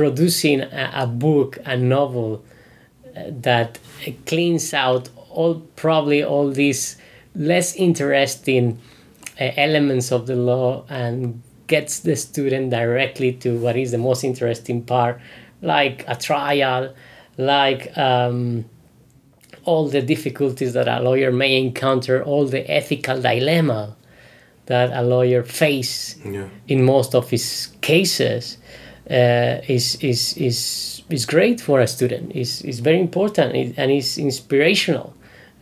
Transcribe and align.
producing 0.00 0.62
a, 0.62 0.90
a 0.94 1.06
book, 1.06 1.58
a 1.66 1.76
novel 1.76 2.42
uh, 3.14 3.20
that 3.28 3.78
cleans 4.24 4.72
out 4.72 5.10
all 5.28 5.56
probably 5.76 6.24
all 6.24 6.50
these 6.50 6.96
less 7.34 7.76
interesting 7.76 8.78
uh, 9.38 9.50
elements 9.58 10.10
of 10.10 10.26
the 10.26 10.34
law 10.34 10.82
and 10.88 11.42
gets 11.66 12.00
the 12.00 12.16
student 12.16 12.70
directly 12.70 13.30
to 13.34 13.58
what 13.58 13.76
is 13.76 13.90
the 13.90 13.98
most 13.98 14.24
interesting 14.24 14.82
part, 14.82 15.20
like 15.60 16.02
a 16.08 16.16
trial, 16.16 16.94
like 17.36 17.82
um, 17.98 18.64
all 19.66 19.86
the 19.86 20.00
difficulties 20.00 20.72
that 20.72 20.88
a 20.88 20.98
lawyer 21.00 21.30
may 21.30 21.58
encounter, 21.58 22.24
all 22.24 22.46
the 22.46 22.62
ethical 22.70 23.20
dilemma 23.20 23.94
that 24.64 24.90
a 24.94 25.02
lawyer 25.02 25.42
face 25.42 26.16
Yeah. 26.24 26.48
in 26.68 26.84
most 26.84 27.14
of 27.14 27.28
his 27.28 27.68
cases 27.82 28.56
uh, 29.10 29.60
is, 29.66 29.96
is, 29.96 30.36
is, 30.36 31.02
is 31.10 31.26
great 31.26 31.60
for 31.60 31.80
a 31.80 31.86
student. 31.86 32.30
is 32.34 32.62
is 32.62 32.78
very 32.80 33.00
important 33.00 33.76
and 33.76 33.90
is 33.90 34.18
inspirational, 34.18 35.12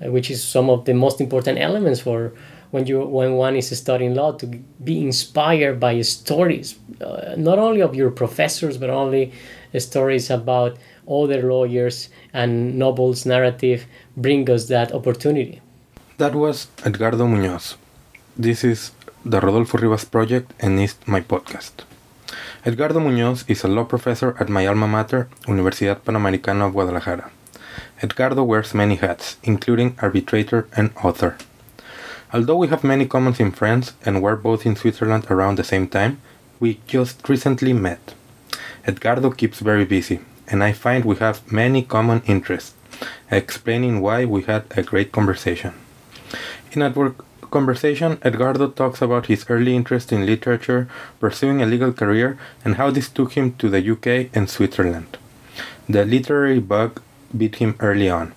uh, 0.05 0.11
which 0.11 0.31
is 0.31 0.45
some 0.45 0.69
of 0.69 0.85
the 0.85 0.93
most 0.93 1.21
important 1.21 1.59
elements 1.59 2.01
for 2.01 2.33
when 2.71 2.87
you 2.87 3.01
when 3.01 3.33
one 3.35 3.57
is 3.57 3.77
studying 3.77 4.15
law 4.15 4.33
to 4.33 4.47
be 4.85 5.01
inspired 5.01 5.81
by 5.81 6.01
stories, 6.03 6.79
uh, 7.01 7.35
not 7.37 7.59
only 7.59 7.81
of 7.81 7.95
your 7.95 8.11
professors 8.11 8.77
but 8.77 8.91
only 8.91 9.33
stories 9.79 10.31
about 10.31 10.77
other 11.09 11.43
lawyers 11.43 12.11
and 12.35 12.79
novels 12.79 13.25
narrative 13.25 13.87
bring 14.17 14.49
us 14.51 14.69
that 14.69 14.93
opportunity. 14.93 15.61
That 16.19 16.35
was 16.35 16.67
Edgardo 16.85 17.27
Muñoz. 17.27 17.77
This 18.37 18.65
is 18.65 18.93
the 19.25 19.41
Rodolfo 19.41 19.79
Rivas 19.79 20.05
Project 20.05 20.53
and 20.61 20.79
is 20.81 20.97
my 21.07 21.21
podcast. 21.23 21.85
Edgardo 22.69 23.01
Muñoz 23.01 23.49
is 23.49 23.65
a 23.65 23.67
law 23.67 23.85
professor 23.85 24.37
at 24.39 24.51
my 24.51 24.67
alma 24.67 24.87
mater, 24.87 25.27
Universidad 25.47 26.01
Panamericana 26.01 26.67
of 26.67 26.75
Guadalajara. 26.75 27.31
Edgardo 28.03 28.45
wears 28.45 28.75
many 28.75 28.97
hats, 28.97 29.39
including 29.43 29.97
arbitrator 30.03 30.69
and 30.77 30.91
author. 31.03 31.39
Although 32.31 32.59
we 32.59 32.69
have 32.69 32.85
many 32.85 33.07
commons 33.07 33.41
in 33.41 33.53
friends 33.53 33.95
and 34.05 34.21
were 34.21 34.37
both 34.37 34.67
in 34.67 34.77
Switzerland 34.77 35.31
around 35.31 35.57
the 35.57 35.65
same 35.65 35.89
time, 35.89 36.21
we 36.61 36.79
just 36.87 37.27
recently 37.27 37.73
met. 37.73 38.13
Edgardo 38.87 39.31
keeps 39.31 39.61
very 39.61 39.87
busy, 39.87 40.21
and 40.47 40.63
I 40.63 40.73
find 40.75 41.07
we 41.07 41.17
have 41.17 41.51
many 41.51 41.81
common 41.83 42.21
interests, 42.27 42.75
explaining 43.31 44.03
why 44.03 44.27
we 44.27 44.43
had 44.43 44.65
a 44.77 44.83
great 44.83 45.11
conversation. 45.11 45.73
In 46.73 46.83
our 46.83 47.15
conversation, 47.51 48.19
Edgardo 48.23 48.69
talks 48.69 49.03
about 49.03 49.27
his 49.27 49.45
early 49.49 49.75
interest 49.75 50.13
in 50.13 50.27
literature, 50.27 50.89
pursuing 51.21 51.63
a 51.63 51.67
legal 51.67 51.93
career, 51.93 52.39
and 52.65 52.77
how 52.77 52.91
this 52.91 53.09
took 53.09 53.33
him 53.33 53.55
to 53.55 53.69
the 53.69 53.91
UK 53.91 54.31
and 54.35 54.49
Switzerland. 54.49 55.19
The 55.89 56.05
literary 56.05 56.61
bug 56.61 57.03
beat 57.37 57.57
him 57.57 57.77
early 57.81 58.09
on, 58.11 58.35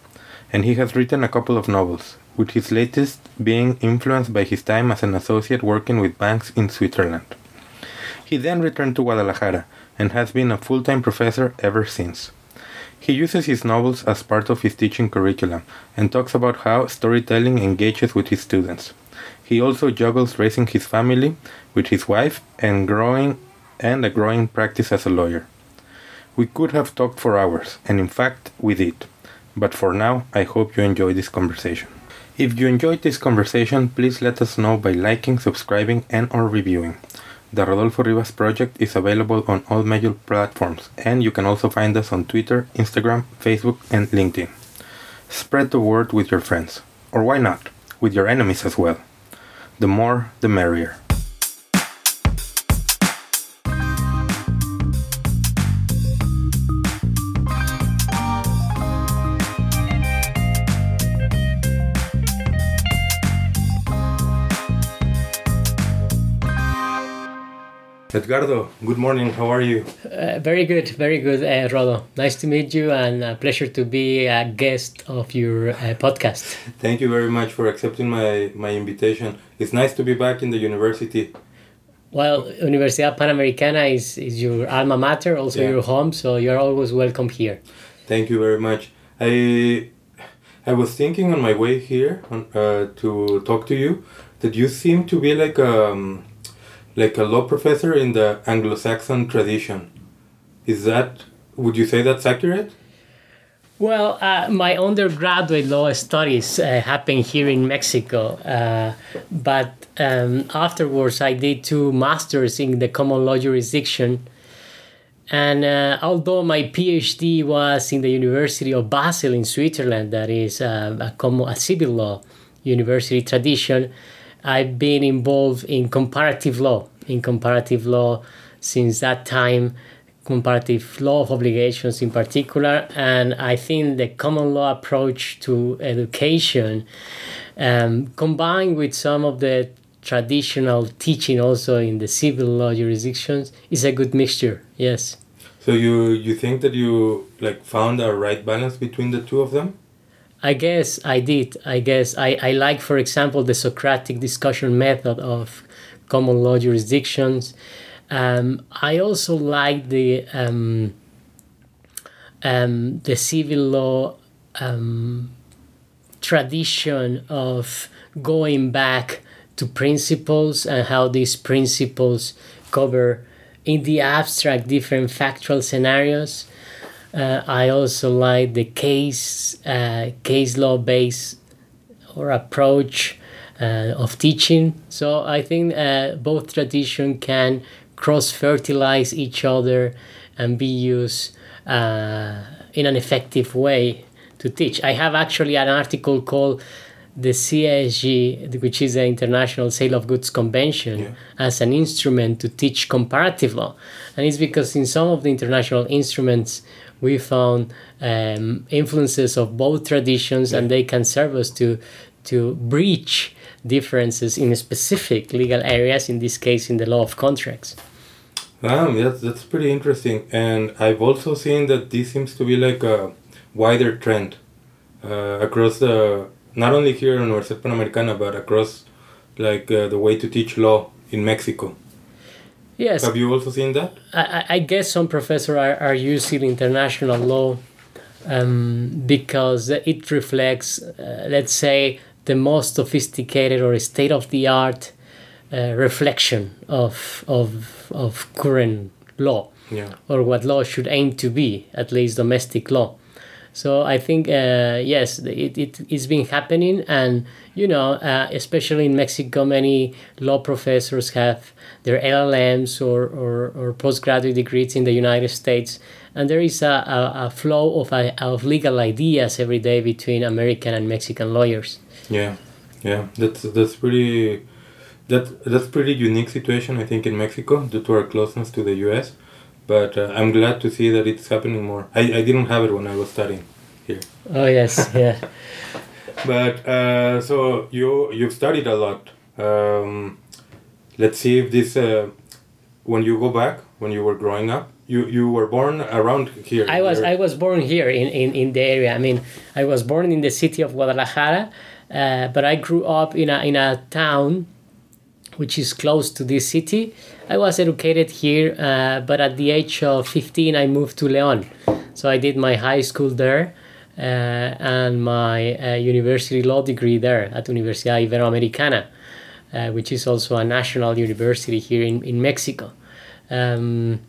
and 0.52 0.66
he 0.66 0.76
has 0.76 0.96
written 0.96 1.24
a 1.24 1.30
couple 1.30 1.58
of 1.58 1.68
novels, 1.68 2.18
with 2.38 2.52
his 2.52 2.72
latest 2.72 3.20
being 3.44 3.78
influenced 3.82 4.34
by 4.34 4.44
his 4.44 4.64
time 4.64 4.92
as 4.92 5.04
an 5.04 5.16
associate 5.16 5.64
working 5.64 6.00
with 6.00 6.18
banks 6.18 6.52
in 6.56 6.70
Switzerland. 6.70 7.26
He 8.24 8.38
then 8.38 8.62
returned 8.62 8.96
to 8.96 9.04
Guadalajara 9.04 9.66
and 10.00 10.14
has 10.14 10.32
been 10.32 10.52
a 10.52 10.58
full 10.58 10.82
time 10.84 11.02
professor 11.02 11.54
ever 11.60 11.86
since. 11.86 12.32
He 13.00 13.14
uses 13.14 13.48
his 13.48 13.66
novels 13.66 14.04
as 14.04 14.24
part 14.24 14.50
of 14.50 14.62
his 14.62 14.76
teaching 14.76 15.10
curriculum 15.10 15.64
and 15.98 16.12
talks 16.12 16.36
about 16.36 16.58
how 16.58 16.86
storytelling 16.86 17.58
engages 17.58 18.14
with 18.14 18.28
his 18.30 18.42
students. 18.42 18.94
He 19.52 19.60
also 19.60 19.92
juggles 19.92 20.40
raising 20.40 20.66
his 20.66 20.86
family 20.86 21.36
with 21.74 21.88
his 21.88 22.08
wife 22.08 22.40
and 22.60 22.88
growing 22.88 23.38
and 23.82 24.06
a 24.06 24.10
growing 24.10 24.48
practice 24.48 24.94
as 24.94 25.06
a 25.06 25.10
lawyer. 25.10 25.46
We 26.38 26.46
could 26.46 26.72
have 26.72 26.96
talked 26.96 27.20
for 27.20 27.38
hours, 27.38 27.78
and 27.86 28.00
in 28.00 28.08
fact, 28.08 28.52
we 28.62 28.76
did. 28.76 29.08
But 29.58 29.74
for 29.74 29.92
now, 29.92 30.24
I 30.34 30.44
hope 30.44 30.78
you 30.78 30.84
enjoy 30.84 31.12
this 31.12 31.28
conversation. 31.28 31.90
If 32.38 32.58
you 32.58 32.68
enjoyed 32.68 33.02
this 33.02 33.18
conversation, 33.18 33.90
please 33.90 34.22
let 34.22 34.42
us 34.42 34.58
know 34.58 34.78
by 34.78 34.94
liking, 34.94 35.38
subscribing, 35.38 36.06
and 36.10 36.30
or 36.32 36.48
reviewing. 36.48 36.96
The 37.52 37.66
Rodolfo 37.66 38.04
Rivas 38.06 38.32
project 38.32 38.78
is 38.80 38.96
available 38.96 39.44
on 39.50 39.66
all 39.70 39.84
major 39.84 40.14
platforms, 40.14 40.88
and 40.98 41.22
you 41.22 41.32
can 41.32 41.46
also 41.46 41.70
find 41.70 41.98
us 41.98 42.14
on 42.14 42.24
Twitter, 42.24 42.68
Instagram, 42.76 43.26
Facebook, 43.42 43.80
and 43.92 44.08
LinkedIn. 44.12 44.48
Spread 45.28 45.72
the 45.72 45.82
word 45.82 46.14
with 46.14 46.32
your 46.32 46.40
friends, 46.40 46.80
or 47.12 47.22
why 47.26 47.38
not, 47.38 47.68
with 48.00 48.14
your 48.14 48.30
enemies 48.30 48.64
as 48.64 48.78
well. 48.78 48.96
The 49.82 49.88
more, 49.88 50.30
the 50.42 50.48
merrier. 50.48 51.01
Edgardo, 68.14 68.68
good 68.86 68.98
morning. 68.98 69.32
How 69.32 69.48
are 69.50 69.62
you? 69.62 69.86
Uh, 70.04 70.40
very 70.40 70.66
good, 70.66 70.90
very 70.90 71.20
good, 71.20 71.42
uh, 71.44 71.70
Rodo. 71.74 72.04
Nice 72.18 72.36
to 72.42 72.48
meet 72.48 72.74
you 72.74 72.92
and 72.92 73.24
a 73.24 73.36
pleasure 73.36 73.68
to 73.68 73.86
be 73.86 74.26
a 74.28 74.44
guest 74.46 75.04
of 75.08 75.34
your 75.34 75.70
uh, 75.70 75.96
podcast. 75.96 76.44
Thank 76.80 77.00
you 77.00 77.10
very 77.10 77.30
much 77.32 77.54
for 77.54 77.68
accepting 77.68 78.10
my, 78.10 78.52
my 78.54 78.72
invitation. 78.72 79.38
It's 79.60 79.72
nice 79.72 79.94
to 79.94 80.04
be 80.04 80.14
back 80.14 80.44
in 80.44 80.50
the 80.50 80.58
university. 80.58 81.34
Well, 82.12 82.44
Universidad 82.62 83.18
Panamericana 83.18 83.94
is, 83.94 84.18
is 84.18 84.42
your 84.42 84.70
alma 84.70 84.98
mater, 84.98 85.38
also 85.38 85.62
Yeah. 85.62 85.70
your 85.70 85.82
home, 85.82 86.12
so 86.12 86.36
you're 86.36 86.60
always 86.60 86.92
welcome 86.92 87.30
here. 87.30 87.62
Thank 88.08 88.30
you 88.30 88.40
very 88.40 88.60
much. 88.60 88.92
I 89.22 89.90
I 90.68 90.74
was 90.74 90.94
thinking 90.96 91.34
on 91.34 91.40
my 91.42 91.54
way 91.54 91.80
here 91.80 92.22
on, 92.30 92.46
uh, 92.54 92.88
to 92.98 93.42
talk 93.46 93.66
to 93.68 93.76
you 93.76 94.04
that 94.42 94.54
you 94.54 94.68
seem 94.68 95.06
to 95.06 95.20
be 95.22 95.34
like 95.34 95.58
um 95.58 96.24
like 96.96 97.18
a 97.18 97.24
law 97.24 97.48
professor 97.48 97.94
in 97.94 98.14
the 98.14 98.40
Anglo-Saxon 98.46 99.28
tradition. 99.28 99.92
Is 100.66 100.84
that 100.86 101.24
would 101.56 101.78
you 101.78 101.86
say 101.86 102.02
that's 102.02 102.26
accurate? 102.26 102.72
Well, 103.80 104.20
uh, 104.22 104.48
my 104.50 104.78
undergraduate 104.78 105.66
law 105.66 105.92
studies 105.94 106.60
uh, 106.60 106.82
happened 106.82 107.26
here 107.26 107.50
in 107.50 107.68
Mexico, 107.68 108.36
uh, 108.36 108.94
but 109.32 109.88
um, 109.98 110.46
afterwards 110.54 111.20
I 111.20 111.34
did 111.34 111.64
two 111.64 111.92
masters 111.92 112.60
in 112.60 112.78
the 112.78 112.88
common 112.88 113.26
law 113.26 113.40
jurisdiction. 113.40 114.28
And 115.32 115.66
uh, 115.66 115.98
although 116.02 116.44
my 116.44 116.64
PhD 116.64 117.44
was 117.44 117.92
in 117.92 118.02
the 118.02 118.12
University 118.12 118.74
of 118.74 118.90
Basel 118.90 119.34
in 119.34 119.46
Switzerland, 119.46 120.12
that 120.14 120.30
is 120.30 120.62
uh, 120.62 120.98
a, 121.00 121.12
common, 121.18 121.50
a 121.50 121.56
civil 121.56 121.92
law 121.92 122.22
university 122.64 123.24
tradition, 123.24 123.92
I've 124.44 124.78
been 124.78 125.04
involved 125.04 125.64
in 125.66 125.90
comparative 125.90 126.60
law. 126.60 126.88
In 127.08 127.22
comparative 127.22 127.86
law 127.86 128.24
since 128.60 129.00
that 129.00 129.26
time, 129.26 129.76
comparative 130.24 131.02
law 131.02 131.22
of 131.22 131.32
obligations 131.32 132.02
in 132.02 132.12
particular, 132.12 132.88
and 132.96 133.34
I 133.36 133.56
think 133.56 133.98
the 133.98 134.10
common 134.10 134.54
law 134.54 134.72
approach 134.72 135.40
to 135.42 135.78
education, 135.82 136.86
um, 137.58 138.08
combined 138.16 138.78
with 138.78 138.94
some 138.94 139.26
of 139.26 139.40
the 139.40 139.70
traditional 140.02 140.88
teaching 141.00 141.40
also 141.40 141.78
in 141.80 141.98
the 141.98 142.08
civil 142.08 142.48
law 142.48 142.74
jurisdictions, 142.74 143.52
is 143.70 143.84
a 143.84 143.92
good 143.92 144.14
mixture. 144.14 144.62
Yes. 144.78 145.18
So 145.60 145.72
you 145.74 146.10
you 146.10 146.34
think 146.36 146.62
that 146.62 146.74
you 146.74 147.28
like 147.40 147.64
found 147.64 148.02
a 148.02 148.14
right 148.14 148.44
balance 148.44 148.78
between 148.78 149.12
the 149.12 149.22
two 149.22 149.42
of 149.42 149.52
them? 149.52 149.74
I 150.44 150.54
guess 150.54 151.00
I 151.06 151.20
did. 151.20 151.58
I 151.66 151.80
guess 151.80 152.18
I, 152.18 152.38
I 152.42 152.52
like, 152.52 152.82
for 152.82 152.98
example, 152.98 153.44
the 153.44 153.54
Socratic 153.54 154.20
discussion 154.20 154.78
method 154.78 155.20
of 155.20 155.64
common 156.10 156.44
law 156.44 156.58
jurisdictions. 156.58 157.54
Um, 158.10 158.66
I 158.72 158.98
also 158.98 159.36
like 159.36 159.90
the 159.90 160.26
um, 160.34 160.94
um, 162.44 163.00
the 163.00 163.16
civil 163.16 163.60
law 163.60 164.16
um, 164.60 165.32
tradition 166.22 167.24
of 167.30 167.88
going 168.22 168.72
back 168.72 169.22
to 169.56 169.66
principles 169.66 170.66
and 170.66 170.88
how 170.88 171.08
these 171.08 171.36
principles 171.36 172.34
cover 172.72 173.26
in 173.64 173.84
the 173.84 174.02
abstract 174.02 174.68
different 174.68 175.12
factual 175.12 175.62
scenarios. 175.62 176.48
Uh, 177.14 177.42
I 177.48 177.70
also 177.70 178.10
like 178.10 178.54
the 178.54 178.66
case 178.66 179.58
uh, 179.66 180.12
case 180.24 180.58
law 180.58 180.78
based 180.78 181.38
or 182.16 182.32
approach 182.32 183.20
uh, 183.60 183.94
of 183.98 184.18
teaching. 184.18 184.82
So 184.90 185.24
I 185.24 185.42
think 185.42 185.74
uh, 185.76 186.16
both 186.16 186.54
tradition 186.54 187.20
can 187.20 187.64
cross 187.96 188.32
fertilize 188.32 189.14
each 189.14 189.44
other 189.46 189.94
and 190.38 190.58
be 190.58 190.66
used 190.66 191.36
uh, 191.68 192.44
in 192.74 192.86
an 192.86 192.96
effective 192.96 193.54
way 193.56 194.06
to 194.40 194.50
teach. 194.50 194.82
I 194.84 194.94
have 194.94 195.14
actually 195.14 195.56
an 195.58 195.68
article 195.68 196.22
called 196.22 196.64
the 197.16 197.30
CISG, 197.32 198.60
which 198.62 198.82
is 198.82 198.94
the 198.94 199.06
International 199.06 199.70
Sale 199.70 199.96
of 199.96 200.08
Goods 200.08 200.30
Convention, 200.30 201.00
Yeah. 201.00 201.10
as 201.38 201.60
an 201.62 201.74
instrument 201.74 202.40
to 202.40 202.48
teach 202.50 202.88
comparative 202.88 203.54
law. 203.54 203.76
And 204.16 204.26
it's 204.26 204.38
because 204.38 204.76
in 204.78 204.86
some 204.86 205.10
of 205.10 205.22
the 205.24 205.30
international 205.30 205.86
instruments, 205.90 206.62
we 207.02 207.18
found 207.18 207.74
um, 208.00 208.66
influences 208.70 209.38
of 209.38 209.58
both 209.58 209.88
traditions, 209.88 210.54
and 210.54 210.70
they 210.70 210.84
can 210.84 211.04
serve 211.04 211.36
us 211.36 211.50
to 211.52 211.78
to 212.24 212.54
breach 212.56 213.36
differences 213.66 214.38
in 214.38 214.56
specific 214.56 215.34
legal 215.34 215.62
areas. 215.64 216.08
In 216.10 216.20
this 216.20 216.38
case, 216.38 216.70
in 216.70 216.78
the 216.78 216.86
law 216.86 217.02
of 217.02 217.18
contracts. 217.18 217.76
Um, 218.64 219.02
that's 219.02 219.22
that's 219.22 219.44
pretty 219.44 219.72
interesting, 219.72 220.28
and 220.32 220.76
I've 220.80 221.02
also 221.02 221.34
seen 221.34 221.66
that 221.66 221.90
this 221.90 222.12
seems 222.14 222.36
to 222.36 222.46
be 222.46 222.56
like 222.56 222.84
a 222.84 223.12
wider 223.56 223.98
trend 223.98 224.38
uh, 225.04 225.40
across 225.42 225.80
the 225.80 226.28
not 226.56 226.74
only 226.74 226.94
here 226.94 227.16
in 227.16 227.28
Universidad 227.28 227.62
Panamericana, 227.62 228.18
but 228.18 228.36
across 228.36 228.86
like 229.38 229.72
uh, 229.72 229.88
the 229.88 229.98
way 229.98 230.16
to 230.16 230.30
teach 230.30 230.58
law 230.58 230.92
in 231.10 231.26
Mexico. 231.26 231.76
Yes, 232.82 233.04
Have 233.04 233.16
you 233.16 233.32
also 233.32 233.52
seen 233.52 233.74
that? 233.74 233.92
I, 234.14 234.46
I- 234.56 234.60
guess 234.60 234.92
some 234.92 235.08
professors 235.08 235.56
are, 235.56 235.76
are 235.80 235.94
using 235.94 236.42
international 236.44 237.20
law 237.20 237.58
um, 238.26 239.04
because 239.06 239.70
it 239.70 240.10
reflects, 240.12 240.82
uh, 240.82 241.28
let's 241.30 241.54
say, 241.54 242.00
the 242.26 242.36
most 242.36 242.76
sophisticated 242.76 243.62
or 243.62 243.78
state 243.80 244.12
of 244.12 244.30
the 244.30 244.48
art 244.48 244.94
uh, 245.54 245.74
reflection 245.76 246.56
of, 246.68 247.24
of, 247.28 247.92
of 247.92 248.28
current 248.36 248.92
law 249.18 249.50
Yeah. 249.70 249.94
or 250.10 250.24
what 250.24 250.44
law 250.44 250.64
should 250.64 250.88
aim 250.88 251.14
to 251.18 251.30
be, 251.30 251.68
at 251.74 251.92
least 251.92 252.18
domestic 252.18 252.72
law. 252.72 252.96
So 253.54 253.82
I 253.84 253.98
think 254.00 254.28
uh, 254.30 254.80
yes, 254.84 255.20
it, 255.20 255.58
it 255.58 255.80
it's 255.90 256.08
been 256.08 256.26
happening, 256.26 256.86
and 256.88 257.26
you 257.54 257.68
know, 257.68 257.94
uh, 257.94 258.30
especially 258.32 258.86
in 258.86 258.96
Mexico, 258.96 259.44
many 259.46 259.94
law 260.20 260.40
professors 260.40 261.12
have 261.12 261.52
their 261.84 262.00
LLMs 262.00 262.82
or, 262.86 263.04
or, 263.04 263.52
or 263.56 263.74
postgraduate 263.74 264.36
degrees 264.36 264.76
in 264.76 264.84
the 264.84 264.92
United 264.92 265.30
States, 265.30 265.80
and 266.16 266.30
there 266.30 266.40
is 266.40 266.62
a, 266.62 266.68
a, 266.68 267.26
a 267.26 267.30
flow 267.30 267.82
of, 267.82 267.92
uh, 267.92 268.12
of 268.20 268.44
legal 268.44 268.80
ideas 268.80 269.40
every 269.40 269.60
day 269.60 269.82
between 269.82 270.24
American 270.24 270.74
and 270.74 270.88
Mexican 270.88 271.34
lawyers. 271.34 271.80
Yeah, 272.10 272.38
yeah, 272.84 273.08
that's 273.16 273.44
that's 273.44 273.76
pretty 273.76 274.46
that 275.08 275.44
that's 275.44 275.68
pretty 275.68 275.94
unique 275.94 276.30
situation 276.30 276.78
I 276.78 276.86
think 276.86 277.06
in 277.06 277.18
Mexico 277.18 277.66
due 277.66 277.82
to 277.84 277.94
our 277.94 278.04
closeness 278.04 278.50
to 278.52 278.64
the 278.64 278.76
U.S. 278.88 279.14
But 279.68 279.98
uh, 279.98 280.12
I'm 280.16 280.32
glad 280.32 280.60
to 280.62 280.72
see 280.72 280.90
that 280.90 281.06
it's 281.08 281.28
happening 281.28 281.64
more. 281.64 281.88
I, 281.94 282.02
I 282.02 282.22
didn't 282.24 282.48
have 282.48 282.64
it 282.64 282.74
when 282.74 282.88
I 282.88 282.96
was 282.96 283.12
studying 283.12 283.44
here. 283.86 284.00
Oh 284.34 284.46
yes, 284.46 284.90
yeah. 284.96 285.20
But 286.26 286.68
uh, 286.68 287.22
so 287.22 287.68
you 287.72 288.12
you've 288.14 288.34
studied 288.34 288.68
a 288.68 288.76
lot. 288.76 289.10
Um, 289.38 290.20
let's 290.98 291.20
see 291.20 291.40
if 291.40 291.52
this 291.52 291.76
uh, 291.78 292.10
when 292.84 293.04
you 293.04 293.20
go 293.20 293.30
back 293.30 293.60
when 293.80 293.92
you 293.92 294.04
were 294.04 294.16
growing 294.16 294.50
up 294.50 294.72
you 294.92 295.06
you 295.08 295.32
were 295.32 295.48
born 295.48 295.82
around 296.00 296.30
here. 296.52 296.66
I 296.68 296.82
was 296.82 297.02
I 297.02 297.16
was 297.16 297.34
born 297.34 297.62
here 297.62 297.90
in, 297.90 298.08
in, 298.22 298.36
in 298.36 298.48
the 298.52 298.62
area. 298.76 298.94
I 298.94 298.98
mean, 298.98 299.22
I 299.56 299.64
was 299.64 299.84
born 299.84 300.12
in 300.12 300.20
the 300.22 300.30
city 300.30 300.62
of 300.62 300.74
Guadalajara, 300.74 301.50
uh, 301.90 302.28
but 302.36 302.44
I 302.44 302.56
grew 302.56 302.84
up 302.86 303.16
in 303.16 303.30
a 303.30 303.40
in 303.50 303.56
a 303.56 303.82
town 303.90 304.48
which 305.38 305.58
is 305.58 305.74
close 305.74 306.12
to 306.18 306.24
this 306.26 306.50
city. 306.50 306.94
I 307.30 307.38
was 307.38 307.58
educated 307.58 308.12
here, 308.12 308.48
uh, 308.60 309.00
but 309.00 309.22
at 309.22 309.38
the 309.38 309.50
age 309.52 309.82
of 309.82 310.08
15, 310.08 310.58
I 310.58 310.68
moved 310.68 310.98
to 310.98 311.06
León. 311.06 311.46
So 311.94 312.10
I 312.10 312.18
did 312.18 312.36
my 312.36 312.56
high 312.56 312.82
school 312.82 313.10
there 313.10 313.56
and 314.02 315.04
my 315.04 315.56
uh, 315.56 315.76
university 315.76 316.42
law 316.44 316.62
degree 316.62 316.98
there 316.98 317.26
at 317.34 317.46
Universidad 317.48 318.10
Iberoamericana, 318.10 318.88
uh, 319.54 319.72
which 319.72 319.92
is 319.92 320.08
also 320.08 320.38
a 320.38 320.44
national 320.44 320.98
university 320.98 321.60
here 321.60 321.84
in, 321.84 322.04
in 322.04 322.22
Mexico. 322.22 322.72
Um, 323.30 324.02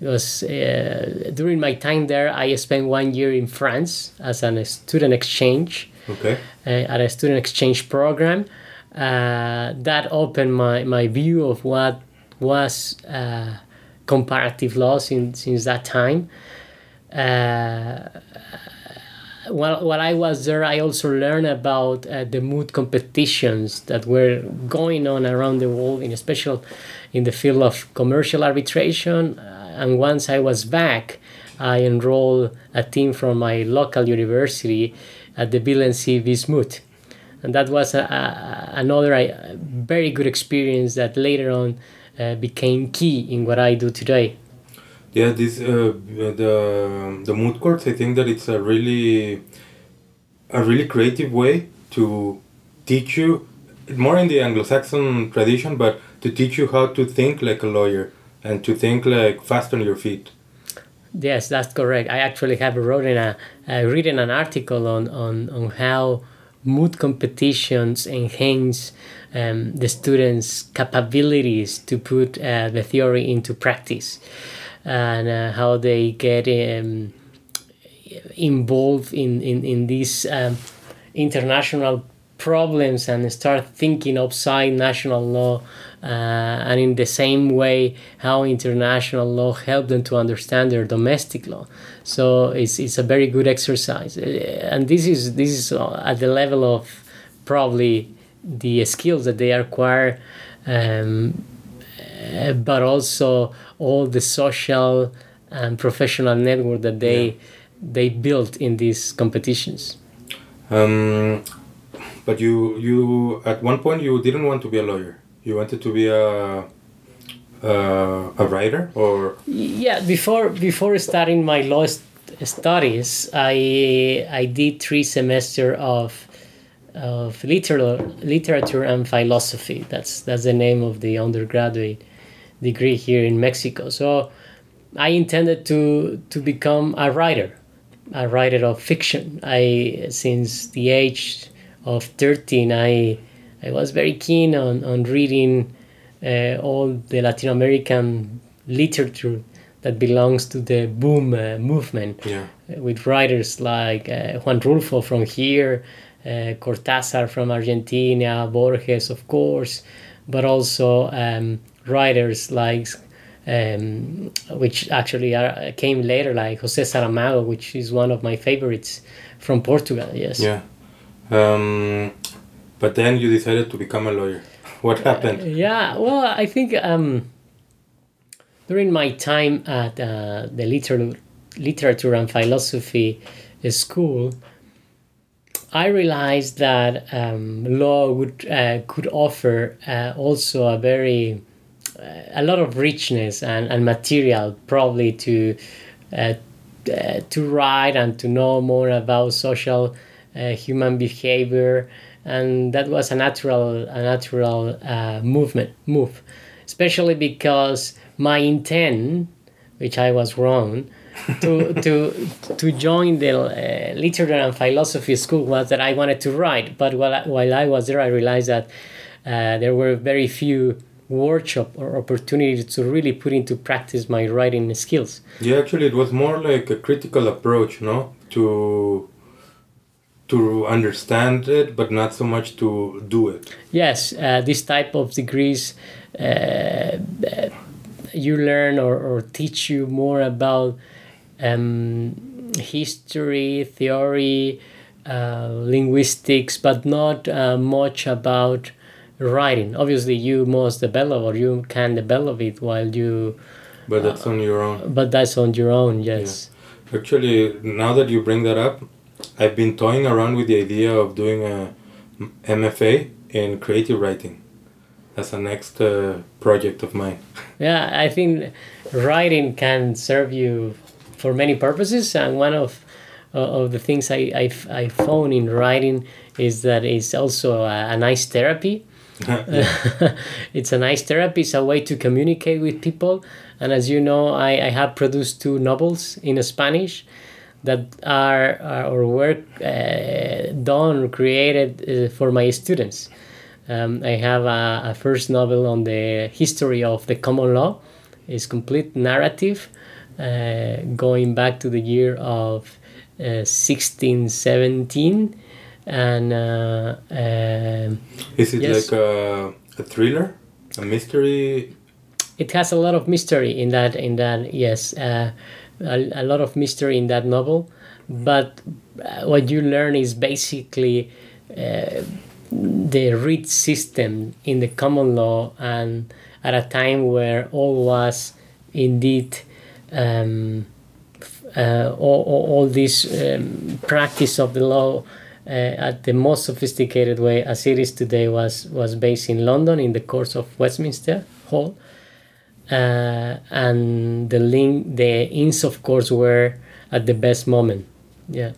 was 0.00 0.42
uh, 0.42 1.30
during 1.34 1.60
my 1.60 1.74
time 1.74 2.06
there, 2.06 2.32
I 2.34 2.54
spent 2.54 2.86
one 2.86 3.14
year 3.14 3.32
in 3.32 3.46
France 3.46 4.12
as 4.18 4.42
a 4.42 4.64
student 4.64 5.12
exchange 5.12 5.90
okay. 6.08 6.38
uh, 6.66 6.70
at 6.70 7.00
a 7.00 7.08
student 7.08 7.38
exchange 7.38 7.88
program 7.88 8.46
uh, 8.94 9.74
that 9.76 10.08
opened 10.10 10.54
my, 10.54 10.84
my 10.84 11.06
view 11.06 11.46
of 11.46 11.64
what 11.64 12.00
was 12.38 12.96
uh, 13.04 13.58
comparative 14.06 14.76
law 14.76 14.98
since, 14.98 15.40
since 15.40 15.64
that 15.64 15.84
time. 15.84 16.30
While, 19.50 19.84
while 19.84 20.00
I 20.00 20.14
was 20.14 20.46
there, 20.46 20.64
I 20.64 20.78
also 20.78 21.10
learned 21.10 21.46
about 21.46 22.06
uh, 22.06 22.24
the 22.24 22.40
moot 22.40 22.72
competitions 22.72 23.80
that 23.82 24.06
were 24.06 24.42
going 24.68 25.06
on 25.06 25.26
around 25.26 25.58
the 25.58 25.68
world, 25.68 26.02
in 26.02 26.16
special 26.16 26.62
in 27.12 27.24
the 27.24 27.32
field 27.32 27.62
of 27.62 27.92
commercial 27.94 28.44
arbitration. 28.44 29.38
Uh, 29.38 29.74
and 29.76 29.98
once 29.98 30.28
I 30.28 30.38
was 30.38 30.64
back, 30.64 31.18
I 31.58 31.82
enrolled 31.82 32.56
a 32.72 32.82
team 32.82 33.12
from 33.12 33.38
my 33.38 33.62
local 33.62 34.08
university 34.08 34.94
at 35.36 35.50
the 35.50 35.58
Willem 35.58 35.92
C. 35.92 36.18
Vis 36.18 36.48
Moot. 36.48 36.80
And 37.42 37.54
that 37.54 37.68
was 37.68 37.94
a, 37.94 38.02
a, 38.02 38.70
another 38.74 39.14
uh, 39.14 39.56
very 39.56 40.10
good 40.10 40.26
experience 40.26 40.94
that 40.94 41.16
later 41.16 41.50
on 41.50 41.78
uh, 42.18 42.34
became 42.34 42.90
key 42.90 43.20
in 43.20 43.44
what 43.44 43.58
I 43.58 43.74
do 43.74 43.90
today. 43.90 44.36
Yeah, 45.12 45.30
this 45.32 45.60
uh, 45.60 45.92
the 46.40 47.22
the 47.24 47.34
moot 47.34 47.60
courts. 47.60 47.86
I 47.86 47.92
think 47.92 48.16
that 48.16 48.28
it's 48.28 48.48
a 48.48 48.60
really 48.60 49.42
a 50.50 50.62
really 50.62 50.86
creative 50.86 51.32
way 51.32 51.68
to 51.90 52.40
teach 52.86 53.16
you 53.16 53.46
more 53.96 54.16
in 54.18 54.28
the 54.28 54.40
Anglo-Saxon 54.40 55.30
tradition, 55.32 55.76
but 55.76 56.00
to 56.20 56.30
teach 56.30 56.58
you 56.58 56.68
how 56.68 56.86
to 56.86 57.04
think 57.04 57.42
like 57.42 57.62
a 57.62 57.66
lawyer 57.66 58.12
and 58.44 58.64
to 58.64 58.74
think 58.74 59.04
like 59.04 59.42
fast 59.42 59.74
on 59.74 59.80
your 59.80 59.96
feet. 59.96 60.30
Yes, 61.12 61.48
that's 61.48 61.72
correct. 61.74 62.08
I 62.08 62.18
actually 62.18 62.56
have 62.56 62.76
written 62.76 63.16
a 63.16 63.36
uh, 63.68 63.82
written 63.82 64.18
an 64.18 64.30
article 64.30 64.86
on 64.86 65.08
on 65.08 65.50
on 65.50 65.70
how 65.70 66.22
moot 66.64 66.98
competitions 66.98 68.06
enhance 68.06 68.92
um, 69.34 69.72
the 69.74 69.88
students' 69.88 70.62
capabilities 70.74 71.78
to 71.78 71.98
put 71.98 72.38
uh, 72.38 72.68
the 72.68 72.82
theory 72.82 73.30
into 73.30 73.54
practice, 73.54 74.20
and 74.84 75.28
uh, 75.28 75.52
how 75.52 75.76
they 75.76 76.12
get 76.12 76.48
um, 76.48 77.12
involved 78.36 79.12
in 79.12 79.42
in 79.42 79.64
in 79.64 79.86
these 79.86 80.26
um, 80.26 80.56
international 81.14 82.04
problems 82.40 83.08
and 83.08 83.30
start 83.30 83.66
thinking 83.66 84.16
outside 84.16 84.72
national 84.72 85.22
law 85.22 85.60
uh, 86.02 86.06
and 86.06 86.80
in 86.80 86.94
the 86.94 87.04
same 87.04 87.50
way 87.50 87.94
how 88.18 88.42
international 88.42 89.30
law 89.30 89.52
help 89.52 89.88
them 89.88 90.02
to 90.02 90.16
understand 90.16 90.72
their 90.72 90.84
domestic 90.84 91.46
law. 91.46 91.66
So 92.02 92.48
it's, 92.48 92.78
it's 92.78 92.96
a 92.96 93.02
very 93.02 93.26
good 93.26 93.46
exercise. 93.46 94.16
Uh, 94.16 94.68
and 94.72 94.88
this 94.88 95.06
is 95.06 95.34
this 95.34 95.50
is 95.50 95.72
uh, 95.72 96.02
at 96.04 96.18
the 96.18 96.28
level 96.28 96.64
of 96.64 96.88
probably 97.44 98.08
the 98.42 98.84
skills 98.86 99.26
that 99.26 99.36
they 99.36 99.52
acquire 99.52 100.18
um, 100.66 101.44
uh, 102.00 102.52
but 102.52 102.82
also 102.82 103.52
all 103.86 104.04
the 104.16 104.20
social 104.20 104.94
and 105.60 105.72
professional 105.78 106.36
network 106.50 106.80
that 106.86 106.98
they 107.06 107.22
Yeah. 107.24 107.32
they 107.96 108.08
built 108.26 108.52
in 108.66 108.72
these 108.82 109.02
competitions 109.22 109.82
Um, 110.78 111.42
but 112.26 112.36
you 112.44 112.54
you 112.88 112.98
at 113.52 113.58
one 113.70 113.78
point 113.86 113.98
you 114.08 114.14
didn't 114.26 114.44
want 114.50 114.60
to 114.62 114.68
be 114.74 114.78
a 114.78 114.86
lawyer. 114.92 115.14
You 115.46 115.52
wanted 115.60 115.80
to 115.86 115.90
be 115.98 116.06
a 116.06 116.64
a, 117.62 117.74
a 118.38 118.44
writer 118.52 118.82
or 118.94 119.34
Yeah, 119.46 119.98
before 120.14 120.48
before 120.68 120.96
starting 120.98 121.44
my 121.44 121.60
law 121.72 121.86
st- 121.86 122.04
studies, 122.56 123.28
I 123.34 124.26
I 124.30 124.42
did 124.60 124.72
three 124.86 125.02
semester 125.02 125.68
of 125.74 126.10
of 126.94 127.42
literature 127.44 127.98
literature 128.34 128.82
and 128.92 129.00
philosophy. 129.08 129.78
That's 129.92 130.12
that's 130.26 130.44
the 130.50 130.52
name 130.66 130.80
of 130.90 130.94
the 131.04 131.18
undergraduate 131.26 131.98
degree 132.62 132.96
here 132.96 133.24
in 133.24 133.40
Mexico. 133.40 133.88
So 133.90 134.30
I 134.96 135.08
intended 135.08 135.66
to 135.66 136.20
to 136.30 136.40
become 136.40 136.94
a 136.98 137.10
writer, 137.10 137.56
a 138.12 138.28
writer 138.28 138.64
of 138.64 138.80
fiction. 138.80 139.40
I 139.42 140.06
since 140.10 140.68
the 140.68 140.90
age 140.90 141.50
of 141.84 142.04
thirteen, 142.04 142.72
I 142.72 143.18
I 143.62 143.70
was 143.70 143.90
very 143.90 144.14
keen 144.14 144.54
on 144.54 144.84
on 144.84 145.04
reading 145.04 145.74
uh, 146.22 146.56
all 146.62 146.94
the 147.08 147.20
Latin 147.22 147.50
American 147.50 148.40
literature 148.66 149.42
that 149.82 149.98
belongs 149.98 150.46
to 150.46 150.60
the 150.60 150.86
boom 150.86 151.32
uh, 151.34 151.58
movement 151.58 152.20
yeah 152.24 152.46
with 152.78 153.06
writers 153.06 153.60
like 153.60 154.08
uh, 154.08 154.38
Juan 154.40 154.60
Rulfo 154.60 155.02
from 155.02 155.24
here, 155.24 155.84
uh, 156.24 156.54
Cortázar 156.60 157.28
from 157.28 157.50
Argentina, 157.50 158.48
Borges, 158.50 159.10
of 159.10 159.26
course, 159.28 159.82
but 160.28 160.44
also 160.44 161.10
um, 161.10 161.60
writers 161.86 162.50
like, 162.50 162.88
um, 163.46 164.32
which 164.50 164.90
actually 164.90 165.34
are, 165.34 165.72
came 165.72 166.02
later, 166.02 166.34
like 166.34 166.60
José 166.60 166.84
Saramago, 166.84 167.44
which 167.44 167.74
is 167.74 167.92
one 167.92 168.10
of 168.10 168.22
my 168.22 168.36
favorites 168.36 169.02
from 169.38 169.62
Portugal. 169.62 170.08
Yes. 170.14 170.40
yeah. 170.40 170.60
Um, 171.30 172.12
But 172.80 172.94
then 172.94 173.18
you 173.18 173.30
decided 173.30 173.70
to 173.70 173.76
become 173.76 174.06
a 174.06 174.12
lawyer. 174.12 174.42
What 174.80 175.00
happened? 175.00 175.42
Yeah, 175.56 175.98
well, 175.98 176.24
I 176.24 176.46
think 176.46 176.74
um, 176.82 177.30
during 178.68 178.90
my 178.90 179.10
time 179.10 179.62
at 179.66 180.00
uh, 180.00 180.48
the 180.50 180.64
literature, 180.64 181.18
literature 181.58 182.14
and 182.14 182.30
philosophy 182.30 183.20
school, 183.68 184.32
I 185.72 185.86
realized 185.88 186.58
that 186.58 187.12
um, 187.12 187.64
law 187.78 188.10
would 188.10 188.46
uh, 188.50 188.80
could 188.86 189.06
offer 189.12 189.76
uh, 189.86 190.14
also 190.16 190.66
a 190.66 190.78
very 190.78 191.34
uh, 191.34 191.49
a 192.32 192.42
lot 192.42 192.58
of 192.58 192.76
richness 192.76 193.42
and, 193.42 193.66
and 193.68 193.84
material 193.84 194.56
probably 194.66 195.12
to 195.12 195.56
uh, 196.16 196.34
uh, 196.90 197.20
to 197.28 197.48
write 197.48 197.94
and 197.94 198.18
to 198.18 198.26
know 198.26 198.60
more 198.60 198.88
about 198.88 199.34
social 199.34 199.94
uh, 200.34 200.50
human 200.50 200.96
behavior 200.96 201.90
and 202.24 202.72
that 202.72 202.88
was 202.88 203.10
a 203.10 203.14
natural 203.14 203.86
a 203.88 204.02
natural 204.02 204.78
movement 205.22 205.70
move 205.86 206.22
especially 206.66 207.14
because 207.14 207.94
my 208.16 208.38
intent 208.38 209.28
which 209.80 209.96
I 209.96 210.12
was 210.12 210.36
wrong 210.36 210.90
to 211.40 211.72
to 211.84 212.28
to 212.56 212.72
join 212.72 213.18
the 213.18 213.32
uh, 213.32 213.94
literature 213.94 214.34
and 214.34 214.54
philosophy 214.54 215.16
school 215.16 215.44
was 215.44 215.70
that 215.70 215.80
I 215.80 215.94
wanted 215.94 216.20
to 216.22 216.32
write. 216.32 216.76
But 216.78 216.94
while 216.94 217.24
while 217.24 217.54
I 217.54 217.66
was 217.66 217.86
there, 217.86 218.00
I 218.00 218.06
realized 218.06 218.48
that 218.48 218.66
uh, 219.26 219.58
there 219.58 219.74
were 219.74 219.96
very 219.96 220.28
few 220.28 220.78
workshop 221.10 221.72
or 221.76 221.98
opportunity 221.98 222.62
to 222.62 222.84
really 222.84 223.12
put 223.12 223.32
into 223.32 223.56
practice 223.56 224.08
my 224.08 224.26
writing 224.26 224.72
skills. 224.74 225.20
Yeah, 225.40 225.58
actually, 225.58 225.86
it 225.86 225.94
was 225.94 226.12
more 226.12 226.38
like 226.38 226.70
a 226.70 226.76
critical 226.76 227.28
approach, 227.28 227.80
no, 227.80 228.14
to 228.30 229.08
to 230.28 230.64
understand 230.66 231.48
it, 231.48 231.74
but 231.74 231.90
not 231.90 232.14
so 232.14 232.24
much 232.24 232.56
to 232.56 233.04
do 233.08 233.28
it. 233.28 233.52
Yes, 233.72 234.12
uh, 234.12 234.40
this 234.40 234.62
type 234.62 234.94
of 234.94 235.12
degrees. 235.12 235.74
Uh, 236.18 236.98
you 238.12 238.36
learn 238.36 238.78
or, 238.78 238.94
or 238.94 239.20
teach 239.20 239.70
you 239.70 239.86
more 239.86 240.20
about 240.20 240.78
um, 241.40 242.52
history, 242.58 243.64
theory, 243.64 244.60
uh, 245.06 245.48
linguistics, 245.52 246.56
but 246.56 246.84
not 246.84 247.28
uh, 247.28 247.56
much 247.56 248.06
about 248.06 248.72
writing. 249.20 249.76
Obviously, 249.76 250.14
you 250.14 250.44
must 250.46 250.80
develop 250.80 251.22
or 251.22 251.36
you 251.36 251.64
can 251.68 251.94
develop 251.94 252.40
it 252.40 252.60
while 252.60 252.88
you. 252.94 253.38
But 253.86 254.02
that's 254.02 254.26
uh, 254.26 254.30
on 254.30 254.40
your 254.40 254.62
own. 254.62 254.92
But 254.92 255.10
that's 255.10 255.36
on 255.38 255.54
your 255.54 255.70
own, 255.70 256.02
yes. 256.02 256.50
Yeah. 256.92 256.98
Actually, 256.98 257.60
now 257.62 257.92
that 257.94 258.08
you 258.08 258.22
bring 258.22 258.42
that 258.42 258.58
up, 258.58 258.82
I've 259.38 259.54
been 259.54 259.76
toying 259.76 260.06
around 260.06 260.36
with 260.36 260.48
the 260.48 260.60
idea 260.60 260.92
of 260.92 261.14
doing 261.14 261.44
a 261.44 261.74
MFA 262.44 263.10
in 263.30 263.60
creative 263.60 264.00
writing 264.00 264.42
as 265.16 265.32
a 265.32 265.38
next 265.38 265.80
uh, 265.80 266.22
project 266.40 266.82
of 266.82 266.94
mine. 266.94 267.18
Yeah, 267.58 267.90
I 267.92 268.08
think 268.08 268.54
writing 268.90 269.54
can 269.54 269.94
serve 269.94 270.32
you 270.32 270.74
for 271.18 271.34
many 271.34 271.54
purposes, 271.56 272.16
and 272.16 272.38
one 272.38 272.54
of 272.54 272.82
uh, 273.34 273.38
of 273.38 273.70
the 273.70 273.78
things 273.78 274.10
I, 274.10 274.32
I, 274.34 274.50
I 274.70 274.88
found 274.88 275.34
in 275.34 275.50
writing 275.50 276.06
is 276.38 276.62
that 276.62 276.86
it's 276.86 277.12
also 277.12 277.64
a, 277.64 277.90
a 277.90 277.96
nice 277.98 278.24
therapy. 278.24 278.86
it's 280.54 280.72
a 280.72 280.78
nice 280.78 281.02
therapy. 281.02 281.42
It's 281.42 281.54
a 281.54 281.64
way 281.64 281.80
to 281.82 281.96
communicate 281.96 282.60
with 282.60 282.80
people. 282.80 283.24
And 283.58 283.72
as 283.72 283.90
you 283.90 284.00
know, 284.00 284.28
I, 284.28 284.52
I 284.52 284.70
have 284.70 284.96
produced 284.96 285.42
two 285.42 285.58
novels 285.58 286.16
in 286.18 286.42
Spanish 286.42 287.04
that 287.64 287.96
are, 288.04 288.58
are 288.62 288.86
or 288.86 289.06
were 289.06 289.42
uh, 289.62 290.52
done, 290.62 291.10
created 291.10 291.88
uh, 291.88 292.08
for 292.08 292.32
my 292.32 292.50
students. 292.50 293.10
Um, 293.68 294.02
I 294.02 294.16
have 294.16 294.44
a, 294.46 294.82
a, 294.86 294.94
first 294.94 295.30
novel 295.30 295.66
on 295.66 295.84
the 295.84 296.28
history 296.32 296.82
of 296.82 297.06
the 297.06 297.14
common 297.14 297.54
law. 297.54 297.80
It's 298.26 298.46
complete 298.46 298.96
narrative 298.96 299.68
uh, 300.18 300.76
going 300.96 301.34
back 301.34 301.60
to 301.60 301.70
the 301.70 301.80
year 301.80 302.16
of 302.16 302.78
uh, 303.20 303.44
1617 303.44 305.40
and 305.86 306.32
uh, 306.32 306.96
um, 307.10 308.00
is 308.36 308.54
it 308.54 308.62
yes. 308.62 308.90
like 308.90 309.00
a, 309.00 309.54
a 309.78 309.82
thriller? 309.82 310.36
A 310.78 310.82
mystery? 310.82 311.76
It 312.38 312.52
has 312.52 312.72
a 312.72 312.76
lot 312.76 312.94
of 312.94 313.08
mystery 313.08 313.60
in 313.60 313.70
that 313.70 313.96
in 313.96 314.16
that 314.16 314.54
yes 314.54 314.94
uh, 314.96 315.32
a, 315.80 316.10
a 316.14 316.22
lot 316.22 316.40
of 316.40 316.56
mystery 316.56 316.96
in 316.96 317.06
that 317.08 317.26
novel. 317.26 317.70
But 318.08 318.60
uh, 319.02 319.26
what 319.26 319.50
you 319.50 319.62
learn 319.62 319.94
is 319.96 320.14
basically 320.14 321.10
uh, 321.56 322.02
the 322.50 323.12
writ 323.14 323.48
system 323.48 324.34
in 324.44 324.60
the 324.60 324.68
common 324.68 325.14
law 325.14 325.52
and 325.58 326.12
at 326.42 326.54
a 326.54 326.62
time 326.68 327.06
where 327.06 327.48
all 327.52 327.84
was 327.84 328.34
indeed 328.72 329.38
um, 329.92 330.66
uh, 331.56 331.94
all, 331.98 332.46
all, 332.48 332.66
this 332.66 333.04
um, 333.12 333.78
practice 333.86 334.38
of 334.38 334.54
the 334.54 334.60
law 334.60 335.02
at 335.46 336.04
the 336.04 336.12
most 336.12 336.44
sophisticated 336.44 337.18
way 337.18 337.42
as 337.42 337.66
it 337.66 337.78
is 337.78 337.92
today 337.92 338.28
was 338.28 338.66
was 338.66 338.94
based 338.94 339.28
in 339.30 339.44
London 339.44 339.80
in 339.80 339.92
the 339.92 340.00
courts 340.00 340.36
of 340.36 340.46
Westminster 340.58 341.24
Hall, 341.46 341.76
uh, 342.70 343.36
and 343.50 344.30
the 344.30 344.38
link 344.38 344.96
the 344.96 345.28
inns 345.30 345.64
of 345.64 345.82
court 345.82 346.10
were 346.10 346.54
at 346.92 347.06
the 347.06 347.14
best 347.14 347.46
moment, 347.46 347.86
yeah. 348.28 348.52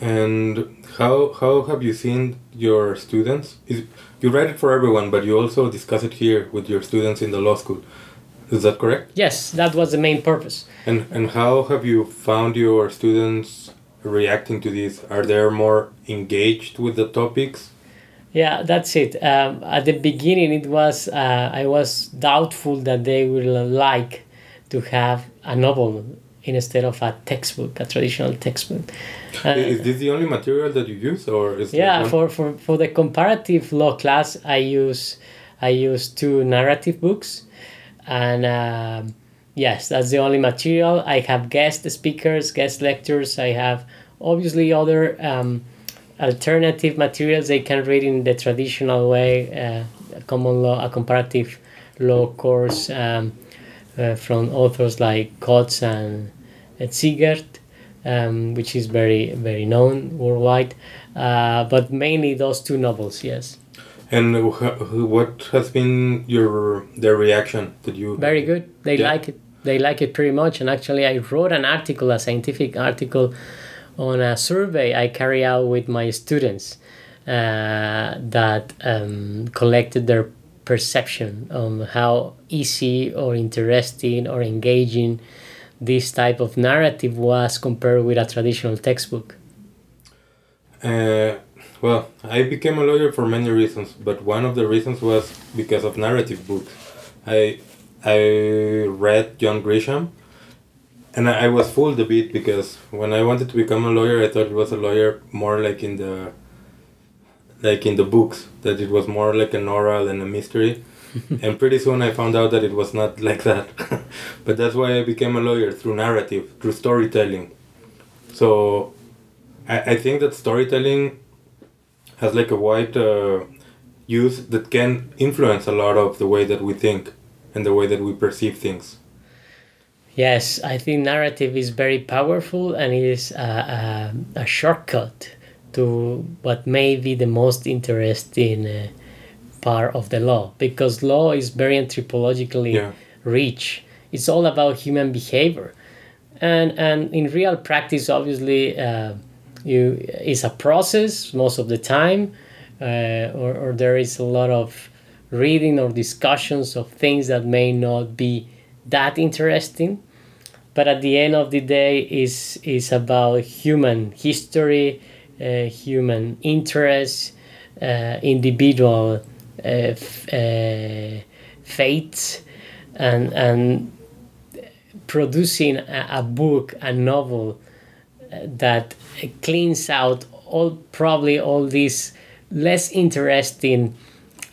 And 0.00 0.84
how 0.98 1.32
how 1.32 1.62
have 1.62 1.82
you 1.82 1.92
seen 1.92 2.36
your 2.54 2.96
students? 2.96 3.56
Is, 3.66 3.84
you 4.20 4.30
write 4.30 4.50
it 4.50 4.58
for 4.58 4.72
everyone, 4.72 5.10
but 5.10 5.24
you 5.24 5.38
also 5.38 5.70
discuss 5.70 6.02
it 6.02 6.14
here 6.14 6.48
with 6.52 6.68
your 6.68 6.82
students 6.82 7.22
in 7.22 7.30
the 7.30 7.40
law 7.40 7.54
school. 7.54 7.82
Is 8.50 8.62
that 8.62 8.78
correct? 8.78 9.10
Yes, 9.14 9.50
that 9.52 9.74
was 9.74 9.90
the 9.90 9.98
main 9.98 10.22
purpose. 10.22 10.66
And 10.86 11.06
and 11.10 11.30
how 11.30 11.64
have 11.64 11.84
you 11.84 12.04
found 12.04 12.56
your 12.56 12.90
students 12.90 13.65
reacting 14.06 14.60
to 14.62 14.70
this? 14.70 15.04
Are 15.10 15.24
they 15.24 15.48
more 15.50 15.90
engaged 16.08 16.78
with 16.78 16.96
the 16.96 17.08
topics? 17.08 17.70
Yeah, 18.32 18.62
that's 18.62 18.94
it. 18.96 19.16
Um, 19.22 19.62
at 19.64 19.84
the 19.84 19.92
beginning, 19.92 20.52
it 20.52 20.66
was 20.66 21.08
uh, 21.08 21.50
I 21.52 21.66
was 21.66 22.08
doubtful 22.08 22.76
that 22.82 23.04
they 23.04 23.26
will 23.26 23.66
like 23.66 24.24
to 24.68 24.80
have 24.80 25.26
a 25.42 25.56
novel 25.56 26.04
instead 26.44 26.84
of 26.84 27.00
a 27.02 27.16
textbook, 27.24 27.80
a 27.80 27.86
traditional 27.86 28.34
textbook. 28.34 28.92
Uh, 29.44 29.50
is 29.50 29.82
this 29.82 29.98
the 29.98 30.10
only 30.10 30.26
material 30.26 30.72
that 30.72 30.86
you 30.86 30.94
use, 30.94 31.28
or 31.28 31.58
is 31.58 31.72
yeah? 31.72 32.04
For, 32.04 32.28
for 32.28 32.52
for 32.58 32.76
the 32.76 32.88
comparative 32.88 33.72
law 33.72 33.96
class, 33.96 34.36
I 34.44 34.56
use 34.56 35.16
I 35.60 35.70
use 35.70 36.08
two 36.08 36.44
narrative 36.44 37.00
books 37.00 37.46
and 38.06 38.46
um, 38.46 39.14
yes 39.56 39.88
that's 39.88 40.10
the 40.10 40.18
only 40.18 40.38
material 40.38 41.02
i 41.06 41.18
have 41.18 41.48
guest 41.48 41.90
speakers 41.90 42.52
guest 42.52 42.82
lectures 42.82 43.38
i 43.38 43.48
have 43.48 43.84
obviously 44.20 44.72
other 44.72 45.16
um, 45.20 45.64
alternative 46.20 46.96
materials 46.96 47.48
they 47.48 47.60
can 47.60 47.82
read 47.84 48.04
in 48.04 48.22
the 48.22 48.34
traditional 48.34 49.08
way 49.10 49.32
uh, 49.52 50.16
a 50.16 50.20
common 50.22 50.62
law 50.62 50.84
a 50.84 50.90
comparative 50.90 51.58
law 51.98 52.26
course 52.34 52.90
um, 52.90 53.32
uh, 53.98 54.14
from 54.14 54.54
authors 54.54 55.00
like 55.00 55.40
Kotz 55.40 55.82
and 55.82 56.30
Zweigert, 56.78 57.46
um, 58.04 58.52
which 58.52 58.76
is 58.76 58.86
very 58.86 59.32
very 59.32 59.64
known 59.64 60.18
worldwide 60.18 60.74
uh, 61.14 61.64
but 61.64 61.90
mainly 61.90 62.34
those 62.34 62.60
two 62.60 62.76
novels 62.76 63.24
yes 63.24 63.56
and 64.10 64.52
what 64.52 65.48
has 65.52 65.70
been 65.70 66.24
your 66.28 66.86
their 66.96 67.16
reaction? 67.16 67.74
Did 67.82 67.96
you? 67.96 68.16
Very 68.16 68.42
good. 68.42 68.72
They 68.84 68.96
yeah. 68.96 69.10
like 69.10 69.28
it. 69.28 69.40
They 69.66 69.78
like 69.78 70.00
it 70.00 70.14
pretty 70.14 70.30
much. 70.32 70.60
And 70.60 70.70
actually, 70.70 71.04
I 71.06 71.18
wrote 71.18 71.52
an 71.52 71.64
article, 71.64 72.10
a 72.10 72.18
scientific 72.18 72.76
article, 72.76 73.34
on 73.98 74.20
a 74.20 74.36
survey 74.36 74.94
I 74.94 75.08
carry 75.08 75.44
out 75.44 75.66
with 75.68 75.88
my 75.88 76.10
students 76.10 76.78
uh, 77.26 78.14
that 78.18 78.72
um, 78.82 79.48
collected 79.48 80.06
their 80.06 80.30
perception 80.64 81.48
on 81.50 81.80
how 81.80 82.34
easy 82.48 83.14
or 83.14 83.34
interesting 83.34 84.28
or 84.28 84.42
engaging 84.42 85.20
this 85.80 86.12
type 86.12 86.40
of 86.40 86.56
narrative 86.56 87.16
was 87.16 87.58
compared 87.58 88.04
with 88.04 88.18
a 88.18 88.26
traditional 88.26 88.76
textbook. 88.76 89.36
Uh, 90.82 91.36
well, 91.80 92.10
I 92.22 92.42
became 92.44 92.78
a 92.78 92.84
lawyer 92.84 93.12
for 93.12 93.26
many 93.26 93.50
reasons, 93.50 93.92
but 93.92 94.22
one 94.22 94.44
of 94.44 94.54
the 94.54 94.66
reasons 94.66 95.00
was 95.02 95.38
because 95.54 95.84
of 95.84 95.96
narrative 95.96 96.46
books. 96.46 96.72
I 97.26 97.60
I 98.04 98.86
read 98.86 99.38
John 99.38 99.62
Grisham, 99.62 100.10
and 101.14 101.28
I, 101.28 101.44
I 101.44 101.48
was 101.48 101.70
fooled 101.70 101.98
a 101.98 102.04
bit 102.04 102.32
because 102.32 102.76
when 102.90 103.12
I 103.12 103.22
wanted 103.22 103.48
to 103.50 103.56
become 103.56 103.84
a 103.84 103.90
lawyer, 103.90 104.22
I 104.22 104.28
thought 104.28 104.46
it 104.46 104.52
was 104.52 104.72
a 104.72 104.76
lawyer 104.76 105.22
more 105.32 105.60
like 105.60 105.82
in 105.82 105.96
the 105.96 106.32
like 107.62 107.86
in 107.86 107.96
the 107.96 108.04
books 108.04 108.48
that 108.62 108.80
it 108.80 108.90
was 108.90 109.08
more 109.08 109.34
like 109.34 109.54
an 109.54 109.66
oral 109.66 110.08
and 110.08 110.20
a 110.22 110.26
mystery. 110.26 110.84
and 111.42 111.58
pretty 111.58 111.78
soon 111.78 112.02
I 112.02 112.12
found 112.12 112.36
out 112.36 112.50
that 112.50 112.62
it 112.62 112.72
was 112.72 112.92
not 112.92 113.20
like 113.20 113.42
that. 113.44 113.68
but 114.44 114.56
that's 114.56 114.74
why 114.74 114.98
I 114.98 115.04
became 115.04 115.36
a 115.36 115.40
lawyer 115.40 115.72
through 115.72 115.96
narrative, 115.96 116.52
through 116.60 116.72
storytelling. 116.72 117.52
So 118.32 118.92
I, 119.68 119.80
I 119.92 119.96
think 119.96 120.20
that 120.20 120.34
storytelling 120.34 121.18
has 122.18 122.34
like 122.34 122.50
a 122.50 122.56
wide 122.56 122.96
uh, 122.96 123.44
use 124.06 124.46
that 124.46 124.70
can 124.70 125.12
influence 125.18 125.66
a 125.66 125.72
lot 125.72 125.96
of 125.96 126.18
the 126.18 126.26
way 126.26 126.44
that 126.44 126.62
we 126.62 126.74
think 126.74 127.12
and 127.56 127.64
the 127.64 127.72
way 127.72 127.86
that 127.86 128.00
we 128.00 128.12
perceive 128.12 128.58
things. 128.58 128.98
Yes, 130.14 130.62
I 130.62 130.78
think 130.78 131.04
narrative 131.04 131.56
is 131.56 131.70
very 131.70 131.98
powerful 131.98 132.74
and 132.74 132.92
it 132.92 133.02
is 133.02 133.32
a, 133.32 134.12
a, 134.36 134.40
a 134.42 134.46
shortcut 134.46 135.34
to 135.72 136.24
what 136.42 136.66
may 136.66 136.96
be 136.96 137.14
the 137.14 137.26
most 137.26 137.66
interesting 137.66 138.66
uh, 138.66 138.88
part 139.62 139.94
of 139.94 140.08
the 140.10 140.20
law 140.20 140.52
because 140.58 141.02
law 141.02 141.32
is 141.32 141.48
very 141.50 141.76
anthropologically 141.76 142.74
Yeah. 142.74 142.92
rich. 143.24 143.82
It's 144.12 144.28
all 144.28 144.46
about 144.46 144.76
human 144.86 145.12
behavior, 145.12 145.74
and 146.40 146.68
and 146.78 147.12
in 147.12 147.24
real 147.32 147.56
practice, 147.56 148.08
obviously, 148.08 148.78
uh, 148.78 149.14
you 149.64 149.98
it's 150.30 150.44
a 150.44 150.50
process 150.50 151.34
most 151.34 151.58
of 151.58 151.66
the 151.68 151.76
time, 151.78 152.32
uh, 152.80 153.40
or 153.42 153.50
or 153.62 153.72
there 153.72 153.96
is 153.98 154.18
a 154.20 154.24
lot 154.38 154.50
of 154.50 154.88
reading 155.38 155.78
or 155.78 155.90
discussions 155.90 156.76
of 156.76 156.90
things 156.90 157.28
that 157.28 157.44
may 157.44 157.72
not 157.72 158.16
be 158.16 158.48
that 158.86 159.18
interesting. 159.18 160.02
But 160.74 160.88
at 160.88 161.00
the 161.00 161.18
end 161.18 161.34
of 161.34 161.50
the 161.50 161.60
day 161.60 162.00
is 162.00 162.58
is 162.62 162.92
about 162.92 163.40
human 163.40 164.12
history 164.12 165.00
uh, 165.40 165.64
human 165.64 166.38
interests 166.42 167.32
uh, 167.80 168.18
individual 168.22 169.22
uh, 169.64 169.68
f- 169.68 170.28
uh, 170.32 171.20
and 172.94 173.32
and 173.32 173.92
producing 175.06 175.76
a, 175.76 176.06
a 176.10 176.22
book 176.22 176.74
a 176.80 176.92
novel 176.92 177.58
uh, 178.32 178.38
that 178.44 178.94
cleans 179.42 179.90
out 179.90 180.24
all 180.46 180.76
probably 180.92 181.38
all 181.38 181.66
these 181.66 182.12
less 182.50 182.90
interesting 182.92 183.94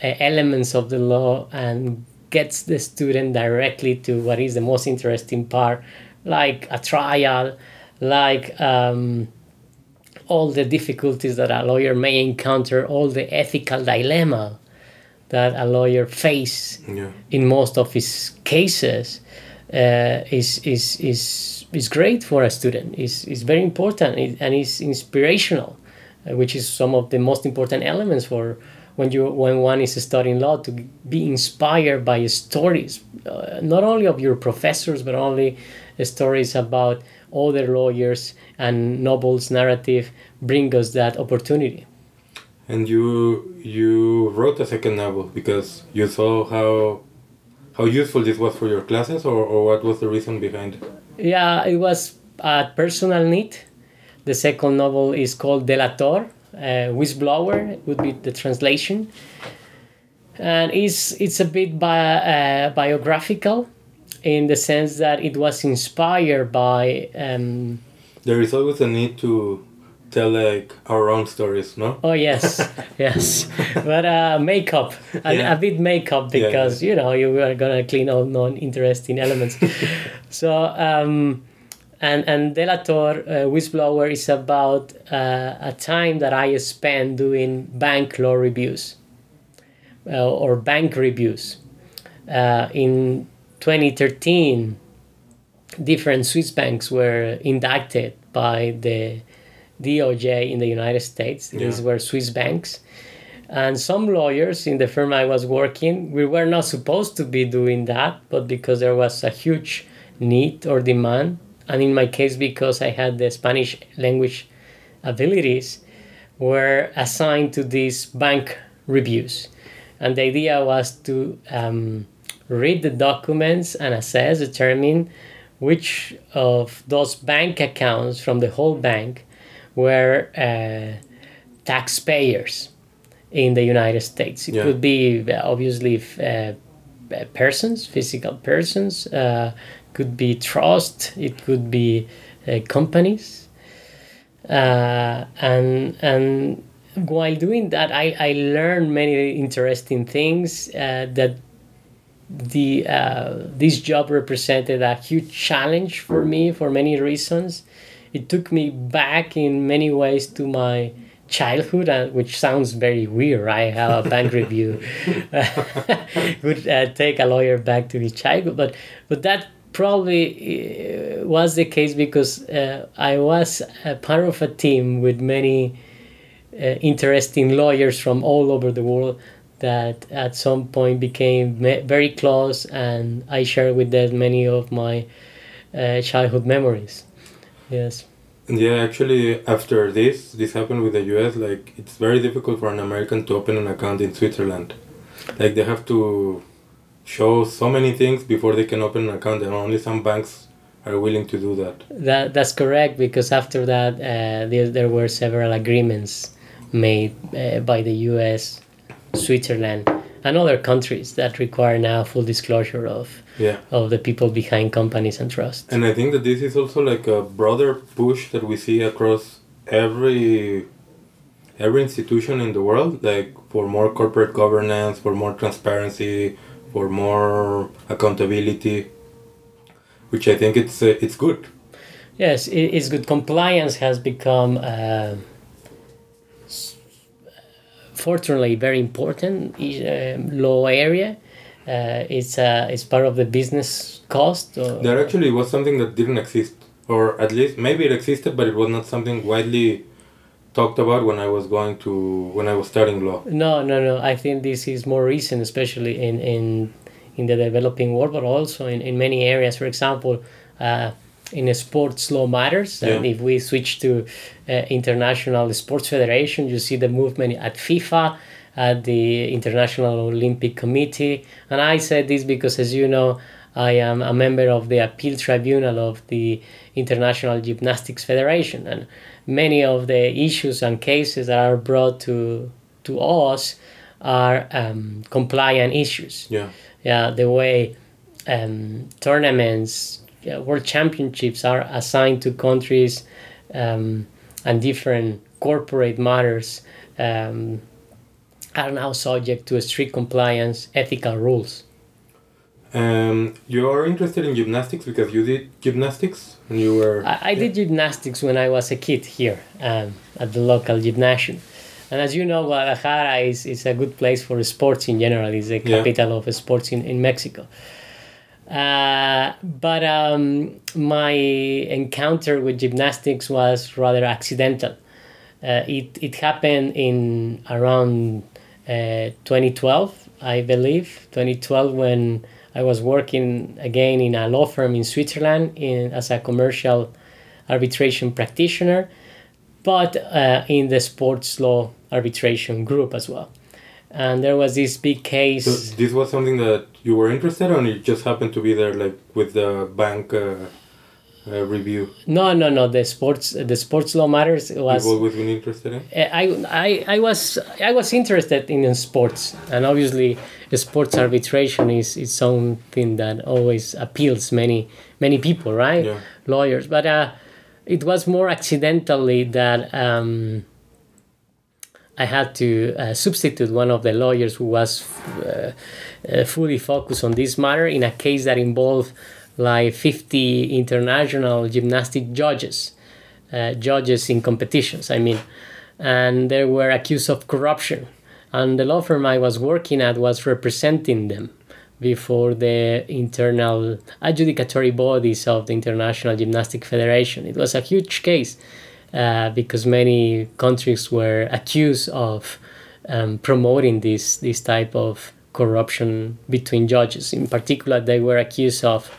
elements 0.03 0.75
of 0.75 0.89
the 0.89 0.99
law 0.99 1.47
and 1.51 2.05
gets 2.29 2.63
the 2.63 2.79
student 2.79 3.33
directly 3.33 3.95
to 3.95 4.21
what 4.21 4.39
is 4.39 4.53
the 4.55 4.61
most 4.61 4.87
interesting 4.87 5.45
part, 5.45 5.83
like 6.25 6.67
a 6.71 6.79
trial, 6.79 7.55
like 8.01 8.59
um, 8.59 9.27
all 10.27 10.51
the 10.51 10.65
difficulties 10.65 11.35
that 11.35 11.51
a 11.51 11.63
lawyer 11.63 11.93
may 11.93 12.19
encounter, 12.19 12.85
all 12.87 13.07
the 13.09 13.31
ethical 13.33 13.83
dilemma 13.83 14.59
that 15.29 15.53
a 15.55 15.65
lawyer 15.65 16.05
face 16.05 16.79
Yeah. 16.87 17.11
in 17.31 17.47
most 17.47 17.77
of 17.77 17.93
his 17.93 18.31
cases 18.43 19.21
uh, 19.73 20.21
is, 20.29 20.59
is, 20.63 20.99
is, 20.99 21.65
is 21.71 21.89
great 21.89 22.23
for 22.23 22.43
a 22.43 22.49
student. 22.49 22.95
is 22.97 23.25
is 23.25 23.41
very 23.43 23.63
important 23.63 24.39
and 24.41 24.53
is 24.53 24.81
inspirational, 24.81 25.75
uh, 26.29 26.35
which 26.35 26.55
is 26.55 26.69
some 26.69 26.93
of 26.93 27.09
the 27.09 27.17
most 27.19 27.45
important 27.45 27.83
elements 27.83 28.25
for 28.25 28.57
when 28.95 29.11
you 29.11 29.25
when 29.25 29.59
one 29.59 29.81
is 29.81 30.01
studying 30.01 30.39
law 30.39 30.57
to 30.57 30.71
be 31.07 31.25
inspired 31.25 32.05
by 32.05 32.25
stories, 32.27 33.03
uh, 33.25 33.59
not 33.61 33.83
only 33.83 34.05
of 34.05 34.19
your 34.19 34.35
professors 34.35 35.01
but 35.03 35.15
only 35.15 35.57
stories 36.03 36.55
about 36.55 37.01
other 37.33 37.67
lawyers 37.67 38.33
and 38.57 39.03
novels 39.03 39.49
narrative 39.49 40.11
bring 40.41 40.73
us 40.75 40.93
that 40.93 41.17
opportunity. 41.17 41.85
And 42.67 42.87
you 42.87 43.55
you 43.63 44.29
wrote 44.29 44.59
a 44.59 44.65
second 44.65 44.95
novel 44.95 45.23
because 45.23 45.83
you 45.93 46.07
saw 46.07 46.45
how 46.45 47.01
how 47.77 47.85
useful 47.85 48.23
this 48.23 48.37
was 48.37 48.55
for 48.55 48.67
your 48.67 48.81
classes, 48.81 49.25
or, 49.25 49.43
or 49.43 49.65
what 49.65 49.83
was 49.83 49.99
the 49.99 50.07
reason 50.07 50.39
behind 50.39 50.75
it? 50.75 50.83
Yeah, 51.17 51.65
it 51.65 51.77
was 51.77 52.15
a 52.39 52.69
personal 52.75 53.27
need. 53.27 53.57
The 54.25 54.33
second 54.33 54.77
novel 54.77 55.13
is 55.13 55.35
called 55.35 55.67
Delator, 55.67 56.29
uh, 56.55 56.91
Whistleblower 56.93 57.77
would 57.85 57.97
be 58.01 58.11
the 58.11 58.31
translation, 58.31 59.07
and 60.37 60.71
it's 60.71 61.11
it's 61.19 61.39
a 61.39 61.45
bit 61.45 61.77
bi- 61.79 62.17
uh, 62.17 62.69
biographical, 62.71 63.67
in 64.23 64.47
the 64.47 64.55
sense 64.55 64.97
that 64.97 65.23
it 65.23 65.37
was 65.37 65.63
inspired 65.63 66.51
by. 66.51 67.09
Um, 67.15 67.79
There 68.25 68.41
is 68.41 68.53
always 68.53 68.79
a 68.81 68.87
need 68.87 69.17
to 69.17 69.59
tell 70.11 70.29
like 70.31 70.71
our 70.87 71.09
own 71.09 71.25
stories, 71.27 71.75
no? 71.77 71.97
oh 72.03 72.13
yes, 72.13 72.61
yes, 72.97 73.47
but 73.83 74.05
uh, 74.05 74.37
makeup, 74.39 74.93
a, 75.25 75.33
Yeah. 75.33 75.53
a 75.53 75.57
bit 75.57 75.79
makeup 75.79 76.33
Yeah, 76.33 76.39
yeah. 76.41 76.47
because 76.47 76.81
you 76.83 76.95
know 76.95 77.11
you 77.13 77.41
are 77.41 77.55
gonna 77.55 77.83
clean 77.83 78.09
all 78.09 78.25
non-interesting 78.25 79.19
elements. 79.19 79.57
so. 80.29 80.49
Um, 80.77 81.41
and 82.03 82.27
and 82.27 82.55
Delator 82.55 83.13
uh, 83.25 83.31
Whistleblower 83.53 84.11
is 84.11 84.27
about 84.29 84.93
uh, 85.11 85.55
a 85.71 85.73
time 85.93 86.19
that 86.19 86.33
I 86.33 86.57
spent 86.57 87.15
doing 87.15 87.63
bank 87.73 88.19
law 88.19 88.33
reviews 88.33 88.97
uh, 90.05 90.29
or 90.43 90.55
bank 90.57 90.95
reviews. 90.97 91.57
Uh, 92.29 92.67
in 92.73 93.27
2013, 93.61 94.77
different 95.81 96.25
Swiss 96.25 96.51
banks 96.51 96.91
were 96.91 97.37
indicted 97.41 98.13
by 98.33 98.75
the 98.81 99.21
DOJ 99.81 100.51
in 100.51 100.59
the 100.59 100.67
United 100.67 101.01
States. 101.01 101.49
These 101.49 101.79
Yeah. 101.79 101.85
were 101.85 101.99
Swiss 101.99 102.29
banks. 102.29 102.79
And 103.49 103.79
some 103.79 104.07
lawyers 104.07 104.65
in 104.67 104.77
the 104.77 104.87
firm 104.87 105.13
I 105.13 105.25
was 105.25 105.45
working, 105.45 106.11
we 106.11 106.25
were 106.25 106.45
not 106.45 106.65
supposed 106.65 107.15
to 107.17 107.23
be 107.23 107.45
doing 107.45 107.85
that, 107.85 108.13
but 108.29 108.47
because 108.47 108.79
there 108.79 108.95
was 108.95 109.23
a 109.23 109.29
huge 109.29 109.85
need 110.19 110.65
or 110.65 110.79
demand, 110.81 111.37
and 111.73 111.81
in 111.81 111.91
my 111.95 112.05
case, 112.05 112.37
because 112.37 112.83
I 112.83 112.91
had 112.91 113.17
the 113.17 113.31
Spanish 113.31 113.79
language 113.97 114.47
abilities, 115.03 115.79
were 116.37 116.91
assigned 116.95 117.51
to 117.53 117.63
these 117.63 118.05
bank 118.05 118.59
reviews. 118.85 119.47
And 119.99 120.15
the 120.15 120.21
idea 120.21 120.63
was 120.63 120.91
to 121.07 121.39
um, 121.49 122.05
read 122.47 122.83
the 122.83 122.91
documents 122.91 123.73
and 123.73 123.91
assess, 123.95 124.37
determine 124.37 125.09
which 125.57 126.15
of 126.35 126.83
those 126.87 127.15
bank 127.15 127.59
accounts 127.59 128.21
from 128.21 128.39
the 128.39 128.51
whole 128.51 128.75
bank 128.75 129.25
were 129.75 130.29
uh, 130.37 131.01
taxpayers 131.65 132.69
in 133.31 133.55
the 133.55 133.63
United 133.63 134.01
States. 134.01 134.47
It 134.47 134.55
Yeah. 134.55 134.63
could 134.63 134.79
be 134.79 135.25
obviously 135.33 136.03
uh, 136.21 136.53
persons, 137.33 137.87
physical 137.87 138.35
persons, 138.35 139.07
uh, 139.07 139.53
could 139.93 140.17
be 140.17 140.35
trust, 140.35 141.13
it 141.17 141.43
could 141.43 141.69
be 141.69 142.07
uh, 142.47 142.59
companies. 142.67 143.47
Uh, 144.47 145.25
and 145.39 145.97
and 146.01 146.63
while 146.95 147.35
doing 147.35 147.69
that, 147.69 147.91
I, 147.91 148.15
I 148.19 148.33
learned 148.33 148.93
many 148.93 149.31
interesting 149.31 150.05
things 150.05 150.69
uh, 150.75 151.07
that 151.13 151.37
the 152.29 152.87
uh, 152.87 153.33
this 153.45 153.79
job 153.79 154.09
represented 154.09 154.81
a 154.81 154.95
huge 154.95 155.31
challenge 155.31 155.99
for 155.99 156.25
me 156.25 156.51
for 156.51 156.69
many 156.69 156.99
reasons. 156.99 157.63
It 158.11 158.29
took 158.29 158.51
me 158.51 158.69
back 158.69 159.35
in 159.35 159.65
many 159.65 159.91
ways 159.91 160.27
to 160.27 160.47
my 160.47 160.91
childhood, 161.27 161.89
uh, 161.89 162.07
which 162.07 162.37
sounds 162.37 162.73
very 162.73 163.07
weird, 163.07 163.41
right? 163.41 163.73
How 163.73 163.99
a 163.99 164.03
bank 164.03 164.33
review 164.41 164.81
would 166.43 166.67
uh, 166.67 166.93
take 166.93 167.19
a 167.19 167.25
lawyer 167.25 167.57
back 167.57 167.89
to 167.89 167.99
his 167.99 168.11
childhood, 168.11 168.57
but 168.57 168.75
but 169.07 169.23
that 169.23 169.47
probably 169.73 171.19
uh, 171.19 171.25
was 171.25 171.55
the 171.55 171.65
case 171.65 171.93
because 171.93 172.47
uh, 172.49 172.87
I 172.97 173.17
was 173.17 173.61
a 173.83 173.95
part 173.95 174.23
of 174.23 174.41
a 174.41 174.47
team 174.47 175.01
with 175.01 175.19
many 175.19 175.75
uh, 176.53 176.77
interesting 176.81 177.57
lawyers 177.57 177.99
from 177.99 178.23
all 178.23 178.51
over 178.51 178.71
the 178.71 178.83
world 178.83 179.19
that 179.59 180.05
at 180.11 180.35
some 180.35 180.67
point 180.67 180.99
became 180.99 181.55
very 181.55 182.09
close 182.09 182.65
and 182.65 183.23
I 183.29 183.43
share 183.43 183.73
with 183.73 183.91
them 183.91 184.17
many 184.19 184.47
of 184.47 184.71
my 184.71 185.05
uh, 185.73 186.01
childhood 186.01 186.45
memories. 186.45 187.05
Yes. 187.69 188.05
Yeah, 188.47 188.75
actually, 188.83 189.45
after 189.47 189.89
this, 189.91 190.33
this 190.33 190.51
happened 190.51 190.83
with 190.83 190.93
the 190.93 191.03
US. 191.15 191.37
Like, 191.37 191.73
it's 191.77 191.95
very 191.97 192.19
difficult 192.19 192.59
for 192.59 192.69
an 192.69 192.79
American 192.79 193.25
to 193.27 193.35
open 193.35 193.55
an 193.57 193.67
account 193.67 194.01
in 194.01 194.13
Switzerland. 194.13 194.73
Like, 195.39 195.55
they 195.55 195.63
have 195.63 195.85
to 195.85 196.43
show 197.05 197.43
so 197.43 197.69
many 197.69 197.91
things 197.93 198.23
before 198.23 198.55
they 198.55 198.65
can 198.65 198.81
open 198.81 199.09
an 199.09 199.15
account, 199.15 199.43
and 199.43 199.53
only 199.53 199.77
some 199.77 200.01
banks 200.03 200.47
are 200.85 200.99
willing 200.99 201.25
to 201.27 201.37
do 201.37 201.55
that. 201.55 201.83
That 201.89 202.33
that's 202.33 202.51
correct 202.51 202.97
because 202.97 203.31
after 203.31 203.65
that 203.65 203.93
uh, 203.95 204.47
there, 204.49 204.69
there 204.69 204.89
were 204.89 205.07
several 205.07 205.51
agreements 205.53 206.35
made 206.71 207.13
uh, 207.35 207.59
by 207.59 207.81
the 207.81 207.93
U.S., 208.11 208.61
Switzerland, 209.15 209.89
and 210.23 210.37
other 210.37 210.57
countries 210.57 211.15
that 211.15 211.39
require 211.39 211.77
now 211.77 212.03
full 212.03 212.23
disclosure 212.23 212.87
of 212.87 213.07
Yeah. 213.39 213.57
of 213.71 213.89
the 213.89 213.97
people 213.97 214.29
behind 214.29 214.71
companies 214.71 215.19
and 215.21 215.29
trusts. 215.31 215.65
And 215.73 215.83
I 215.85 215.93
think 215.93 216.11
that 216.13 216.23
this 216.23 216.41
is 216.41 216.55
also 216.55 216.81
like 216.81 217.07
a 217.07 217.21
broader 217.21 217.73
push 217.95 218.29
that 218.31 218.43
we 218.43 218.57
see 218.57 218.81
across 218.81 219.39
every 219.67 220.65
every 221.59 221.81
institution 221.83 222.41
in 222.41 222.53
the 222.53 222.61
world, 222.61 223.03
like 223.03 223.33
for 223.49 223.67
more 223.67 223.89
corporate 223.93 224.33
governance, 224.33 224.99
for 224.99 225.13
more 225.15 225.33
transparency, 225.33 226.37
for 226.73 226.89
more 226.89 227.69
accountability, 227.87 228.87
which 230.09 230.27
I 230.27 230.35
think 230.35 230.57
it's 230.57 230.81
uh, 230.81 230.97
it's 231.05 231.15
good. 231.15 231.47
Yes, 232.17 232.47
it's 232.47 232.89
good. 232.89 233.07
Compliance 233.07 233.75
has 233.77 233.99
become 233.99 234.57
uh, 234.57 235.15
fortunately 237.93 238.55
very 238.55 238.79
important 238.79 239.55
uh, 239.55 240.17
law 240.35 240.65
area. 240.65 241.17
Uh, 241.67 242.03
it's 242.09 242.37
uh, 242.37 242.67
it's 242.69 242.83
part 242.83 243.05
of 243.05 243.15
the 243.15 243.25
business 243.25 244.01
cost. 244.09 244.57
Or, 244.57 244.81
There 244.81 244.99
actually 245.03 245.31
was 245.31 245.49
something 245.49 245.77
that 245.77 245.95
didn't 245.95 246.17
exist, 246.17 246.55
or 246.87 247.19
at 247.21 247.31
least 247.31 247.57
maybe 247.57 247.85
it 247.85 247.91
existed, 247.91 248.35
but 248.35 248.47
it 248.47 248.55
was 248.55 248.69
not 248.69 248.85
something 248.85 249.25
widely 249.25 249.85
talked 250.53 250.79
about 250.79 251.05
when 251.05 251.19
I 251.19 251.27
was 251.27 251.47
going 251.47 251.77
to 251.79 251.91
when 252.37 252.47
I 252.47 252.53
was 252.55 252.67
studying 252.67 253.05
law. 253.05 253.23
No, 253.25 253.63
no, 253.63 253.83
no. 253.83 253.97
I 254.11 254.15
think 254.15 254.43
this 254.43 254.67
is 254.67 254.85
more 254.85 255.03
recent, 255.05 255.41
especially 255.41 256.01
in 256.07 256.19
in 256.19 256.73
in 257.17 257.25
the 257.27 257.35
developing 257.35 257.93
world, 257.93 258.13
but 258.13 258.23
also 258.23 258.67
in, 258.67 258.81
in 258.81 258.97
many 258.97 259.23
areas. 259.23 259.57
For 259.57 259.65
example, 259.65 260.23
uh, 260.59 260.91
in 261.31 261.53
sports 261.53 262.11
law 262.11 262.27
matters, 262.27 262.81
and 262.83 263.03
Yeah. 263.05 263.11
if 263.13 263.21
we 263.21 263.39
switch 263.39 263.79
to 263.79 264.05
uh, 264.49 264.53
international 264.69 265.53
sports 265.53 265.89
federation, 265.89 266.47
you 266.47 266.59
see 266.59 266.75
the 266.77 266.89
movement 266.89 267.33
at 267.47 267.55
FIFA, 267.55 268.17
at 268.55 268.83
the 268.83 269.33
International 269.33 269.99
Olympic 270.13 270.55
Committee, 270.55 271.25
and 271.49 271.59
I 271.61 271.77
said 271.79 272.07
this 272.07 272.23
because, 272.23 272.59
as 272.59 272.73
you 272.73 272.87
know. 272.87 273.19
I 273.55 273.73
am 273.73 274.01
a 274.01 274.13
member 274.13 274.49
of 274.49 274.67
the 274.67 274.79
appeal 274.79 275.15
tribunal 275.15 275.77
of 275.77 276.01
the 276.07 276.41
International 276.75 277.39
Gymnastics 277.39 278.03
Federation, 278.03 278.65
and 278.65 278.87
many 279.25 279.63
of 279.63 279.87
the 279.87 280.25
issues 280.25 280.61
and 280.61 280.81
cases 280.81 281.27
that 281.27 281.39
are 281.39 281.57
brought 281.57 281.99
to 282.01 282.51
to 282.83 282.99
us 282.99 283.55
are 284.01 284.47
um, 284.51 285.03
compliant 285.09 285.73
issues. 285.73 286.27
Yeah. 286.29 286.49
Yeah, 286.83 287.11
the 287.11 287.29
way 287.29 287.77
um, 288.27 288.89
tournaments, 288.99 290.01
yeah, 290.21 290.39
world 290.39 290.65
championships 290.65 291.45
are 291.45 291.61
assigned 291.69 292.21
to 292.23 292.31
countries 292.33 293.05
um, 293.53 294.07
and 294.43 294.61
different 294.61 295.21
corporate 295.39 295.97
matters 295.97 296.61
um, 296.99 297.61
are 298.55 298.71
now 298.71 298.91
subject 298.91 299.45
to 299.47 299.61
strict 299.61 299.93
compliance 299.93 300.67
ethical 300.75 301.17
rules. 301.17 301.63
Um, 302.73 303.35
you 303.47 303.69
are 303.69 303.85
interested 303.85 304.25
in 304.25 304.35
gymnastics 304.35 304.85
because 304.85 305.13
you 305.13 305.23
did 305.23 305.61
gymnastics 305.61 306.37
and 306.49 306.59
you 306.59 306.75
were. 306.75 307.03
I, 307.05 307.19
I 307.31 307.35
did 307.35 307.53
gymnastics 307.53 308.23
when 308.23 308.35
I 308.37 308.49
was 308.49 308.71
a 308.71 308.75
kid 308.75 309.05
here 309.05 309.39
um, 309.61 309.93
at 310.19 310.33
the 310.33 310.39
local 310.39 310.79
gymnasium. 310.81 311.39
And 311.91 312.01
as 312.01 312.15
you 312.15 312.25
know, 312.25 312.43
Guadalajara 312.45 313.17
is, 313.17 313.45
is 313.45 313.67
a 313.67 313.73
good 313.75 313.95
place 313.97 314.23
for 314.23 314.41
sports 314.43 314.87
in 314.87 314.99
general. 314.99 315.31
It's 315.31 315.49
the 315.49 315.59
Yeah. 315.59 315.77
capital 315.83 316.17
of 316.17 316.33
sports 316.33 316.71
in, 316.71 316.83
in 316.85 317.01
Mexico. 317.01 317.45
Uh, 318.49 319.33
but 319.43 319.83
um, 319.83 320.59
my 320.75 321.11
encounter 321.11 322.41
with 322.41 322.59
gymnastics 322.59 323.29
was 323.29 323.77
rather 323.77 324.03
accidental. 324.03 324.75
Uh, 325.43 325.63
it, 325.67 325.97
it 326.01 326.15
happened 326.15 326.73
in 326.75 327.43
around 327.49 328.23
uh, 328.67 329.11
2012, 329.25 330.09
I 330.21 330.41
believe. 330.41 331.07
2012, 331.11 331.73
when 331.73 332.25
I 332.55 332.61
was 332.63 332.81
working 332.81 333.57
again 333.59 333.99
in 333.99 334.15
a 334.15 334.27
law 334.27 334.45
firm 334.45 334.75
in 334.75 334.83
Switzerland 334.83 335.53
in, 335.55 335.91
as 335.91 336.11
a 336.11 336.19
commercial 336.19 336.93
arbitration 337.49 338.11
practitioner, 338.11 338.89
but 339.63 339.95
uh, 339.95 340.45
in 340.47 340.67
the 340.67 340.79
sports 340.79 341.39
law 341.39 341.71
arbitration 341.91 342.65
group 342.65 342.93
as 342.93 343.09
well. 343.09 343.29
And 343.89 344.23
there 344.23 344.35
was 344.35 344.55
this 344.55 344.77
big 344.77 345.03
case. 345.03 345.45
So 345.45 345.75
this 345.75 345.93
was 345.93 346.09
something 346.09 346.37
that 346.37 346.67
you 346.83 346.95
were 346.95 347.11
interested 347.11 347.45
in, 347.45 347.51
or 347.51 347.61
you 347.61 347.79
just 347.79 348.03
happened 348.03 348.33
to 348.33 348.41
be 348.41 348.53
there, 348.53 348.73
like 348.73 348.97
with 349.13 349.33
the 349.33 349.69
bank 349.75 350.13
uh, 350.13 350.35
uh, 351.27 351.45
review. 351.45 351.89
No, 352.05 352.33
no, 352.33 352.49
no. 352.49 352.67
The 352.67 352.83
sports, 352.85 353.31
the 353.31 353.55
sports 353.55 353.95
law 353.95 354.07
matters 354.07 354.51
was. 354.51 354.85
You've 354.85 354.95
always 354.95 355.15
been 355.15 355.29
interested 355.29 355.73
in. 355.73 355.81
I, 355.95 356.45
I, 356.49 356.95
I 356.95 356.99
was 356.99 357.37
I 357.61 357.71
was 357.71 357.93
interested 357.93 358.49
in 358.49 358.75
sports, 358.75 359.35
and 359.51 359.65
obviously, 359.65 360.17
sports 360.53 360.97
arbitration 360.97 361.69
is, 361.69 361.97
is 361.97 362.13
something 362.13 362.97
that 362.97 363.21
always 363.25 363.73
appeals 363.75 364.31
many 364.31 364.67
many 364.99 365.17
people, 365.17 365.53
right? 365.53 365.85
Yeah. 365.85 365.99
Lawyers, 366.27 366.67
but 366.67 366.85
uh, 366.85 367.11
it 367.65 367.83
was 367.83 368.07
more 368.07 368.29
accidentally 368.29 369.23
that 369.23 369.73
um, 369.73 370.45
I 371.97 372.05
had 372.05 372.33
to 372.35 372.75
uh, 372.77 372.93
substitute 372.93 373.51
one 373.51 373.69
of 373.69 373.83
the 373.83 373.93
lawyers 373.93 374.35
who 374.35 374.45
was 374.45 374.83
uh, 375.19 375.51
uh, 376.09 376.23
fully 376.25 376.57
focused 376.57 377.03
on 377.03 377.11
this 377.11 377.37
matter 377.37 377.67
in 377.67 377.83
a 377.83 377.91
case 377.91 378.25
that 378.25 378.37
involved 378.37 378.93
like 379.37 379.73
50 379.73 380.55
international 380.55 381.49
gymnastic 381.49 382.11
judges, 382.13 382.73
uh, 383.31 383.53
judges 383.53 384.09
in 384.09 384.21
competitions, 384.21 384.91
I 384.91 384.99
mean, 384.99 385.19
and 385.79 386.29
they 386.29 386.45
were 386.45 386.69
accused 386.69 387.09
of 387.09 387.27
corruption. 387.27 387.87
And 388.31 388.59
the 388.59 388.65
law 388.65 388.81
firm 388.81 389.05
I 389.05 389.17
was 389.17 389.37
working 389.37 389.81
at 389.81 389.97
was 389.97 390.25
representing 390.25 391.07
them 391.07 391.31
before 391.79 392.33
the 392.33 392.85
internal 392.91 393.77
adjudicatory 394.01 394.75
bodies 394.75 395.27
of 395.27 395.47
the 395.47 395.53
International 395.53 396.15
Gymnastic 396.15 396.65
Federation. 396.65 397.27
It 397.27 397.35
was 397.35 397.53
a 397.53 397.61
huge 397.61 398.01
case 398.01 398.37
uh, 398.93 399.29
because 399.31 399.65
many 399.65 400.29
countries 400.37 400.91
were 400.91 401.27
accused 401.31 401.89
of 401.89 402.39
um, 402.87 403.17
promoting 403.19 403.81
this 403.81 404.17
this 404.17 404.41
type 404.41 404.75
of 404.75 405.13
corruption 405.33 406.17
between 406.29 406.67
judges. 406.67 407.13
In 407.13 407.27
particular, 407.27 407.79
they 407.79 407.99
were 407.99 408.17
accused 408.17 408.63
of 408.63 408.91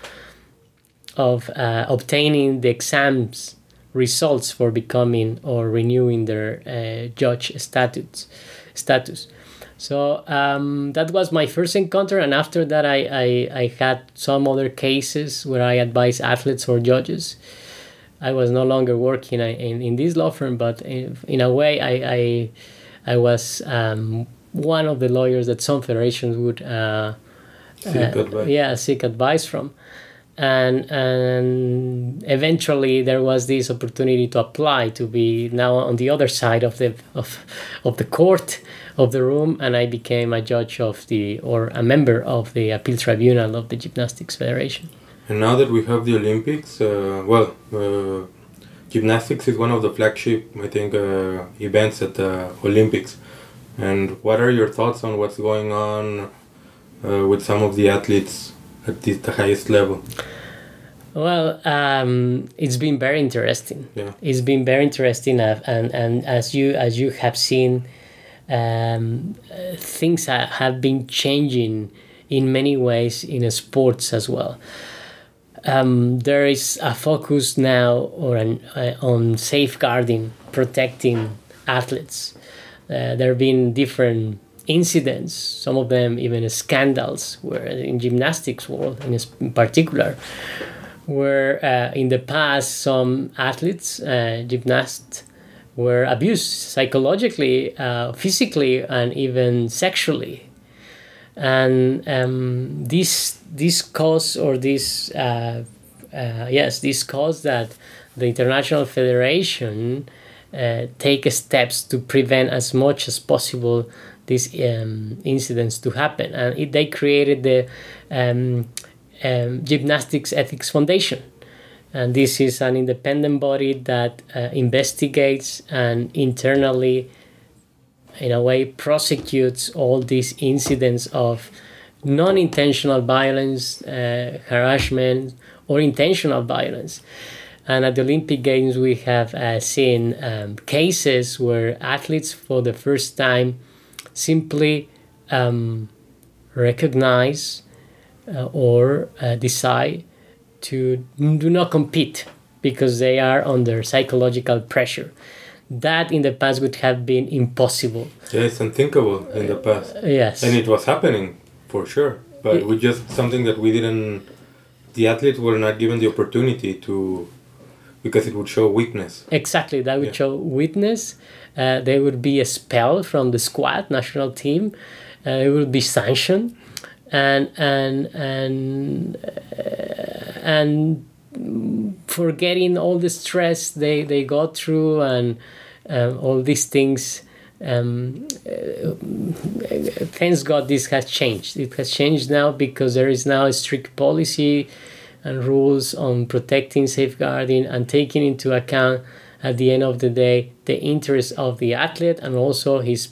of 1.17 1.51
uh, 1.51 1.87
obtaining 1.89 2.61
the 2.61 2.69
exams 2.69 3.57
results 3.93 4.51
for 4.51 4.71
becoming 4.71 5.39
or 5.43 5.71
renewing 5.71 6.25
their 6.25 6.63
uh, 6.67 7.09
judge 7.15 7.53
statutes 7.61 8.27
status. 8.75 9.29
So 9.77 10.25
um, 10.27 10.93
that 10.95 11.11
was 11.11 11.31
my 11.31 11.47
first 11.47 11.77
encounter, 11.77 12.19
and 12.19 12.33
after 12.33 12.65
that, 12.65 12.87
I, 12.87 12.99
I, 13.05 13.61
I 13.61 13.67
had 13.79 14.03
some 14.15 14.49
other 14.49 14.69
cases 14.69 15.45
where 15.45 15.63
I 15.63 15.75
advised 15.75 16.21
athletes 16.21 16.69
or 16.69 16.79
judges. 16.81 17.37
I 18.21 18.33
was 18.33 18.51
no 18.51 18.65
longer 18.65 18.97
working 18.97 19.41
in, 19.41 19.83
in 19.83 19.97
this 19.97 20.17
law 20.17 20.31
firm, 20.31 20.57
but 20.57 20.81
in, 20.83 21.19
in 21.29 21.41
a 21.41 21.53
way, 21.53 21.81
I, 21.81 22.15
I, 22.15 22.51
I 23.07 23.17
was 23.19 23.63
um, 23.67 24.27
one 24.53 24.87
of 24.87 25.01
the 25.01 25.09
lawyers 25.09 25.47
that 25.49 25.61
some 25.61 25.83
federations 25.83 26.37
would 26.37 26.63
uh, 26.63 27.15
Seek 27.85 28.17
uh, 28.17 28.43
yeah 28.45 28.75
seek 28.77 29.03
advice 29.03 29.45
from 29.45 29.75
and 30.37 30.91
and 30.91 32.23
eventually 32.27 33.03
there 33.03 33.23
was 33.23 33.47
this 33.47 33.71
opportunity 33.71 34.27
to 34.27 34.41
apply 34.41 34.89
to 34.89 35.07
be 35.07 35.49
now 35.53 35.75
on 35.75 35.97
the 35.97 36.11
other 36.11 36.29
side 36.29 36.65
of 36.65 36.79
the 36.79 36.95
of, 37.15 37.45
of 37.85 37.97
the 37.99 38.05
court 38.05 38.61
of 38.97 39.13
the 39.13 39.23
room 39.23 39.57
and 39.61 39.77
I 39.77 39.87
became 39.87 40.33
a 40.33 40.43
judge 40.43 40.81
of 40.81 41.07
the 41.07 41.39
or 41.41 41.69
a 41.69 41.83
member 41.83 42.23
of 42.23 42.53
the 42.55 42.71
appeal 42.71 42.97
tribunal 42.97 43.55
of 43.55 43.69
the 43.69 43.77
gymnastics 43.77 44.37
federation 44.37 44.89
And 45.29 45.41
now 45.41 45.57
that 45.57 45.71
we 45.71 45.85
have 45.87 46.05
the 46.05 46.17
Olympics, 46.17 46.81
uh, 46.81 47.23
well, 47.27 47.57
uh, 47.73 48.27
gymnastics 48.91 49.49
is 49.49 49.57
one 49.57 49.71
of 49.71 49.81
the 49.81 49.91
flagship, 49.91 50.51
I 50.63 50.69
think, 50.69 50.95
uh, 50.95 51.47
events 51.59 52.03
at 52.03 52.15
the 52.15 52.51
Olympics. 52.63 53.17
And 53.79 54.23
what 54.23 54.39
are 54.41 54.51
your 54.51 54.69
thoughts 54.69 55.03
on 55.03 55.17
what's 55.19 55.39
going 55.39 55.73
on 55.73 56.31
uh, 57.05 57.27
with 57.27 57.43
some 57.43 57.63
of 57.63 57.75
the 57.75 57.89
athletes 57.89 58.54
at 58.87 59.03
the, 59.03 59.13
the 59.13 59.33
highest 59.33 59.71
level? 59.71 60.03
Well, 61.15 61.61
um, 61.65 62.49
it's 62.59 62.77
been 62.77 62.99
very 62.99 63.21
interesting. 63.21 63.89
Yeah. 63.95 64.13
It's 64.21 64.41
been 64.41 64.65
very 64.65 64.83
interesting, 64.83 65.41
uh, 65.41 65.61
and 65.67 65.95
and 65.95 66.25
as 66.27 66.55
you 66.55 66.73
as 66.73 66.99
you 66.99 67.11
have 67.11 67.37
seen, 67.37 67.87
um, 68.49 69.37
uh, 69.51 69.77
things 69.77 70.27
ha- 70.27 70.47
have 70.47 70.81
been 70.81 71.07
changing 71.07 71.93
in 72.29 72.53
many 72.53 72.77
ways 72.77 73.23
in 73.23 73.49
sports 73.53 74.13
as 74.13 74.29
well. 74.29 74.59
Um, 75.67 76.19
there 76.21 76.47
is 76.47 76.79
a 76.83 76.95
focus 76.95 77.57
now 77.57 78.11
on 78.19 78.61
uh, 78.75 78.95
on 79.01 79.39
safeguarding, 79.39 80.33
protecting 80.51 81.39
athletes. 81.69 82.35
Uh, 82.91 83.15
there 83.15 83.29
have 83.29 83.39
been 83.39 83.73
different 83.73 84.41
incidents, 84.67 85.35
some 85.35 85.77
of 85.77 85.89
them 85.89 86.19
even 86.19 86.49
scandals, 86.49 87.39
were 87.43 87.65
in 87.65 87.99
gymnastics 87.99 88.69
world 88.69 89.05
in, 89.05 89.53
particular, 89.53 90.17
where 91.07 91.65
uh, 91.65 91.93
in 91.95 92.09
the 92.09 92.19
past 92.19 92.81
some 92.81 93.31
athletes, 93.37 94.01
uh, 94.01 94.45
gymnasts, 94.47 95.25
were 95.77 96.05
abused 96.05 96.47
psychologically, 96.47 97.77
uh, 97.79 98.13
physically, 98.13 98.83
and 98.83 99.13
even 99.15 99.69
sexually. 99.69 100.49
And 101.37 102.09
um, 102.09 102.85
this 102.85 103.41
this 103.51 103.83
cause 103.83 104.37
or 104.37 104.57
this 104.57 105.11
uh, 105.15 105.65
uh, 106.13 106.47
yes 106.49 106.79
this 106.79 107.03
cause 107.03 107.43
that 107.43 107.77
the 108.17 108.27
international 108.27 108.85
federation 108.85 110.09
uh, 110.53 110.87
take 110.99 111.31
steps 111.33 111.83
to 111.83 111.99
prevent 111.99 112.51
as 112.51 112.73
much 112.73 113.09
as 113.09 113.19
possible 113.19 113.89
these 114.27 114.55
um, 114.61 115.19
incidents 115.25 115.79
to 115.79 115.91
happen, 115.91 116.33
and 116.35 116.59
it, 116.59 116.73
they 116.73 116.87
created 116.87 117.43
the 117.43 117.69
um, 118.11 118.69
um, 119.23 119.65
Gymnastics 119.65 120.33
Ethics 120.33 120.71
Foundation. 120.71 121.23
And 121.93 122.13
this 122.13 122.41
is 122.41 122.61
an 122.61 122.77
independent 122.77 123.39
body 123.39 123.73
that 123.73 124.21
uh, 124.35 124.49
investigates 124.53 125.63
and 125.71 126.11
internally 126.13 127.09
in 128.19 128.33
a 128.33 128.41
way, 128.41 128.65
prosecutes 128.65 129.71
all 129.71 130.01
these 130.01 130.35
incidents 130.39 131.07
of 131.09 131.51
non 132.05 132.39
intentional 132.39 133.01
violence, 133.01 133.83
uh, 133.83 134.41
harassment, 134.47 135.35
or 135.67 135.81
intentional 135.81 136.43
violence. 136.43 137.03
And 137.67 137.85
at 137.85 137.95
the 137.95 138.03
Olympic 138.03 138.43
Games, 138.43 138.77
we 138.77 138.95
have 138.97 139.35
uh, 139.35 139.59
seen 139.59 140.15
um, 140.23 140.57
cases 140.67 141.41
where 141.41 141.83
athletes, 141.83 142.33
for 142.33 142.61
the 142.61 142.75
first 142.75 143.17
time, 143.17 143.59
simply 144.15 144.89
um, 145.31 145.89
recognize 146.55 147.63
uh, 148.35 148.47
or 148.53 149.09
uh, 149.21 149.35
decide 149.35 150.05
to 150.63 151.05
do 151.19 151.51
not 151.51 151.71
compete 151.71 152.25
because 152.63 152.99
they 152.99 153.19
are 153.19 153.47
under 153.47 153.83
psychological 153.83 154.61
pressure. 154.61 155.13
That 155.71 156.13
in 156.13 156.23
the 156.23 156.33
past 156.33 156.61
would 156.63 156.77
have 156.77 157.05
been 157.05 157.29
impossible. 157.29 158.09
Yes, 158.33 158.61
unthinkable 158.61 159.27
in 159.33 159.47
the 159.47 159.57
past. 159.57 159.97
yes. 160.03 160.43
And 160.43 160.57
it 160.57 160.67
was 160.69 160.85
happening 160.85 161.39
for 161.69 161.85
sure, 161.87 162.19
but 162.43 162.57
it 162.57 162.67
was 162.67 162.81
just 162.81 163.11
something 163.11 163.45
that 163.45 163.59
we 163.59 163.73
didn't. 163.73 164.23
The 164.95 165.09
athletes 165.09 165.39
were 165.39 165.59
not 165.59 165.79
given 165.79 165.99
the 165.99 166.07
opportunity 166.07 166.75
to, 166.75 167.29
because 168.03 168.27
it 168.27 168.35
would 168.35 168.49
show 168.49 168.69
weakness. 168.71 169.25
Exactly, 169.31 169.81
that 169.83 169.99
would 169.99 170.09
Yeah. 170.09 170.13
show 170.13 170.37
weakness. 170.37 171.17
Uh, 171.57 171.81
they 171.81 171.99
would 171.99 172.21
be 172.21 172.41
a 172.41 172.45
spell 172.45 173.03
from 173.03 173.31
the 173.31 173.39
squad 173.39 173.89
national 173.91 174.33
team. 174.33 174.73
Uh, 175.27 175.31
it 175.31 175.49
would 175.51 175.71
be 175.71 175.81
sanctioned, 175.81 176.57
and 177.11 177.51
and 177.57 178.07
and 178.07 179.17
uh, 179.25 180.41
and 180.43 181.07
forgetting 182.07 182.77
all 182.77 182.99
the 182.99 183.11
stress 183.11 183.71
they 183.71 184.03
they 184.03 184.25
go 184.25 184.49
through 184.49 185.01
and 185.01 185.37
um, 185.89 186.19
all 186.19 186.43
these 186.43 186.65
things. 186.65 187.23
Um, 187.61 188.27
uh, 188.45 188.95
thanks 190.19 190.43
God 190.43 190.69
this 190.69 190.87
has 190.87 191.07
changed. 191.07 191.57
It 191.57 191.73
has 191.75 191.91
changed 191.91 192.31
now 192.31 192.53
because 192.53 192.95
there 192.95 193.09
is 193.09 193.25
now 193.25 193.47
a 193.47 193.53
strict 193.53 193.97
policy 193.97 194.69
and 195.23 195.43
rules 195.45 195.95
on 195.95 196.27
protecting, 196.27 196.87
safeguarding, 196.87 197.65
and 197.65 197.89
taking 197.89 198.25
into 198.27 198.53
account 198.53 199.03
at 199.45 199.57
the 199.59 199.71
end 199.75 199.83
of 199.91 199.99
the 199.99 200.11
day 200.11 200.37
the 200.65 200.77
interests 200.93 201.33
of 201.33 201.59
the 201.59 201.73
athlete 201.75 202.19
and 202.25 202.35
also 202.35 202.81
his 202.81 203.09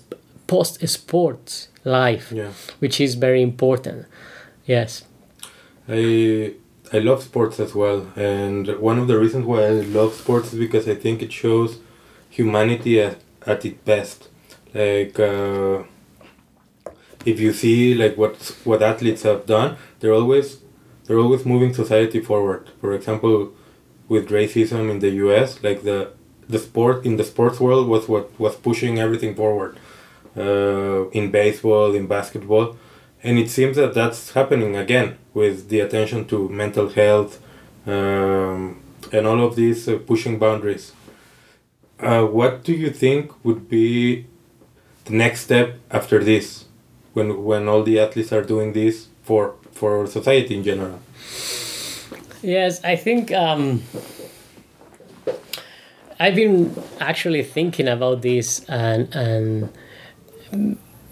post 0.46 0.74
sports 0.88 1.68
life, 1.84 2.26
Yeah. 2.34 2.50
which 2.82 3.00
is 3.00 3.14
very 3.26 3.42
important. 3.42 4.06
Yes. 4.66 5.04
I 5.88 6.54
I 6.96 6.98
love 6.98 7.22
sports 7.22 7.58
as 7.60 7.74
well, 7.74 8.00
and 8.16 8.68
one 8.90 8.98
of 9.02 9.06
the 9.10 9.18
reasons 9.24 9.44
why 9.46 9.60
I 9.64 9.70
love 9.98 10.12
sports 10.14 10.52
is 10.52 10.58
because 10.66 10.84
I 10.88 10.94
think 11.04 11.22
it 11.22 11.32
shows 11.32 11.70
humanity 12.38 12.94
at, 13.00 13.16
at 13.46 13.64
its 13.64 13.78
best. 13.84 14.28
Like 14.74 15.18
uh, 15.18 15.82
if 17.24 17.40
you 17.40 17.52
see 17.52 17.94
like 17.94 18.16
what 18.16 18.36
what 18.64 18.82
athletes 18.82 19.22
have 19.22 19.46
done, 19.46 19.76
they're 20.00 20.12
always 20.20 20.58
they're 21.04 21.18
always 21.18 21.44
moving 21.44 21.72
society 21.74 22.20
forward. 22.20 22.70
For 22.80 22.92
example, 22.92 23.52
with 24.08 24.28
racism 24.30 24.90
in 24.90 24.98
the 25.00 25.10
U.S., 25.26 25.62
like 25.62 25.82
the 25.82 25.98
the 26.52 26.58
sport 26.58 27.04
in 27.08 27.16
the 27.16 27.24
sports 27.32 27.58
world 27.64 27.88
was 27.94 28.08
what 28.12 28.26
was 28.38 28.54
pushing 28.68 28.98
everything 28.98 29.34
forward. 29.34 29.72
Uh, 30.34 31.10
in 31.10 31.30
baseball, 31.30 31.94
in 31.94 32.06
basketball, 32.06 32.74
and 33.22 33.38
it 33.38 33.50
seems 33.50 33.76
that 33.76 33.92
that's 33.92 34.32
happening 34.32 34.74
again 34.76 35.18
with 35.34 35.68
the 35.68 35.78
attention 35.80 36.24
to 36.24 36.48
mental 36.48 36.88
health 36.88 37.38
um, 37.86 38.80
and 39.12 39.26
all 39.26 39.44
of 39.44 39.54
these 39.56 39.86
uh, 39.86 39.98
pushing 40.06 40.38
boundaries. 40.38 40.92
Uh, 42.00 42.24
what 42.24 42.64
do 42.64 42.72
you 42.72 42.88
think 42.88 43.44
would 43.44 43.68
be 43.68 44.24
the 45.04 45.12
next 45.12 45.42
step 45.42 45.78
after 45.90 46.24
this, 46.24 46.64
when 47.12 47.44
when 47.44 47.68
all 47.68 47.82
the 47.82 48.00
athletes 48.00 48.32
are 48.32 48.42
doing 48.54 48.72
this 48.72 49.08
for 49.22 49.54
for 49.72 50.06
society 50.06 50.54
in 50.56 50.64
general? 50.64 50.98
Yes, 52.40 52.82
I 52.82 52.96
think 52.96 53.30
um, 53.32 53.82
I've 56.22 56.36
been 56.36 56.72
actually 57.00 57.42
thinking 57.42 57.88
about 57.88 58.22
this, 58.22 58.64
and 58.68 59.12
and 59.12 59.68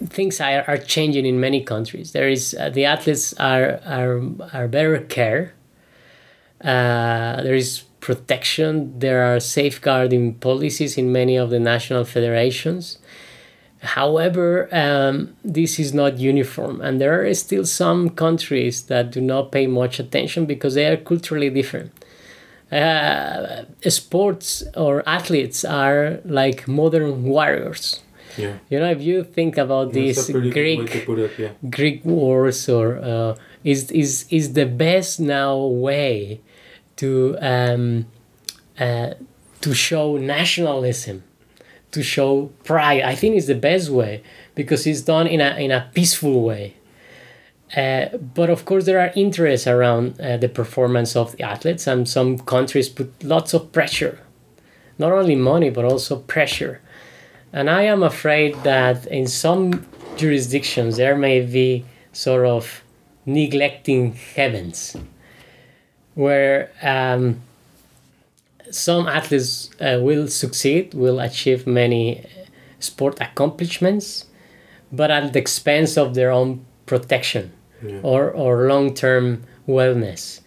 things 0.07 0.39
are, 0.39 0.63
are 0.69 0.77
changing 0.77 1.25
in 1.25 1.37
many 1.37 1.61
countries. 1.65 2.13
There 2.13 2.29
is 2.29 2.55
uh, 2.57 2.69
the 2.69 2.85
athletes 2.85 3.33
are 3.33 3.81
are 3.85 4.21
are 4.53 4.69
better 4.69 4.99
care. 4.99 5.53
Uh, 6.63 7.43
there 7.43 7.55
is 7.55 7.81
protection. 7.99 8.97
There 8.99 9.21
are 9.23 9.41
safeguarding 9.41 10.35
policies 10.35 10.97
in 10.97 11.11
many 11.11 11.35
of 11.35 11.49
the 11.49 11.59
national 11.59 12.05
federations. 12.05 12.97
However, 13.81 14.69
um, 14.71 15.35
this 15.43 15.77
is 15.77 15.93
not 15.93 16.19
uniform, 16.19 16.79
and 16.79 17.01
there 17.01 17.25
are 17.25 17.33
still 17.33 17.65
some 17.65 18.11
countries 18.11 18.83
that 18.83 19.11
do 19.11 19.19
not 19.19 19.51
pay 19.51 19.67
much 19.67 19.99
attention 19.99 20.45
because 20.45 20.75
they 20.75 20.87
are 20.87 20.95
culturally 20.95 21.49
different. 21.49 21.91
Uh, 22.71 23.65
sports 23.89 24.63
or 24.77 25.03
athletes 25.05 25.65
are 25.65 26.19
like 26.23 26.67
modern 26.67 27.23
warriors. 27.23 28.01
Yeah, 28.37 28.59
You 28.69 28.79
know, 28.79 28.89
if 28.89 29.01
you 29.01 29.25
think 29.25 29.57
about 29.57 29.91
That's 29.91 29.95
these 29.95 30.29
a 30.29 30.31
pretty 30.31 30.49
good 30.51 30.79
way 30.79 30.85
to 30.85 31.05
Greek 31.05 31.19
it. 31.19 31.31
Yeah, 31.39 31.69
Greek 31.69 32.05
wars, 32.05 32.69
or 32.69 32.97
uh, 32.97 33.35
is 33.63 33.91
is 33.91 34.25
is 34.29 34.53
the 34.53 34.65
best 34.65 35.19
now 35.19 35.57
way 35.57 36.39
to 36.95 37.37
um, 37.41 38.05
uh, 38.79 39.15
to 39.61 39.73
show 39.73 40.17
nationalism, 40.17 41.23
to 41.91 42.01
show 42.01 42.51
pride. 42.63 43.01
I 43.01 43.15
think 43.15 43.35
it's 43.35 43.47
the 43.47 43.55
best 43.55 43.89
way 43.89 44.23
because 44.55 44.87
it's 44.87 45.01
done 45.01 45.27
in 45.27 45.41
a 45.41 45.55
in 45.59 45.71
a 45.71 45.89
peaceful 45.93 46.43
way. 46.43 46.75
Uh, 47.75 48.17
but 48.17 48.49
of 48.49 48.65
course, 48.65 48.85
there 48.85 48.99
are 48.99 49.11
interests 49.15 49.65
around 49.65 50.19
uh, 50.19 50.35
the 50.37 50.49
performance 50.49 51.15
of 51.15 51.31
the 51.37 51.43
athletes, 51.43 51.87
and 51.87 52.07
some 52.07 52.37
countries 52.39 52.89
put 52.89 53.23
lots 53.23 53.53
of 53.53 53.71
pressure, 53.71 54.19
not 54.97 55.11
only 55.11 55.35
money 55.35 55.69
but 55.69 55.85
also 55.85 56.17
pressure. 56.17 56.81
And 57.53 57.69
I 57.69 57.83
am 57.83 58.03
afraid 58.03 58.55
that 58.63 59.05
in 59.07 59.27
some 59.27 59.85
jurisdictions 60.17 60.97
there 60.97 61.15
may 61.15 61.45
be 61.45 61.85
sort 62.11 62.45
of 62.45 62.83
neglecting 63.25 64.13
heavens, 64.13 64.97
where 66.15 66.71
um, 66.81 67.41
some 68.69 69.07
athletes 69.07 69.69
uh, 69.79 69.99
will 70.01 70.27
succeed, 70.27 70.93
will 70.93 71.21
achieve 71.21 71.65
many 71.65 72.25
sport 72.79 73.21
accomplishments, 73.21 74.25
but 74.91 75.09
at 75.09 75.31
the 75.31 75.39
expense 75.39 75.97
of 75.97 76.15
their 76.15 76.31
own 76.31 76.65
protection 76.85 77.53
Yeah. 77.83 77.99
or, 78.03 78.31
or 78.31 78.67
long 78.67 78.93
term 78.93 79.43
wellness. 79.67 80.41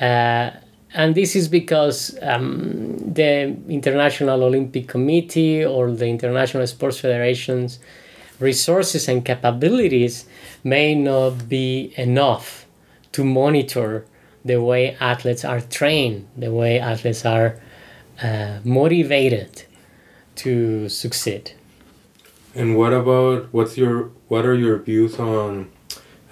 Uh, 0.00 0.50
and 0.94 1.14
this 1.14 1.34
is 1.36 1.48
because 1.48 2.18
um, 2.22 2.96
the 3.14 3.56
International 3.68 4.42
Olympic 4.42 4.88
Committee 4.88 5.64
or 5.64 5.90
the 5.90 6.06
International 6.06 6.66
Sports 6.66 7.00
Federation's 7.00 7.78
resources 8.38 9.08
and 9.08 9.24
capabilities 9.24 10.26
may 10.64 10.94
not 10.94 11.48
be 11.48 11.92
enough 11.96 12.66
to 13.12 13.24
monitor 13.24 14.04
the 14.44 14.60
way 14.60 14.96
athletes 15.00 15.44
are 15.44 15.60
trained, 15.60 16.26
the 16.36 16.52
way 16.52 16.78
athletes 16.80 17.24
are 17.24 17.60
uh, 18.22 18.58
motivated 18.64 19.62
to 20.36 20.88
succeed. 20.88 21.52
and 22.54 22.76
what 22.76 22.92
about 22.92 23.48
what's 23.52 23.78
your 23.78 24.10
what 24.28 24.44
are 24.44 24.54
your 24.54 24.78
views 24.78 25.18
on 25.18 25.70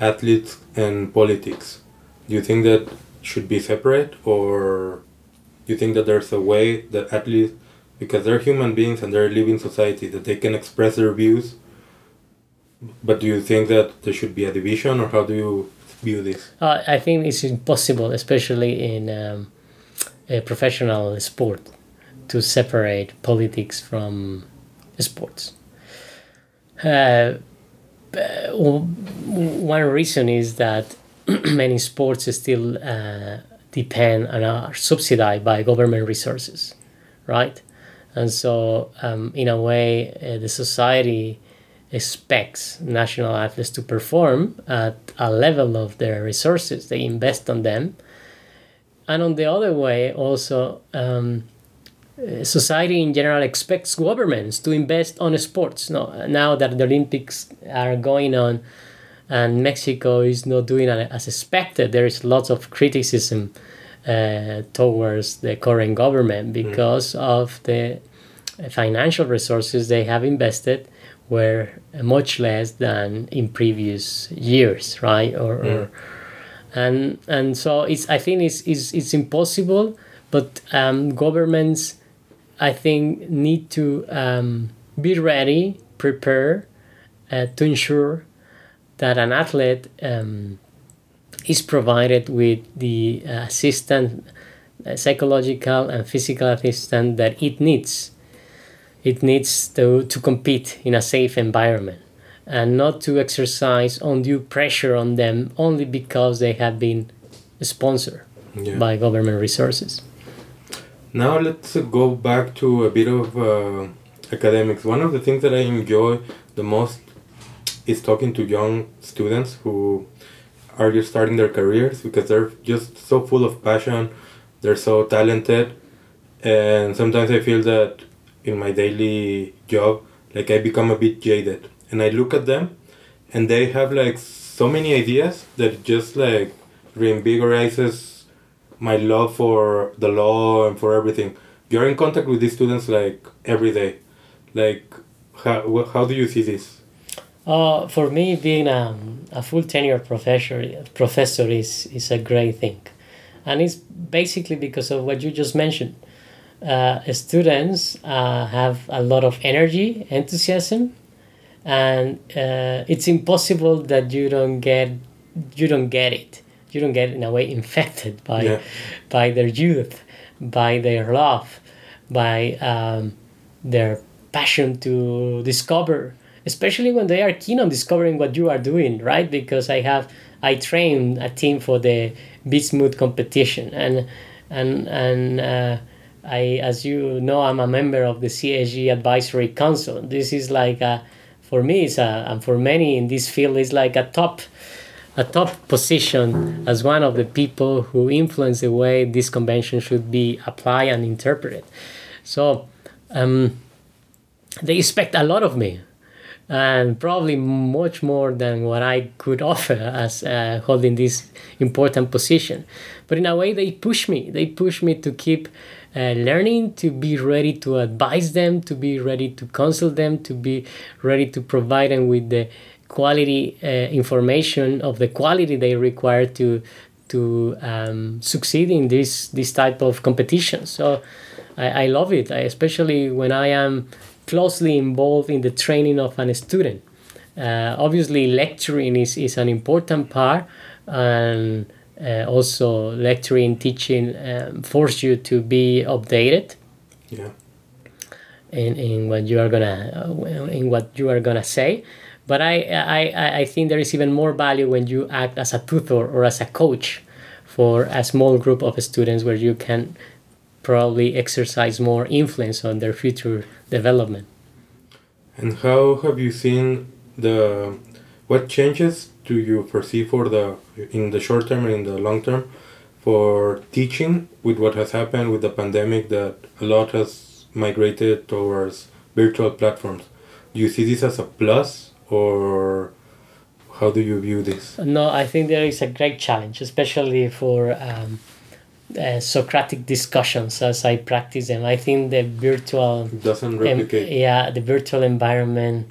athletes 0.01 0.59
and 0.75 1.13
politics? 1.13 1.83
Do 2.29 2.35
you 2.35 2.43
think 2.43 2.65
that 2.65 2.89
should 3.23 3.49
be 3.49 3.61
separate, 3.61 4.15
or 4.25 5.03
do 5.67 5.73
you 5.73 5.79
think 5.79 5.95
that 5.95 6.07
there's 6.07 6.33
a 6.33 6.41
way 6.41 6.83
that 6.93 7.13
athletes, 7.13 7.53
because 7.99 8.25
they're 8.25 8.39
human 8.39 8.75
beings 8.75 9.03
and 9.03 9.13
they're 9.13 9.29
living 9.29 9.59
society, 9.59 10.09
that 10.09 10.25
they 10.25 10.37
can 10.37 10.55
express 10.55 10.97
their 10.97 11.13
views? 11.13 11.57
But 13.05 13.21
do 13.21 13.27
you 13.27 13.43
think 13.43 13.69
that 13.69 14.03
there 14.03 14.15
should 14.15 14.35
be 14.35 14.47
a 14.47 14.53
division, 14.53 15.01
or 15.01 15.09
how 15.09 15.25
do 15.25 15.35
you 15.35 15.71
view 16.03 16.23
this? 16.23 16.51
Uh, 16.61 16.83
I 16.87 16.99
think 16.99 17.27
it's 17.27 17.45
impossible, 17.45 18.11
especially 18.13 18.97
in 18.97 19.11
um, 19.11 19.53
a 20.31 20.41
professional 20.41 21.21
sport, 21.21 21.61
to 22.29 22.41
separate 22.41 23.13
politics 23.23 23.81
from 23.81 24.45
sports. 24.99 25.53
Uh, 26.83 27.35
one 28.13 29.83
reason 29.83 30.29
is 30.29 30.57
that 30.57 30.97
many 31.45 31.79
sports 31.79 32.35
still 32.35 32.77
uh, 32.83 33.39
depend 33.71 34.27
and 34.27 34.45
are 34.45 34.75
subsidized 34.75 35.45
by 35.45 35.63
government 35.63 36.07
resources, 36.07 36.75
right? 37.27 37.63
And 38.15 38.31
so, 38.31 38.91
um, 39.03 39.33
in 39.37 39.47
a 39.47 39.61
way, 39.61 40.13
uh, 40.15 40.39
the 40.39 40.49
society 40.49 41.39
expects 41.93 42.81
national 42.81 43.35
athletes 43.35 43.71
to 43.71 43.83
perform 43.83 44.61
at 44.67 44.97
a 45.19 45.31
level 45.31 45.77
of 45.77 45.99
their 45.99 46.23
resources 46.23 46.89
they 46.89 47.05
invest 47.05 47.51
on 47.51 47.63
them 47.63 47.97
and 49.09 49.25
on 49.25 49.35
the 49.35 49.45
other 49.45 49.73
way 49.73 50.13
also 50.13 50.81
um, 50.95 51.43
uh, 51.43 51.60
society 52.45 53.01
in 53.01 53.15
general 53.15 53.43
expects 53.43 53.95
governments 53.95 54.59
to 54.61 54.73
invest 54.73 55.19
on 55.21 55.37
sports. 55.39 55.91
No, 55.91 56.27
now 56.27 56.57
that 56.57 56.77
the 56.79 56.85
Olympics 56.85 57.49
are 57.69 57.97
going 57.97 58.35
on, 58.35 58.63
and 59.29 59.63
Mexico 59.63 60.21
is 60.21 60.45
not 60.45 60.67
doing 60.67 60.89
as 60.89 61.29
expected, 61.29 61.93
there 61.93 62.05
is 62.05 62.25
lots 62.25 62.51
of 62.51 62.71
criticism 62.71 63.53
uh, 64.07 64.63
towards 64.73 65.37
the 65.37 65.57
current 65.57 65.95
government 65.95 66.51
mm. 66.51 66.53
because 66.53 67.15
mm. 67.15 67.21
of 67.21 67.63
the 67.63 68.01
financial 68.71 69.27
resources 69.27 69.89
they 69.89 70.05
have 70.05 70.25
invested 70.25 70.89
were 71.29 71.71
much 72.03 72.41
less 72.41 72.73
than 72.73 73.29
in 73.31 73.49
previous 73.49 74.31
years, 74.33 75.01
right? 75.03 75.35
Or, 75.35 75.59
mm. 75.59 75.65
or 75.65 75.91
and 76.75 77.19
and 77.27 77.57
so 77.57 77.83
it's 77.83 78.09
I 78.09 78.19
think 78.19 78.43
it's 78.43 78.63
it's, 78.63 78.93
it's 78.93 79.15
impossible, 79.15 79.99
but 80.31 80.61
um, 80.73 81.15
governments 81.15 82.00
I 82.61 82.75
think 82.75 83.31
need 83.31 83.71
to 83.71 84.05
um, 84.11 84.71
be 85.01 85.19
ready, 85.19 85.81
prepare 85.97 86.69
uh, 87.33 87.47
to 87.57 87.65
ensure 87.65 88.25
that 88.99 89.17
an 89.17 89.33
athlete 89.33 89.89
um, 90.03 90.59
is 91.47 91.63
provided 91.63 92.29
with 92.29 92.61
the 92.77 93.23
assistant, 93.25 94.27
uh, 94.85 94.95
psychological 94.95 95.89
and 95.89 96.07
physical 96.07 96.49
assistant 96.49 97.17
that 97.17 97.43
it 97.43 97.61
needs. 97.61 98.11
It 99.03 99.23
needs 99.23 99.69
to, 99.69 100.05
to 100.05 100.21
compete 100.21 100.79
in 100.85 100.95
a 100.95 101.01
safe 101.01 101.39
environment 101.39 102.03
and 102.47 102.77
not 102.77 103.01
to 103.01 103.19
exercise 103.19 104.03
undue 104.03 104.41
pressure 104.41 104.95
on 104.95 105.15
them 105.15 105.53
only 105.57 105.87
because 105.87 106.41
they 106.41 106.53
have 106.53 106.79
been 106.79 107.11
sponsored 107.63 108.23
yeah. 108.55 108.77
by 108.77 108.97
government 108.97 109.41
resources. 109.41 110.03
Now 111.13 111.41
let's 111.41 111.77
go 111.77 112.15
back 112.15 112.55
to 112.57 112.85
a 112.85 112.91
bit 112.91 113.09
of 113.09 113.37
uh, 113.37 113.89
academics. 114.31 114.85
One 114.85 115.01
of 115.01 115.11
the 115.11 115.19
things 115.19 115.43
that 115.43 115.53
I 115.53 115.63
enjoy 115.63 116.21
the 116.55 116.63
most 116.63 117.01
is 117.85 118.01
talking 118.01 118.33
to 118.35 118.45
young 118.45 118.89
students 119.01 119.59
who 119.65 120.07
are 120.79 120.93
just 120.93 121.11
starting 121.11 121.35
their 121.35 121.49
careers 121.49 122.03
because 122.03 122.29
they're 122.29 122.51
just 122.63 122.97
so 122.97 123.27
full 123.27 123.45
of 123.45 123.61
passion, 123.65 124.11
they're 124.61 124.77
so 124.77 125.05
talented, 125.05 125.75
and 126.45 126.97
sometimes 126.97 127.33
I 127.33 127.41
feel 127.41 127.61
that 127.63 128.03
in 128.45 128.57
my 128.57 128.71
daily 128.71 129.57
job, 129.67 130.03
like 130.33 130.49
I 130.53 130.59
become 130.59 130.93
a 130.93 130.97
bit 130.97 131.21
jaded, 131.21 131.69
and 131.91 132.01
I 132.05 132.11
look 132.11 132.33
at 132.33 132.47
them, 132.47 132.77
and 133.33 133.51
they 133.51 133.73
have 133.73 133.93
like 133.93 134.17
so 134.17 134.69
many 134.69 134.95
ideas 134.95 135.45
that 135.57 135.83
just 135.83 136.15
like 136.15 136.55
reinvigorates 136.97 137.79
my 138.81 138.97
love 138.97 139.37
for 139.37 139.93
the 139.99 140.09
law 140.09 140.67
and 140.67 140.79
for 140.79 140.95
everything. 140.95 141.37
You're 141.69 141.89
in 141.89 141.97
contact 141.97 142.27
with 142.27 142.41
these 142.41 142.55
students 142.55 142.89
like 142.89 143.25
every 143.45 143.73
day. 143.73 143.99
Like, 144.55 144.93
how, 145.45 145.85
how 145.85 146.05
do 146.07 146.15
you 146.15 146.27
see 146.27 146.43
this? 146.43 146.81
Uh, 147.47 147.87
for 147.89 148.11
me, 148.11 148.37
being 148.37 148.67
a, 148.67 148.97
a 149.33 149.43
full 149.43 149.63
tenure 149.63 149.99
professor 149.99 150.85
professor 150.95 151.49
is, 151.49 151.87
is 151.87 152.11
a 152.11 152.19
great 152.19 152.59
thing. 152.59 152.81
And 153.47 153.63
it's 153.63 153.77
basically 153.77 154.57
because 154.57 154.91
of 154.91 155.05
what 155.05 155.23
you 155.23 155.31
just 155.31 155.55
mentioned. 155.55 155.95
Uh, 156.63 157.01
students 157.13 157.97
uh, 158.05 158.47
have 158.47 158.81
a 158.89 159.03
lot 159.03 159.25
of 159.25 159.39
energy, 159.43 160.07
enthusiasm, 160.11 160.95
and 161.65 162.19
uh, 162.37 162.85
it's 162.89 163.09
impossible 163.09 163.83
that 163.85 164.11
you 164.13 164.29
don't 164.29 164.61
get 164.61 164.91
you 165.55 165.69
don't 165.69 165.89
get 165.89 166.13
it 166.13 166.43
you 166.75 166.81
don't 166.81 166.93
get 166.93 167.11
in 167.11 167.23
a 167.23 167.31
way 167.31 167.51
infected 167.59 168.23
by 168.25 168.43
yeah. 168.43 168.61
by 169.09 169.31
their 169.31 169.47
youth, 169.47 170.03
by 170.41 170.79
their 170.79 171.13
love, 171.13 171.61
by 172.11 172.55
um, 172.55 173.15
their 173.65 174.01
passion 174.33 174.79
to 174.79 175.43
discover, 175.43 176.15
especially 176.47 176.93
when 176.93 177.07
they 177.09 177.23
are 177.23 177.33
keen 177.33 177.61
on 177.61 177.69
discovering 177.69 178.19
what 178.19 178.37
you 178.37 178.49
are 178.49 178.59
doing, 178.59 178.99
right? 179.03 179.31
Because 179.31 179.69
I 179.69 179.81
have 179.81 180.11
I 180.43 180.55
trained 180.55 181.19
a 181.19 181.29
team 181.29 181.61
for 181.61 181.79
the 181.79 182.13
Vis 182.45 182.73
Moot 182.73 182.97
competition, 182.97 183.75
and 183.75 184.09
and 184.49 184.89
and 184.89 185.41
uh, 185.41 185.77
I, 186.25 186.61
as 186.63 186.85
you 186.85 187.21
know, 187.21 187.43
I'm 187.43 187.61
a 187.61 187.67
member 187.67 188.03
of 188.05 188.21
the 188.21 188.29
CISG 188.29 188.93
Advisory 188.93 189.49
Council. 189.49 190.03
This 190.03 190.33
is 190.33 190.51
like 190.51 190.81
a, 190.81 191.05
for 191.41 191.63
me, 191.63 191.85
it's 191.85 191.99
a, 191.99 192.25
and 192.29 192.43
for 192.43 192.59
many 192.59 192.97
in 192.97 193.09
this 193.09 193.29
field, 193.29 193.57
it's 193.57 193.73
like 193.73 193.97
a 193.97 194.05
top 194.11 194.41
a 195.17 195.25
top 195.25 195.69
position 195.69 196.65
as 196.69 196.85
one 196.85 197.03
of 197.03 197.17
the 197.17 197.25
people 197.25 197.83
who 197.83 198.09
influence 198.11 198.61
the 198.61 198.71
way 198.71 199.05
this 199.05 199.29
convention 199.29 199.81
should 199.81 200.11
be 200.11 200.41
applied 200.47 200.89
and 200.89 201.05
interpreted. 201.05 201.65
So 202.23 202.69
um, 203.11 203.57
they 204.63 204.79
expect 204.79 205.15
a 205.15 205.23
lot 205.23 205.43
of 205.43 205.57
me, 205.57 205.81
and 206.49 206.99
probably 206.99 207.37
much 207.37 208.03
more 208.03 208.33
than 208.33 208.65
what 208.65 208.83
I 208.83 209.11
could 209.19 209.41
offer 209.41 209.75
as 209.75 210.23
uh, 210.23 210.61
holding 210.65 210.97
this 210.97 211.31
important 211.61 212.11
position. 212.11 212.65
But 213.07 213.19
in 213.19 213.27
a 213.27 213.37
way, 213.37 213.53
they 213.53 213.73
push 213.73 214.09
me. 214.09 214.31
They 214.31 214.47
push 214.47 214.83
me 214.83 214.95
to 214.97 215.13
keep 215.13 215.49
uh, 215.95 216.13
learning, 216.13 216.75
to 216.75 216.91
be 216.91 217.17
ready 217.19 217.53
to 217.59 217.79
advise 217.79 218.33
them, 218.33 218.61
to 218.63 218.75
be 218.75 218.99
ready 218.99 219.31
to 219.31 219.47
counsel 219.47 219.91
them, 219.91 220.23
to 220.25 220.35
be 220.35 220.67
ready 221.03 221.27
to 221.31 221.41
provide 221.41 221.91
them 221.91 222.09
with 222.09 222.31
the 222.31 222.49
quality 222.91 223.57
uh, 223.63 223.67
information 223.67 224.83
of 224.83 224.99
the 224.99 225.09
quality 225.09 225.57
they 225.57 225.77
require 225.77 226.27
to 226.27 226.61
to 227.09 227.57
um, 227.63 228.21
succeed 228.21 228.71
in 228.71 228.89
this 228.89 229.29
this 229.29 229.53
type 229.53 229.81
of 229.83 230.03
competition. 230.03 230.67
So 230.67 231.01
I, 231.57 231.85
I 231.85 231.87
love 231.87 232.13
it, 232.13 232.31
I, 232.31 232.41
especially 232.41 233.11
when 233.11 233.33
I 233.33 233.49
am 233.49 233.89
closely 234.27 234.77
involved 234.77 235.31
in 235.31 235.41
the 235.41 235.51
training 235.51 235.99
of 235.99 236.19
a 236.19 236.35
student. 236.35 236.83
Uh, 237.37 237.75
obviously, 237.79 238.27
lecturing 238.27 238.97
is, 238.97 239.17
is 239.17 239.39
an 239.39 239.49
important 239.49 240.11
part, 240.11 240.45
and 240.87 241.67
uh, 242.01 242.25
also 242.27 242.93
lecturing, 242.97 243.57
teaching 243.57 244.15
um, 244.17 244.63
force 244.63 245.03
you 245.03 245.17
to 245.17 245.41
be 245.41 245.85
updated. 245.87 246.57
Yeah. 247.09 247.31
In, 248.53 248.77
in 248.77 249.09
what 249.09 249.29
you 249.29 249.39
are 249.39 249.49
gonna 249.49 249.79
uh, 249.95 250.25
in 250.47 250.71
what 250.71 250.99
you 250.99 251.09
are 251.09 251.21
gonna 251.21 251.45
say, 251.45 251.85
but 252.31 252.41
I, 252.41 252.63
I, 252.63 253.39
I 253.41 253.45
think 253.45 253.71
there 253.71 253.81
is 253.81 253.93
even 253.93 254.13
more 254.13 254.33
value 254.33 254.69
when 254.71 254.87
you 254.87 255.09
act 255.09 255.37
as 255.37 255.53
a 255.53 255.59
tutor 255.59 256.07
or 256.15 256.23
as 256.25 256.41
a 256.41 256.47
coach 256.47 257.03
for 257.45 257.89
a 257.91 258.05
small 258.05 258.39
group 258.39 258.63
of 258.63 258.81
students 258.81 259.25
where 259.25 259.35
you 259.35 259.57
can 259.57 259.97
probably 260.63 261.17
exercise 261.17 261.81
more 261.81 262.07
influence 262.07 262.65
on 262.65 262.79
their 262.79 262.93
future 262.93 263.47
development. 263.69 264.29
And 265.37 265.59
how 265.59 265.97
have 266.05 266.21
you 266.21 266.31
seen 266.31 266.93
the 267.19 267.77
what 268.29 268.49
changes 268.49 269.09
do 269.25 269.35
you 269.35 269.65
foresee 269.65 270.05
for 270.05 270.29
the 270.29 270.57
in 270.93 271.11
the 271.11 271.19
short 271.19 271.49
term 271.49 271.67
and 271.67 271.75
in 271.75 271.83
the 271.83 271.99
long 271.99 272.23
term 272.23 272.49
for 273.01 273.61
teaching 273.73 274.29
with 274.45 274.57
what 274.61 274.77
has 274.77 274.93
happened 274.93 275.33
with 275.33 275.43
the 275.43 275.51
pandemic 275.51 276.11
that 276.11 276.37
a 276.61 276.65
lot 276.65 276.93
has 276.93 277.47
migrated 277.55 278.29
towards 278.29 278.87
virtual 279.17 279.51
platforms? 279.51 280.05
Do 280.55 280.61
you 280.61 280.69
see 280.69 280.85
this 280.85 281.03
as 281.03 281.19
a 281.19 281.25
plus 281.25 281.90
or 282.11 282.93
how 283.75 283.91
do 283.91 284.01
you 284.01 284.21
view 284.21 284.43
this? 284.43 284.79
No, 284.79 285.09
I 285.09 285.27
think 285.27 285.49
there 285.49 285.65
is 285.65 285.81
a 285.83 285.87
great 285.87 286.19
challenge, 286.19 286.61
especially 286.61 287.29
for 287.29 287.73
um, 287.81 288.21
uh, 288.99 289.21
Socratic 289.21 289.87
discussions 289.87 290.61
as 290.63 290.85
I 290.85 290.97
practice 290.97 291.49
them. 291.49 291.65
I 291.65 291.77
think 291.77 292.11
the 292.11 292.23
virtual 292.23 293.07
doesn't 293.09 293.59
replicate. 293.59 294.11
yeah, 294.13 294.51
the 294.51 294.61
virtual 294.61 295.03
environment 295.03 295.89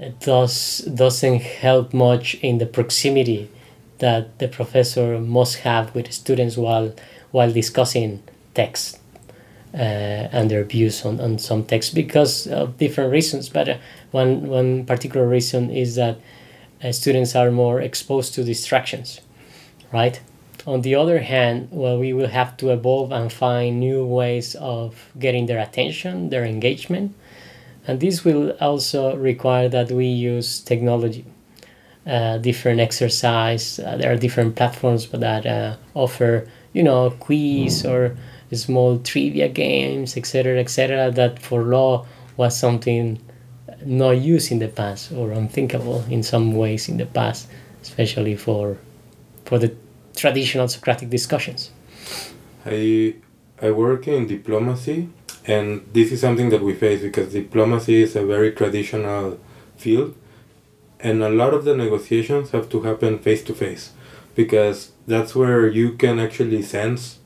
uh, 0.00 0.08
does 0.20 0.78
doesn't 0.78 1.42
help 1.42 1.92
much 1.92 2.34
in 2.36 2.58
the 2.58 2.66
proximity 2.66 3.50
that 3.98 4.38
the 4.38 4.48
professor 4.48 5.20
must 5.20 5.58
have 5.58 5.94
with 5.94 6.10
students 6.12 6.56
while 6.56 6.94
while 7.30 7.52
discussing 7.52 8.22
text 8.54 8.98
and 9.78 10.50
their 10.50 10.64
views 10.64 11.04
on, 11.04 11.20
on 11.20 11.38
some 11.38 11.64
texts 11.64 11.92
because 11.92 12.46
of 12.46 12.76
different 12.78 13.12
reasons. 13.12 13.48
But 13.48 13.68
uh, 13.68 13.78
one, 14.10 14.48
one 14.48 14.84
particular 14.84 15.26
reason 15.26 15.70
is 15.70 15.94
that 15.96 16.18
uh, 16.82 16.92
students 16.92 17.36
are 17.36 17.50
more 17.50 17.80
exposed 17.80 18.34
to 18.34 18.44
distractions, 18.44 19.20
right? 19.92 20.20
On 20.66 20.82
the 20.82 20.94
other 20.94 21.20
hand, 21.20 21.68
well, 21.70 21.98
we 21.98 22.12
will 22.12 22.28
have 22.28 22.56
to 22.58 22.70
evolve 22.70 23.12
and 23.12 23.32
find 23.32 23.80
new 23.80 24.04
ways 24.04 24.54
of 24.56 25.10
getting 25.18 25.46
their 25.46 25.58
attention, 25.58 26.28
their 26.28 26.44
engagement. 26.44 27.14
And 27.86 28.00
this 28.00 28.24
will 28.24 28.52
also 28.60 29.16
require 29.16 29.68
that 29.68 29.90
we 29.90 30.06
use 30.06 30.60
technology. 30.60 31.24
Uh, 32.06 32.38
different 32.38 32.80
exercise. 32.80 33.78
Uh, 33.78 33.96
there 33.96 34.10
are 34.10 34.16
different 34.16 34.56
platforms 34.56 35.06
that 35.10 35.44
uh, 35.44 35.76
offer, 35.94 36.48
you 36.72 36.82
know, 36.82 37.10
quiz 37.10 37.84
or 37.84 38.16
small 38.56 38.98
trivia 38.98 39.48
games, 39.48 40.16
etc., 40.16 40.58
etc. 40.58 41.10
That 41.10 41.38
for 41.38 41.62
law 41.62 42.06
was 42.36 42.56
something 42.58 43.18
not 43.84 44.10
used 44.10 44.52
in 44.52 44.58
the 44.58 44.68
past 44.68 45.12
or 45.12 45.32
unthinkable 45.32 46.04
in 46.10 46.22
some 46.22 46.52
ways 46.52 46.88
in 46.88 46.96
the 46.96 47.06
past, 47.06 47.48
especially 47.82 48.36
for 48.36 48.76
for 49.44 49.58
the 49.58 49.74
traditional 50.16 50.68
Socratic 50.68 51.10
discussions. 51.10 51.70
I 52.66 53.14
I 53.62 53.70
work 53.70 54.08
in 54.08 54.26
diplomacy 54.26 55.08
and 55.46 55.86
this 55.92 56.12
is 56.12 56.20
something 56.20 56.50
that 56.50 56.62
we 56.62 56.74
face 56.74 57.02
because 57.02 57.32
diplomacy 57.32 58.02
is 58.02 58.16
a 58.16 58.24
very 58.24 58.52
traditional 58.52 59.38
field 59.76 60.14
and 60.98 61.22
a 61.22 61.30
lot 61.30 61.54
of 61.54 61.64
the 61.64 61.74
negotiations 61.74 62.50
have 62.50 62.68
to 62.68 62.82
happen 62.82 63.18
face 63.18 63.42
to 63.44 63.54
face 63.54 63.92
because 64.34 64.92
that's 65.06 65.34
where 65.34 65.66
you 65.66 65.92
can 65.92 66.18
actually 66.18 66.62
sense 66.62 67.19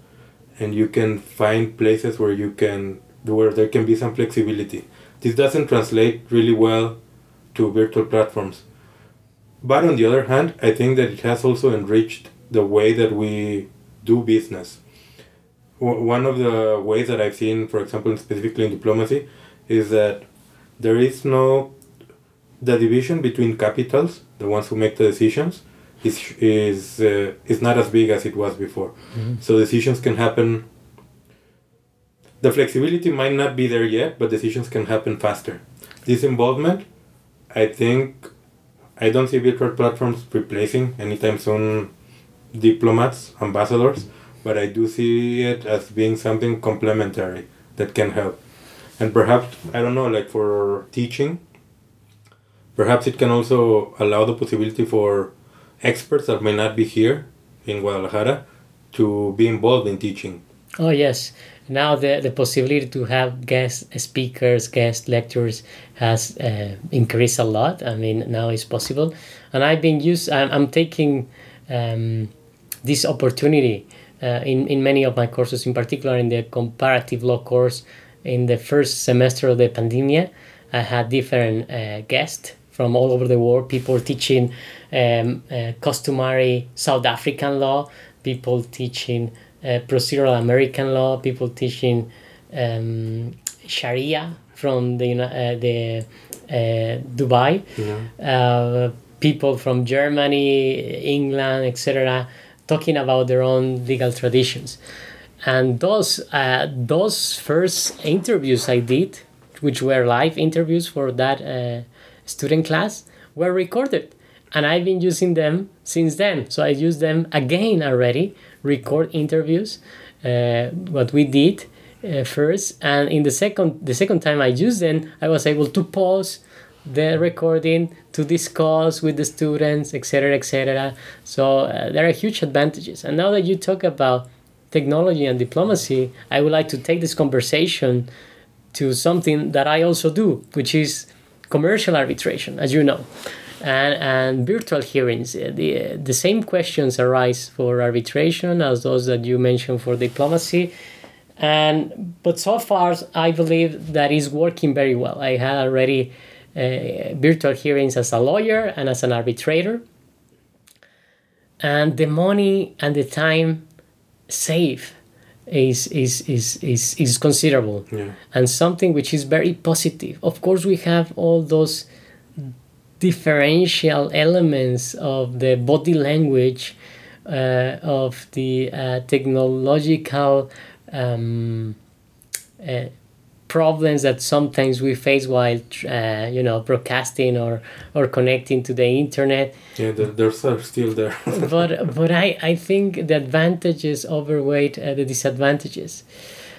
and 0.58 0.74
you 0.74 0.88
can 0.88 1.18
find 1.18 1.76
places 1.76 2.18
where 2.18 2.32
you 2.32 2.52
can 2.52 3.00
where 3.24 3.52
there 3.52 3.68
can 3.68 3.86
be 3.86 3.96
some 3.96 4.14
flexibility. 4.14 4.86
This 5.20 5.34
doesn't 5.34 5.68
translate 5.68 6.22
really 6.30 6.52
well 6.52 6.98
to 7.54 7.72
virtual 7.72 8.04
platforms. 8.04 8.64
But 9.62 9.84
on 9.84 9.96
the 9.96 10.04
other 10.04 10.24
hand 10.24 10.54
i 10.62 10.72
think 10.72 10.96
that 10.96 11.10
it 11.10 11.20
has 11.20 11.44
also 11.44 11.74
enriched 11.74 12.30
the 12.50 12.64
way 12.64 12.92
that 12.92 13.12
we 13.12 13.68
do 14.04 14.22
business. 14.22 14.80
One 15.78 16.24
of 16.26 16.38
the 16.38 16.80
ways 16.84 17.08
that 17.08 17.20
i've 17.20 17.34
seen 17.34 17.68
for 17.68 17.80
example 17.80 18.16
specifically 18.16 18.66
in 18.66 18.70
diplomacy 18.70 19.28
is 19.68 19.90
that 19.90 20.24
there 20.78 20.98
is 20.98 21.24
no 21.24 21.74
the 22.64 22.78
division 22.78 23.20
between 23.20 23.56
capitals, 23.56 24.22
the 24.38 24.48
ones 24.48 24.68
who 24.68 24.76
make 24.76 24.96
the 24.96 25.04
decisions, 25.04 25.62
is 26.04 26.32
is 26.38 27.00
uh, 27.00 27.32
is 27.46 27.60
not 27.62 27.78
as 27.78 27.88
big 27.88 28.10
as 28.10 28.24
it 28.26 28.36
was 28.36 28.54
before. 28.54 28.90
Mm-hmm. 28.90 29.34
So 29.40 29.58
decisions 29.58 30.00
can 30.00 30.16
happen. 30.16 30.64
The 32.42 32.52
flexibility 32.52 33.10
might 33.10 33.32
not 33.32 33.56
be 33.56 33.66
there 33.66 33.84
yet, 33.84 34.18
but 34.18 34.30
decisions 34.30 34.68
can 34.68 34.86
happen 34.86 35.18
faster. 35.18 35.60
This 36.04 36.22
involvement, 36.22 36.84
I 37.54 37.66
think, 37.68 38.28
I 39.00 39.08
don't 39.08 39.28
see 39.28 39.38
virtual 39.38 39.70
platforms 39.70 40.26
replacing 40.30 40.94
anytime 40.98 41.38
soon 41.38 41.94
diplomats, 42.52 43.32
ambassadors, 43.40 44.06
but 44.44 44.58
I 44.58 44.66
do 44.66 44.86
see 44.86 45.42
it 45.42 45.64
as 45.64 45.90
being 45.90 46.16
something 46.16 46.60
complementary 46.60 47.48
that 47.76 47.94
can 47.94 48.10
help. 48.10 48.38
And 49.00 49.12
perhaps, 49.12 49.56
I 49.72 49.80
don't 49.80 49.94
know, 49.94 50.06
like 50.06 50.28
for 50.28 50.86
teaching, 50.92 51.40
Perhaps 52.76 53.06
it 53.06 53.18
can 53.18 53.30
also 53.30 53.94
allow 53.98 54.24
the 54.24 54.34
possibility 54.34 54.84
for 54.84 55.32
experts 55.82 56.26
that 56.26 56.42
may 56.42 56.54
not 56.54 56.76
be 56.76 56.84
here 56.84 57.26
in 57.66 57.80
Guadalajara 57.80 58.46
to 58.92 59.34
be 59.36 59.48
involved 59.48 59.88
in 59.88 59.98
teaching. 59.98 60.42
Oh, 60.78 60.90
yes. 60.90 61.32
Now 61.68 61.96
the, 61.96 62.20
the 62.20 62.30
possibility 62.30 62.86
to 62.86 63.04
have 63.04 63.46
guest 63.46 63.98
speakers, 63.98 64.68
guest 64.68 65.08
lecturers 65.08 65.62
has 65.94 66.36
uh, 66.38 66.76
increased 66.90 67.38
a 67.38 67.44
lot. 67.44 67.82
I 67.82 67.94
mean, 67.94 68.30
now 68.30 68.50
it's 68.50 68.64
possible. 68.64 69.14
And 69.52 69.64
I've 69.64 69.80
been 69.80 70.00
used, 70.00 70.30
I'm, 70.30 70.50
I'm 70.50 70.68
taking 70.68 71.28
um, 71.70 72.28
this 72.82 73.06
opportunity 73.06 73.86
uh, 74.22 74.42
in, 74.44 74.66
in 74.68 74.82
many 74.82 75.04
of 75.04 75.16
my 75.16 75.26
courses, 75.26 75.64
in 75.66 75.72
particular 75.72 76.18
in 76.18 76.28
the 76.28 76.42
comparative 76.42 77.22
law 77.22 77.42
course 77.42 77.84
in 78.24 78.46
the 78.46 78.58
first 78.58 79.04
semester 79.04 79.48
of 79.48 79.58
the 79.58 79.68
pandemia. 79.68 80.30
I 80.72 80.80
had 80.80 81.08
different 81.08 81.70
uh, 81.70 82.02
guests 82.02 82.52
from 82.70 82.96
all 82.96 83.12
over 83.12 83.28
the 83.28 83.38
world, 83.38 83.68
people 83.68 84.00
teaching 84.00 84.52
um, 84.94 85.42
uh, 85.50 85.72
customary 85.80 86.68
South 86.74 87.04
African 87.04 87.58
law, 87.58 87.90
people 88.22 88.62
teaching 88.62 89.32
uh, 89.62 89.80
procedural 89.88 90.38
American 90.38 90.94
law, 90.94 91.16
people 91.16 91.48
teaching 91.48 92.10
um, 92.52 93.32
Sharia 93.66 94.36
from 94.54 94.98
the 94.98 95.20
uh, 95.20 95.54
the 95.56 96.04
uh, 96.48 97.00
Dubai, 97.16 97.62
yeah. 97.76 97.98
Uh, 98.22 98.92
people 99.20 99.56
from 99.56 99.84
Germany, 99.84 100.80
England, 101.16 101.66
etc., 101.66 102.28
talking 102.66 102.96
about 102.96 103.26
their 103.26 103.42
own 103.42 103.84
legal 103.86 104.12
traditions. 104.12 104.78
And 105.46 105.80
those 105.80 106.20
uh, 106.32 106.68
those 106.72 107.38
first 107.38 108.04
interviews 108.04 108.68
I 108.68 108.78
did, 108.78 109.20
which 109.60 109.82
were 109.82 110.06
live 110.06 110.38
interviews 110.38 110.86
for 110.86 111.10
that 111.12 111.84
student 112.26 112.66
class 112.66 113.04
were 113.34 113.52
recorded 113.52 114.13
and 114.54 114.64
I've 114.64 114.84
been 114.84 115.00
using 115.00 115.34
them 115.34 115.68
since 115.82 116.14
then. 116.16 116.48
So 116.48 116.62
I 116.62 116.68
use 116.68 116.98
them 116.98 117.26
again 117.32 117.82
already, 117.82 118.34
record 118.62 119.10
interviews, 119.12 119.80
uh, 120.24 120.68
what 120.68 121.12
we 121.12 121.24
did 121.24 121.66
uh, 122.04 122.24
first, 122.24 122.78
and 122.82 123.08
in 123.08 123.24
the 123.24 123.30
second 123.30 123.84
the 123.84 123.94
second 123.94 124.20
time 124.20 124.40
I 124.40 124.46
used 124.46 124.80
them, 124.80 125.10
I 125.20 125.28
was 125.28 125.46
able 125.46 125.66
to 125.66 125.82
pause 125.82 126.38
the 126.86 127.18
recording 127.18 127.96
to 128.12 128.24
discuss 128.24 129.02
with 129.02 129.16
the 129.16 129.24
students, 129.24 129.94
etc., 129.94 130.34
etc. 130.34 130.94
So 131.24 131.60
uh, 131.60 131.90
there 131.90 132.06
are 132.06 132.12
huge 132.12 132.42
advantages. 132.42 133.04
And 133.04 133.16
now 133.16 133.30
that 133.30 133.44
you 133.44 133.56
talk 133.56 133.82
about 133.84 134.28
technology 134.70 135.24
and 135.24 135.38
diplomacy, 135.38 136.12
I 136.30 136.42
would 136.42 136.52
like 136.52 136.68
to 136.68 136.78
take 136.78 137.00
this 137.00 137.14
conversation 137.14 138.08
to 138.74 138.92
something 138.92 139.52
that 139.52 139.66
I 139.66 139.82
also 139.82 140.10
do, 140.10 140.44
which 140.52 140.74
is 140.74 141.06
commercial 141.48 141.96
arbitration, 141.96 142.58
as 142.58 142.72
you 142.74 142.82
know, 142.82 143.06
and, 143.64 143.94
and 143.94 144.46
virtual 144.46 144.82
hearings. 144.82 145.34
Uh, 145.34 145.50
the, 145.54 145.68
uh, 145.76 145.96
the 145.96 146.12
same 146.12 146.42
questions 146.42 147.00
arise 147.00 147.48
for 147.48 147.80
arbitration 147.80 148.60
as 148.60 148.82
those 148.82 149.06
that 149.06 149.24
you 149.24 149.38
mentioned 149.38 149.80
for 149.80 149.96
diplomacy. 149.96 150.72
And 151.38 152.14
but 152.22 152.38
so 152.38 152.58
far, 152.58 152.94
I 153.14 153.30
believe 153.32 153.92
that 153.94 154.12
is 154.12 154.28
working 154.28 154.74
very 154.74 154.94
well. 154.94 155.20
I 155.20 155.36
had 155.38 155.56
already 155.56 156.12
uh, 156.54 157.14
virtual 157.14 157.54
hearings 157.54 157.96
as 157.96 158.12
a 158.12 158.20
lawyer 158.20 158.72
and 158.76 158.88
as 158.88 159.02
an 159.02 159.12
arbitrator. 159.12 159.80
And 161.60 161.96
the 161.96 162.06
money 162.06 162.76
and 162.78 162.94
the 162.94 163.04
time 163.04 163.66
saved 164.28 164.92
is 165.46 165.86
is 165.88 166.22
is 166.28 166.56
is, 166.58 166.94
is 166.94 167.18
considerable 167.18 167.84
yeah. 167.92 168.12
and 168.32 168.48
something 168.48 168.94
which 168.94 169.12
is 169.12 169.24
very 169.24 169.52
positive 169.52 170.18
of 170.22 170.40
course 170.40 170.64
we 170.64 170.76
have 170.76 171.12
all 171.16 171.42
those 171.42 171.84
differential 173.08 174.10
elements 174.14 174.94
of 174.94 175.38
the 175.40 175.54
body 175.56 175.92
language 175.92 176.74
uh, 177.26 177.76
of 178.02 178.26
the 178.32 178.70
uh, 178.72 179.00
technological 179.00 180.50
um, 180.90 181.74
uh, 182.66 182.84
problems 183.48 184.00
that 184.02 184.22
sometimes 184.22 184.80
we 184.80 184.94
face 184.94 185.26
while 185.26 185.60
uh, 185.86 186.26
you 186.36 186.42
know 186.42 186.60
broadcasting 186.60 187.36
or 187.36 187.60
or 187.94 188.06
connecting 188.06 188.62
to 188.62 188.72
the 188.72 188.88
internet. 189.04 189.54
Yeah 189.76 189.92
they're 189.92 190.32
still 190.72 190.92
there. 191.00 191.14
But 191.54 191.70
but 191.98 192.10
i 192.10 192.26
i 192.50 192.54
think 192.68 192.88
the 193.08 193.16
advantages 193.24 193.98
overweight 194.18 194.74
uh, 194.78 194.94
the 194.98 195.04
disadvantages. 195.04 196.04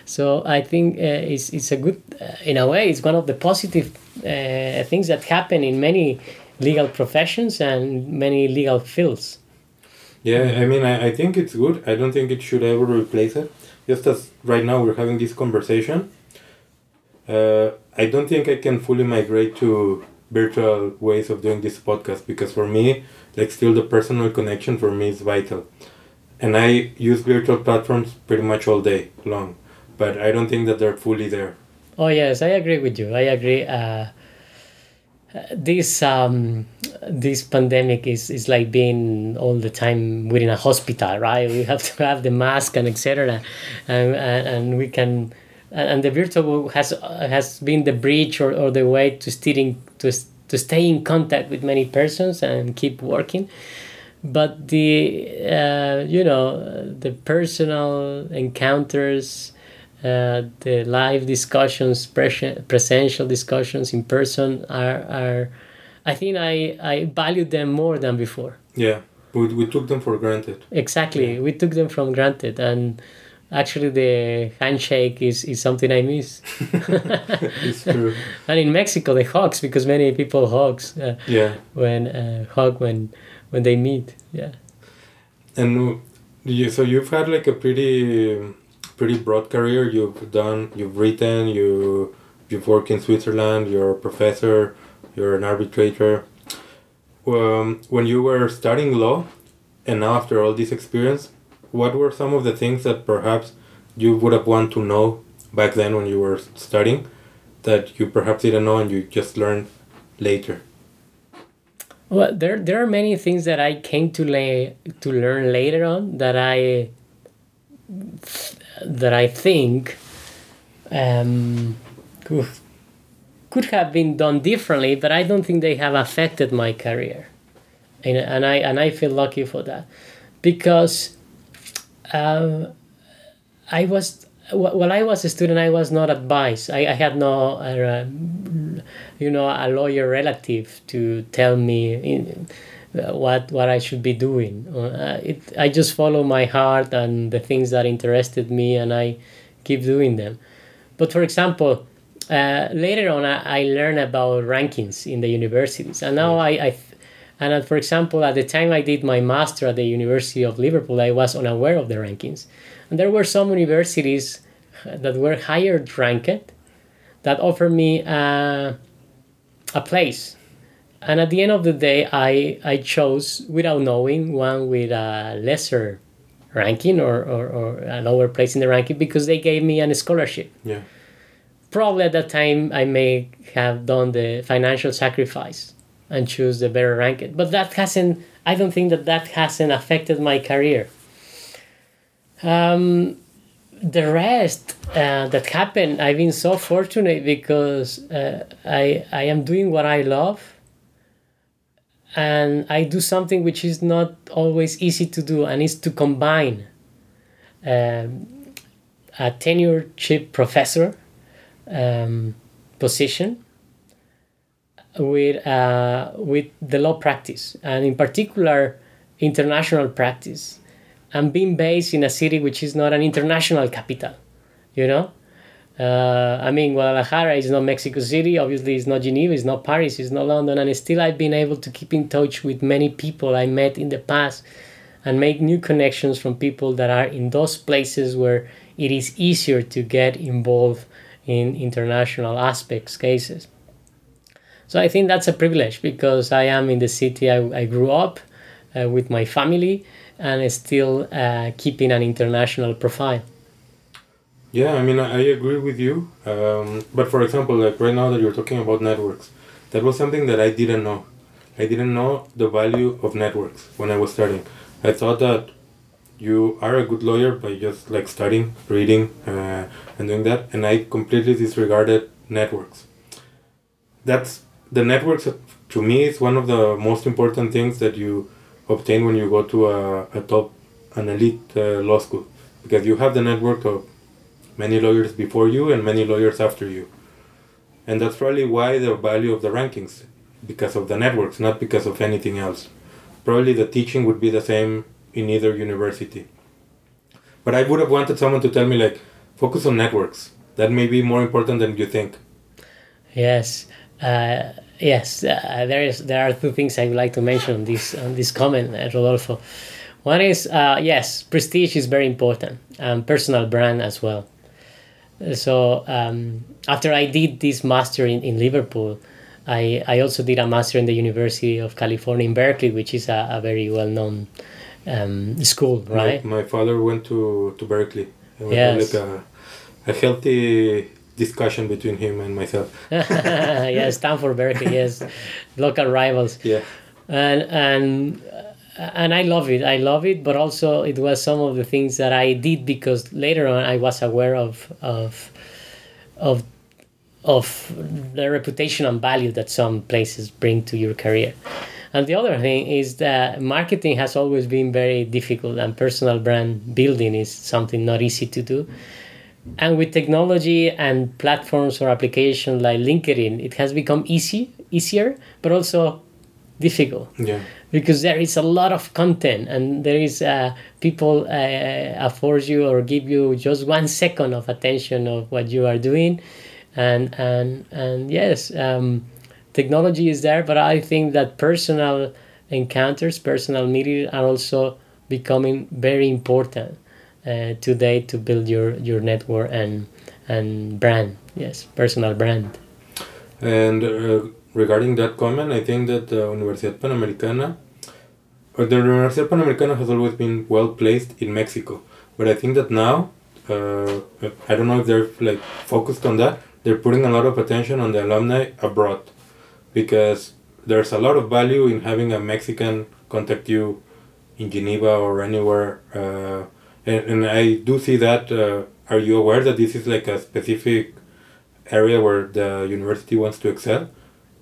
So 0.05 0.23
i 0.57 0.61
think 0.71 0.87
uh, 0.97 1.33
it's, 1.33 1.49
it's 1.57 1.71
a 1.71 1.77
good 1.85 1.99
uh, 2.21 2.49
in 2.51 2.57
a 2.57 2.65
way 2.67 2.83
it's 2.91 3.03
one 3.09 3.17
of 3.21 3.25
the 3.25 3.37
positive 3.49 3.87
uh, 4.19 4.83
things 4.83 5.07
that 5.07 5.23
happen 5.23 5.63
in 5.63 5.79
many 5.79 6.19
legal 6.59 6.87
professions 6.87 7.59
and 7.59 8.07
many 8.07 8.47
legal 8.47 8.79
fields 8.79 9.39
yeah 10.23 10.57
i 10.61 10.65
mean 10.65 10.83
I, 10.83 11.07
I 11.07 11.11
think 11.11 11.37
it's 11.37 11.55
good 11.55 11.83
i 11.87 11.95
don't 11.95 12.11
think 12.11 12.31
it 12.31 12.41
should 12.41 12.63
ever 12.63 12.85
replace 12.85 13.35
it 13.35 13.51
just 13.87 14.07
as 14.07 14.31
right 14.43 14.63
now 14.63 14.83
we're 14.83 14.95
having 14.95 15.17
this 15.17 15.33
conversation 15.33 16.11
uh, 17.27 17.71
I 17.97 18.05
don't 18.07 18.27
think 18.27 18.47
I 18.47 18.57
can 18.57 18.79
fully 18.79 19.03
migrate 19.03 19.55
to 19.57 20.05
virtual 20.31 20.93
ways 20.99 21.29
of 21.29 21.41
doing 21.41 21.61
this 21.61 21.79
podcast 21.79 22.27
because 22.27 22.53
for 22.53 22.67
me, 22.67 23.03
like 23.35 23.51
still 23.51 23.73
the 23.73 23.81
personal 23.83 24.29
connection 24.29 24.77
for 24.77 24.91
me 24.91 25.09
is 25.09 25.21
vital. 25.21 25.65
And 26.39 26.57
I 26.57 26.91
use 26.97 27.21
virtual 27.21 27.57
platforms 27.57 28.13
pretty 28.27 28.43
much 28.43 28.67
all 28.67 28.81
day 28.81 29.11
long, 29.23 29.55
but 29.97 30.19
I 30.19 30.31
don't 30.31 30.47
think 30.47 30.65
that 30.67 30.79
they're 30.79 30.97
fully 30.97 31.29
there. 31.29 31.55
Oh 31.97 32.07
yes, 32.07 32.41
I 32.41 32.47
agree 32.49 32.79
with 32.79 32.99
you. 32.99 33.13
I 33.13 33.21
agree. 33.21 33.65
Uh, 33.65 34.07
this 35.53 36.01
um, 36.01 36.65
this 37.07 37.43
pandemic 37.43 38.07
is, 38.07 38.29
is 38.29 38.47
like 38.47 38.71
being 38.71 39.37
all 39.37 39.55
the 39.55 39.69
time 39.69 40.29
within 40.29 40.49
a 40.49 40.55
hospital, 40.55 41.17
right? 41.19 41.49
We 41.49 41.63
have 41.63 41.83
to 41.95 42.05
have 42.05 42.23
the 42.23 42.31
mask 42.31 42.77
and 42.77 42.87
etc. 42.87 43.41
And, 43.87 44.15
and, 44.15 44.47
and 44.47 44.77
we 44.77 44.87
can 44.87 45.33
and 45.71 46.03
the 46.03 46.11
virtual 46.11 46.69
has 46.69 46.91
has 47.01 47.59
been 47.59 47.83
the 47.83 47.93
bridge 47.93 48.39
or, 48.39 48.53
or 48.53 48.71
the 48.71 48.87
way 48.87 49.09
to 49.17 49.31
staying 49.31 49.81
to, 49.99 50.11
to 50.47 50.57
stay 50.57 50.87
in 50.87 51.03
contact 51.03 51.49
with 51.49 51.63
many 51.63 51.85
persons 51.85 52.41
and 52.41 52.75
keep 52.75 53.01
working 53.01 53.49
but 54.23 54.67
the 54.69 55.27
uh, 55.45 56.05
you 56.07 56.23
know 56.23 56.89
the 56.99 57.11
personal 57.11 58.27
encounters 58.31 59.51
uh, 60.03 60.43
the 60.61 60.83
live 60.85 61.25
discussions 61.25 62.05
pres- 62.05 62.59
presential 62.67 63.27
discussions 63.27 63.93
in 63.93 64.03
person 64.03 64.65
are, 64.69 65.03
are 65.09 65.49
i 66.05 66.13
think 66.13 66.37
i 66.37 66.77
i 66.81 67.05
value 67.05 67.45
them 67.45 67.71
more 67.71 67.97
than 67.97 68.17
before 68.17 68.57
yeah 68.75 69.01
we, 69.33 69.47
we 69.53 69.65
took 69.67 69.87
them 69.87 69.99
for 70.01 70.17
granted 70.17 70.63
exactly 70.71 71.35
yeah. 71.35 71.39
we 71.39 71.51
took 71.51 71.71
them 71.71 71.89
from 71.89 72.11
granted 72.11 72.59
and 72.59 73.01
actually 73.51 73.89
the 73.89 74.51
handshake 74.59 75.21
is, 75.21 75.43
is 75.45 75.61
something 75.61 75.91
I 75.91 76.01
miss. 76.01 76.41
it's 77.63 77.83
true. 77.83 78.15
and 78.47 78.59
in 78.59 78.71
Mexico, 78.71 79.13
the 79.13 79.23
hugs 79.23 79.61
because 79.61 79.85
many 79.85 80.11
people 80.11 80.47
hugs. 80.47 80.97
Uh, 80.97 81.17
yeah. 81.27 81.55
When 81.73 82.07
uh, 82.07 82.45
hug 82.45 82.79
when 82.79 83.13
when 83.49 83.63
they 83.63 83.75
meet. 83.75 84.15
Yeah. 84.31 84.51
And 85.55 86.01
you, 86.43 86.69
so 86.69 86.81
you've 86.81 87.09
had 87.09 87.29
like 87.29 87.47
a 87.47 87.53
pretty 87.53 88.53
pretty 88.97 89.17
broad 89.17 89.49
career. 89.49 89.89
You've 89.89 90.31
done, 90.31 90.71
you've 90.75 90.97
written, 90.97 91.47
you, 91.47 92.15
you've 92.49 92.67
worked 92.67 92.91
in 92.91 93.01
Switzerland. 93.01 93.69
You're 93.69 93.91
a 93.91 93.95
professor. 93.95 94.75
You're 95.15 95.35
an 95.35 95.43
arbitrator. 95.43 96.25
Um, 97.25 97.81
when 97.89 98.05
you 98.05 98.21
were 98.21 98.47
studying 98.49 98.93
law, 98.93 99.25
and 99.85 99.99
now 100.01 100.15
after 100.15 100.41
all 100.41 100.53
this 100.53 100.71
experience, 100.71 101.31
what 101.71 101.95
were 101.95 102.11
some 102.11 102.33
of 102.33 102.43
the 102.43 102.55
things 102.55 102.83
that 102.83 103.05
perhaps 103.05 103.53
you 103.97 104.15
would 104.15 104.33
have 104.33 104.47
wanted 104.47 104.71
to 104.73 104.83
know 104.83 105.23
back 105.53 105.73
then 105.73 105.95
when 105.95 106.05
you 106.05 106.19
were 106.19 106.37
studying 106.55 107.07
that 107.63 107.99
you 107.99 108.07
perhaps 108.07 108.43
didn't 108.43 108.65
know 108.65 108.77
and 108.77 108.91
you 108.91 109.03
just 109.03 109.37
learned 109.37 109.67
later? 110.19 110.61
Well, 112.09 112.35
there 112.35 112.59
there 112.59 112.81
are 112.83 112.87
many 112.87 113.15
things 113.15 113.45
that 113.45 113.59
I 113.59 113.81
came 113.81 114.11
to 114.11 114.23
lay, 114.23 114.75
to 115.01 115.11
learn 115.11 115.51
later 115.51 115.83
on 115.83 116.19
that 116.19 116.37
I 116.37 116.89
that 118.83 119.13
I 119.13 119.27
think 119.27 119.97
um, 120.91 121.75
could, 122.23 123.65
have 123.71 123.93
been 123.93 124.17
done 124.17 124.41
differently, 124.41 124.95
but 124.95 125.11
I 125.11 125.23
don't 125.23 125.43
think 125.43 125.61
they 125.61 125.75
have 125.75 125.93
affected 125.93 126.51
my 126.51 126.73
career, 126.73 127.27
and, 128.03 128.17
and 128.17 128.45
I 128.45 128.55
and 128.55 128.79
I 128.79 128.89
feel 128.89 129.11
lucky 129.11 129.45
for 129.45 129.63
that, 129.63 129.87
because 130.41 131.15
um, 132.11 132.73
I 133.71 133.85
was 133.85 134.25
while 134.51 134.91
I 134.91 135.03
was 135.03 135.25
a 135.25 135.29
student, 135.29 135.57
I 135.57 135.69
was 135.69 135.91
not 135.91 136.09
advised. 136.09 136.69
I, 136.69 136.79
I 136.79 136.93
had 136.93 137.17
no, 137.17 137.57
uh, 137.57 138.05
you 139.17 139.31
know, 139.31 139.49
a 139.49 139.67
lawyer 139.69 140.07
relative 140.07 140.81
to 140.87 141.23
tell 141.31 141.57
me 141.57 142.45
what 142.95 143.51
what 143.51 143.69
I 143.69 143.79
should 143.79 144.01
be 144.01 144.13
doing. 144.13 144.67
Uh, 144.73 145.19
it, 145.23 145.53
I 145.57 145.69
just 145.69 145.93
follow 145.93 146.23
my 146.23 146.45
heart 146.45 146.93
and 146.93 147.31
the 147.31 147.39
things 147.39 147.71
that 147.71 147.85
interested 147.85 148.49
me, 148.49 148.75
and 148.75 148.93
I 148.93 149.17
keep 149.63 149.83
doing 149.83 150.15
them. 150.15 150.39
But 150.97 151.11
for 151.11 151.21
example, 151.21 151.85
uh, 152.29 152.69
later 152.73 153.09
on, 153.09 153.25
I, 153.25 153.59
I 153.59 153.63
learned 153.63 153.99
about 153.99 154.43
rankings 154.43 155.11
in 155.11 155.21
the 155.21 155.27
universities, 155.27 156.01
and 156.01 156.15
now 156.15 156.37
I, 156.37 156.49
I 156.49 156.77
and 157.39 157.53
uh, 157.53 157.61
for 157.61 157.77
example, 157.77 158.23
at 158.23 158.35
the 158.35 158.43
time 158.43 158.71
I 158.71 158.81
did 158.81 159.03
my 159.03 159.19
master 159.19 159.67
at 159.67 159.75
the 159.75 159.83
University 159.83 160.43
of 160.43 160.57
Liverpool, 160.57 161.01
I 161.01 161.11
was 161.11 161.35
unaware 161.35 161.77
of 161.77 161.89
the 161.89 161.95
rankings. 161.95 162.45
And 162.89 162.99
there 162.99 163.11
were 163.11 163.23
some 163.23 163.49
universities 163.49 164.41
that 164.85 165.17
were 165.17 165.35
higher 165.35 165.83
ranked 165.97 166.51
that 167.23 167.39
offered 167.39 167.71
me 167.71 168.03
uh, 168.03 168.73
a 169.73 169.81
place. 169.81 170.34
And 171.07 171.19
at 171.19 171.29
the 171.29 171.41
end 171.41 171.51
of 171.51 171.63
the 171.63 171.73
day, 171.73 172.09
I, 172.11 172.59
I 172.63 172.77
chose, 172.77 173.45
without 173.47 173.81
knowing, 173.81 174.33
one 174.33 174.67
with 174.67 174.91
a 174.91 175.39
lesser 175.41 175.99
ranking 176.53 176.99
or, 176.99 177.21
or, 177.23 177.47
or 177.47 177.83
a 177.85 178.01
lower 178.01 178.27
place 178.27 178.55
in 178.55 178.61
the 178.61 178.67
ranking 178.67 178.97
because 178.97 179.27
they 179.27 179.39
gave 179.39 179.61
me 179.61 179.81
a 179.81 179.95
scholarship. 179.95 180.51
Yeah. 180.63 180.81
Probably 181.69 182.05
at 182.05 182.13
that 182.13 182.29
time, 182.29 182.71
I 182.73 182.85
may 182.85 183.29
have 183.53 183.85
done 183.85 184.13
the 184.13 184.41
financial 184.41 184.91
sacrifice 184.93 185.73
and 186.09 186.27
choose 186.27 186.59
the 186.59 186.69
better 186.69 186.95
ranking. 186.95 187.33
But 187.33 187.51
that 187.51 187.73
hasn't, 187.73 188.23
I 188.45 188.55
don't 188.55 188.71
think 188.71 188.89
that 188.89 189.05
that 189.05 189.27
hasn't 189.29 189.71
affected 189.71 190.19
my 190.19 190.39
career. 190.39 190.87
Um, 192.41 193.17
the 193.83 194.11
rest 194.11 194.75
uh, 194.91 195.27
that 195.27 195.47
happened, 195.47 196.01
I've 196.01 196.17
been 196.17 196.31
so 196.31 196.57
fortunate 196.57 197.25
because 197.25 198.09
uh, 198.09 198.47
I 198.65 199.05
I 199.11 199.23
am 199.23 199.43
doing 199.43 199.71
what 199.71 199.85
I 199.85 200.01
love, 200.01 200.54
and 202.15 202.65
I 202.69 202.83
do 202.83 203.01
something 203.01 203.43
which 203.43 203.65
is 203.65 203.81
not 203.81 204.15
always 204.31 204.81
easy 204.81 205.05
to 205.07 205.21
do, 205.21 205.45
and 205.45 205.61
is 205.61 205.75
to 205.79 205.91
combine 205.91 206.65
um, 207.65 208.27
a 209.19 209.31
tenureship 209.31 210.31
professor 210.31 210.97
um, 211.67 212.35
position 212.79 213.43
with 214.97 215.45
uh, 215.45 216.11
with 216.17 216.47
the 216.61 216.79
law 216.79 216.93
practice, 216.93 217.57
and 217.63 217.85
in 217.85 217.95
particular 217.95 218.79
international 219.19 219.87
practice 219.89 220.59
and 221.15 221.31
being 221.31 221.55
based 221.55 221.93
in 221.93 222.03
a 222.03 222.09
city 222.09 222.39
which 222.39 222.61
is 222.61 222.75
not 222.75 222.91
an 222.91 223.01
international 223.01 223.69
capital, 223.69 224.13
you 224.73 224.85
know? 224.85 225.11
Uh, 225.77 226.39
I 226.41 226.51
mean, 226.51 226.73
Guadalajara 226.73 227.35
is 227.35 227.49
not 227.49 227.63
Mexico 227.63 227.99
City, 227.99 228.37
obviously, 228.37 228.75
it's 228.75 228.87
not 228.87 229.01
Geneva, 229.01 229.33
it's 229.33 229.43
not 229.43 229.65
Paris, 229.65 229.99
it's 229.99 230.11
not 230.11 230.25
London, 230.25 230.57
and 230.57 230.75
still 230.77 231.01
I've 231.01 231.17
been 231.17 231.33
able 231.33 231.57
to 231.57 231.69
keep 231.69 231.93
in 231.93 232.07
touch 232.07 232.45
with 232.45 232.61
many 232.61 232.89
people 232.89 233.35
I 233.35 233.45
met 233.45 233.77
in 233.77 233.89
the 233.89 233.99
past 233.99 234.43
and 235.03 235.19
make 235.19 235.41
new 235.41 235.59
connections 235.59 236.17
from 236.17 236.35
people 236.35 236.73
that 236.73 236.89
are 236.89 237.05
in 237.05 237.29
those 237.29 237.57
places 237.57 238.15
where 238.15 238.49
it 238.77 238.91
is 238.91 239.17
easier 239.19 239.61
to 239.61 239.83
get 239.83 240.15
involved 240.15 240.85
in 241.25 241.55
international 241.55 242.39
aspects, 242.39 242.95
cases. 242.95 243.47
So 244.67 244.79
I 244.79 244.87
think 244.87 245.07
that's 245.07 245.27
a 245.27 245.33
privilege 245.33 245.81
because 245.81 246.31
I 246.31 246.43
am 246.43 246.69
in 246.69 246.79
the 246.79 246.87
city 246.87 247.29
I, 247.29 247.61
I 247.61 247.65
grew 247.65 247.91
up 247.91 248.19
uh, 248.75 248.89
with 248.89 249.09
my 249.09 249.25
family 249.25 249.85
and 250.17 250.49
still 250.51 251.07
uh, 251.11 251.51
keeping 251.57 251.91
an 251.91 252.01
international 252.01 252.73
profile. 252.73 253.21
Yeah, 254.55 254.75
I 254.75 254.83
mean, 254.83 254.99
I, 255.01 255.19
agree 255.37 255.57
with 255.57 255.81
you. 255.81 256.09
Um, 256.25 256.85
but 256.93 257.11
for 257.11 257.21
example, 257.23 257.57
like 257.57 257.77
right 257.77 257.93
now 257.93 258.09
that 258.11 258.21
you're 258.21 258.31
talking 258.31 258.57
about 258.57 258.79
networks, 258.81 259.29
that 259.71 259.83
was 259.83 259.97
something 259.97 260.27
that 260.27 260.39
I 260.39 260.49
didn't 260.49 260.81
know. 260.81 261.05
I 261.59 261.65
didn't 261.65 261.93
know 261.93 262.29
the 262.37 262.47
value 262.47 262.97
of 263.03 263.15
networks 263.15 263.67
when 263.75 263.91
I 263.91 263.97
was 263.97 264.13
starting. 264.13 264.45
I 264.81 264.93
thought 264.93 265.19
that 265.19 265.49
you 266.17 266.57
are 266.61 266.77
a 266.77 266.85
good 266.85 267.03
lawyer 267.03 267.33
by 267.35 267.55
just 267.55 267.91
like 267.91 268.07
studying, 268.07 268.55
reading, 268.69 269.09
uh, 269.27 269.67
and 269.99 270.07
doing 270.07 270.23
that, 270.23 270.47
and 270.53 270.65
I 270.65 270.85
completely 270.85 271.33
disregarded 271.33 272.09
networks. 272.29 272.85
That's 274.05 274.43
the 274.71 274.85
networks 274.85 275.27
to 275.73 275.81
me 275.81 276.05
is 276.05 276.21
one 276.21 276.37
of 276.37 276.47
the 276.47 276.77
most 276.77 277.05
important 277.05 277.51
things 277.51 277.79
that 277.79 277.97
you 277.97 278.31
obtain 278.69 279.03
when 279.03 279.17
you 279.17 279.29
go 279.29 279.43
to 279.43 279.67
a, 279.67 280.03
a 280.13 280.21
top, 280.21 280.53
an 280.95 281.09
elite 281.09 281.41
uh, 281.57 281.81
law 281.89 281.99
school, 281.99 282.25
because 282.63 282.85
you 282.85 282.95
have 282.95 283.13
the 283.13 283.21
network 283.21 283.65
of 283.65 283.85
many 284.57 284.79
lawyers 284.79 285.11
before 285.11 285.47
you 285.47 285.71
and 285.71 285.83
many 285.83 286.05
lawyers 286.05 286.39
after 286.39 286.67
you. 286.67 286.89
And 287.87 288.01
that's 288.01 288.17
probably 288.17 288.45
why 288.45 288.79
the 288.79 288.95
value 288.95 289.33
of 289.33 289.41
the 289.41 289.49
rankings, 289.49 290.03
because 290.45 290.75
of 290.75 290.87
the 290.87 290.97
networks, 290.97 291.39
not 291.39 291.59
because 291.59 291.85
of 291.85 292.01
anything 292.01 292.37
else. 292.39 292.69
Probably 293.23 293.53
the 293.53 293.67
teaching 293.67 294.05
would 294.05 294.19
be 294.19 294.29
the 294.29 294.41
same 294.41 294.85
in 295.13 295.29
either 295.29 295.55
university. 295.55 296.27
But 297.43 297.55
I 297.55 297.63
would 297.63 297.79
have 297.79 297.91
wanted 297.91 298.17
someone 298.17 298.41
to 298.41 298.49
tell 298.49 298.65
me, 298.65 298.77
like, 298.77 298.99
focus 299.35 299.65
on 299.65 299.77
networks. 299.77 300.31
That 300.55 300.71
may 300.71 300.87
be 300.87 301.01
more 301.01 301.21
important 301.21 301.59
than 301.59 301.77
you 301.77 301.85
think. 301.85 302.17
Yes. 303.13 303.67
Uh, 304.01 304.53
yes, 304.79 305.23
uh, 305.23 305.65
there 305.67 305.83
is. 305.83 306.05
There 306.05 306.27
are 306.27 306.33
two 306.33 306.51
things 306.51 306.77
I 306.77 306.87
would 306.87 306.95
like 306.95 307.13
to 307.13 307.21
mention 307.21 307.55
on 307.55 307.63
this 307.65 307.95
on 307.95 308.15
this 308.15 308.31
comment, 308.31 308.75
uh, 308.75 308.89
Rodolfo. 308.93 309.39
One 310.03 310.21
is 310.21 310.47
uh, 310.47 310.79
yes, 310.81 311.23
prestige 311.23 311.75
is 311.75 311.85
very 311.85 312.05
important, 312.05 312.59
and 312.77 313.07
personal 313.07 313.45
brand 313.47 313.81
as 313.81 314.01
well. 314.01 314.27
So 315.33 315.83
um, 315.87 316.43
after 316.67 316.93
I 316.93 317.05
did 317.05 317.39
this 317.39 317.63
master 317.63 318.05
in, 318.05 318.21
in 318.23 318.37
Liverpool, 318.37 318.99
I, 319.47 319.83
I 319.87 319.99
also 319.99 320.23
did 320.23 320.39
a 320.39 320.47
master 320.47 320.77
in 320.77 320.85
the 320.85 320.93
University 320.93 321.57
of 321.59 321.75
California 321.75 322.25
in 322.25 322.33
Berkeley, 322.33 322.71
which 322.71 322.93
is 322.93 323.09
a, 323.09 323.27
a 323.31 323.41
very 323.41 323.69
well 323.69 323.87
known 323.87 324.27
um, 324.87 325.43
school, 325.43 325.81
right? 325.83 326.23
My, 326.25 326.41
my, 326.41 326.43
father 326.43 326.81
went 326.81 327.05
to, 327.05 327.55
to 327.57 327.65
Berkeley. 327.65 328.11
Yes. 328.39 328.93
Like 328.93 329.03
a, 329.03 329.23
a 329.87 329.93
healthy 329.93 330.91
discussion 331.15 331.67
between 331.67 331.97
him 331.97 332.19
and 332.19 332.35
myself. 332.35 332.73
yeah, 332.91 333.89
Stanford, 333.91 334.35
Berkeley, 334.35 334.73
yes, 334.73 335.03
local 335.57 335.85
rivals. 335.85 336.39
Yeah, 336.43 336.61
and 337.07 337.43
and 337.43 338.21
and 338.77 339.13
I 339.13 339.21
love 339.21 339.49
it. 339.49 339.63
I 339.63 339.77
love 339.77 340.05
it, 340.05 340.23
but 340.23 340.35
also 340.35 340.83
it 340.83 340.99
was 340.99 341.21
some 341.21 341.39
of 341.39 341.55
the 341.55 341.63
things 341.63 341.97
that 341.97 342.11
I 342.13 342.33
did 342.33 342.65
because 342.65 343.11
later 343.13 343.47
on 343.47 343.63
I 343.63 343.77
was 343.77 344.01
aware 344.01 344.35
of 344.35 344.71
of 344.81 345.31
of 346.17 346.43
of 347.23 347.71
the 348.13 348.29
reputation 348.29 348.85
and 348.85 349.01
value 349.01 349.31
that 349.31 349.49
some 349.49 349.81
places 349.81 350.29
bring 350.29 350.63
to 350.65 350.77
your 350.77 350.93
career. 350.93 351.33
And 351.93 352.05
the 352.07 352.15
other 352.15 352.37
thing 352.37 352.67
is 352.67 352.97
that 352.97 353.41
marketing 353.41 353.97
has 353.97 354.15
always 354.17 354.47
been 354.47 354.71
very 354.73 355.05
difficult, 355.05 355.57
and 355.57 355.75
personal 355.77 356.19
brand 356.19 356.75
building 356.75 357.15
is 357.15 357.31
something 357.31 357.85
not 357.85 358.01
easy 358.01 358.27
to 358.27 358.41
do 358.41 358.67
and 359.57 359.77
with 359.77 359.93
technology 359.93 360.71
and 360.71 361.15
platforms 361.17 361.81
or 361.81 361.89
applications 361.89 362.61
like 362.61 362.79
linkedin 362.79 363.43
it 363.43 363.53
has 363.53 363.73
become 363.73 364.03
easy 364.07 364.51
easier 364.71 365.17
but 365.41 365.51
also 365.51 366.01
difficult 366.59 367.07
yeah 367.19 367.39
because 367.75 368.01
there 368.01 368.19
is 368.25 368.37
a 368.37 368.41
lot 368.41 368.71
of 368.71 368.83
content 368.93 369.43
and 369.53 369.83
there 369.83 369.99
is 370.07 370.21
uh, 370.21 370.55
people 370.79 371.15
uh, 371.29 372.07
afford 372.07 372.43
you 372.43 372.67
or 372.67 372.81
give 372.81 373.05
you 373.09 373.35
just 373.35 373.67
one 373.67 373.87
second 373.87 374.33
of 374.33 374.47
attention 374.47 375.07
of 375.07 375.29
what 375.31 375.45
you 375.49 375.67
are 375.71 375.77
doing 375.77 376.21
and 376.75 377.03
and 377.19 377.65
and 377.71 378.11
yes 378.11 378.53
um, 378.55 379.03
technology 379.53 380.09
is 380.09 380.21
there 380.21 380.43
but 380.43 380.57
i 380.57 380.79
think 380.79 381.13
that 381.13 381.37
personal 381.37 382.13
encounters 382.49 383.19
personal 383.19 383.65
meetings 383.67 384.09
are 384.13 384.25
also 384.25 384.77
becoming 385.09 385.67
very 385.71 386.09
important 386.09 386.77
uh, 387.25 387.53
today 387.61 388.01
to 388.01 388.17
build 388.17 388.47
your 388.47 388.75
your 388.89 389.01
network 389.01 389.49
and 389.51 389.87
and 390.27 390.79
brand. 390.79 391.17
Yes, 391.35 391.63
personal 391.75 392.13
brand. 392.13 392.57
And 393.41 393.83
uh, 393.83 394.27
regarding 394.53 394.95
that 394.95 395.17
comment, 395.17 395.51
I 395.51 395.63
think 395.63 395.87
that 395.87 396.07
the 396.07 396.27
Universidad 396.33 396.79
Panamericana, 396.79 397.57
or 398.57 398.65
the 398.65 398.75
Universidad 398.75 399.27
Panamericana 399.27 399.77
has 399.77 399.89
always 399.89 400.13
been 400.13 400.45
well 400.49 400.69
placed 400.69 401.21
in 401.21 401.33
Mexico, 401.33 401.81
but 402.17 402.27
I 402.27 402.33
think 402.33 402.55
that 402.55 402.71
now, 402.71 403.11
uh, 403.49 404.01
I 404.49 404.55
don't 404.55 404.67
know 404.67 404.79
if 404.79 404.87
they're 404.87 405.09
like 405.19 405.41
focused 405.65 406.05
on 406.05 406.17
that. 406.17 406.39
They're 406.63 406.77
putting 406.77 407.05
a 407.05 407.09
lot 407.09 407.25
of 407.25 407.37
attention 407.37 407.79
on 407.79 407.91
the 407.91 408.03
alumni 408.03 408.51
abroad, 408.61 409.01
because 409.73 410.33
there's 410.65 410.91
a 410.91 410.97
lot 410.97 411.15
of 411.15 411.29
value 411.29 411.67
in 411.67 411.81
having 411.81 412.11
a 412.11 412.19
Mexican 412.19 412.87
contact 413.09 413.47
you 413.49 413.83
in 414.37 414.49
Geneva 414.49 414.95
or 414.95 415.21
anywhere. 415.21 415.81
Uh, 415.93 416.45
and, 416.85 417.05
and 417.05 417.25
I 417.27 417.55
do 417.55 417.79
see 417.79 417.97
that. 417.97 418.31
Uh, 418.31 418.63
are 418.89 418.99
you 418.99 419.17
aware 419.17 419.43
that 419.43 419.57
this 419.57 419.75
is 419.75 419.85
like 419.87 420.07
a 420.07 420.19
specific 420.19 420.95
area 421.71 421.99
where 422.01 422.27
the 422.27 422.67
university 422.69 423.15
wants 423.15 423.37
to 423.39 423.49
excel? 423.49 423.89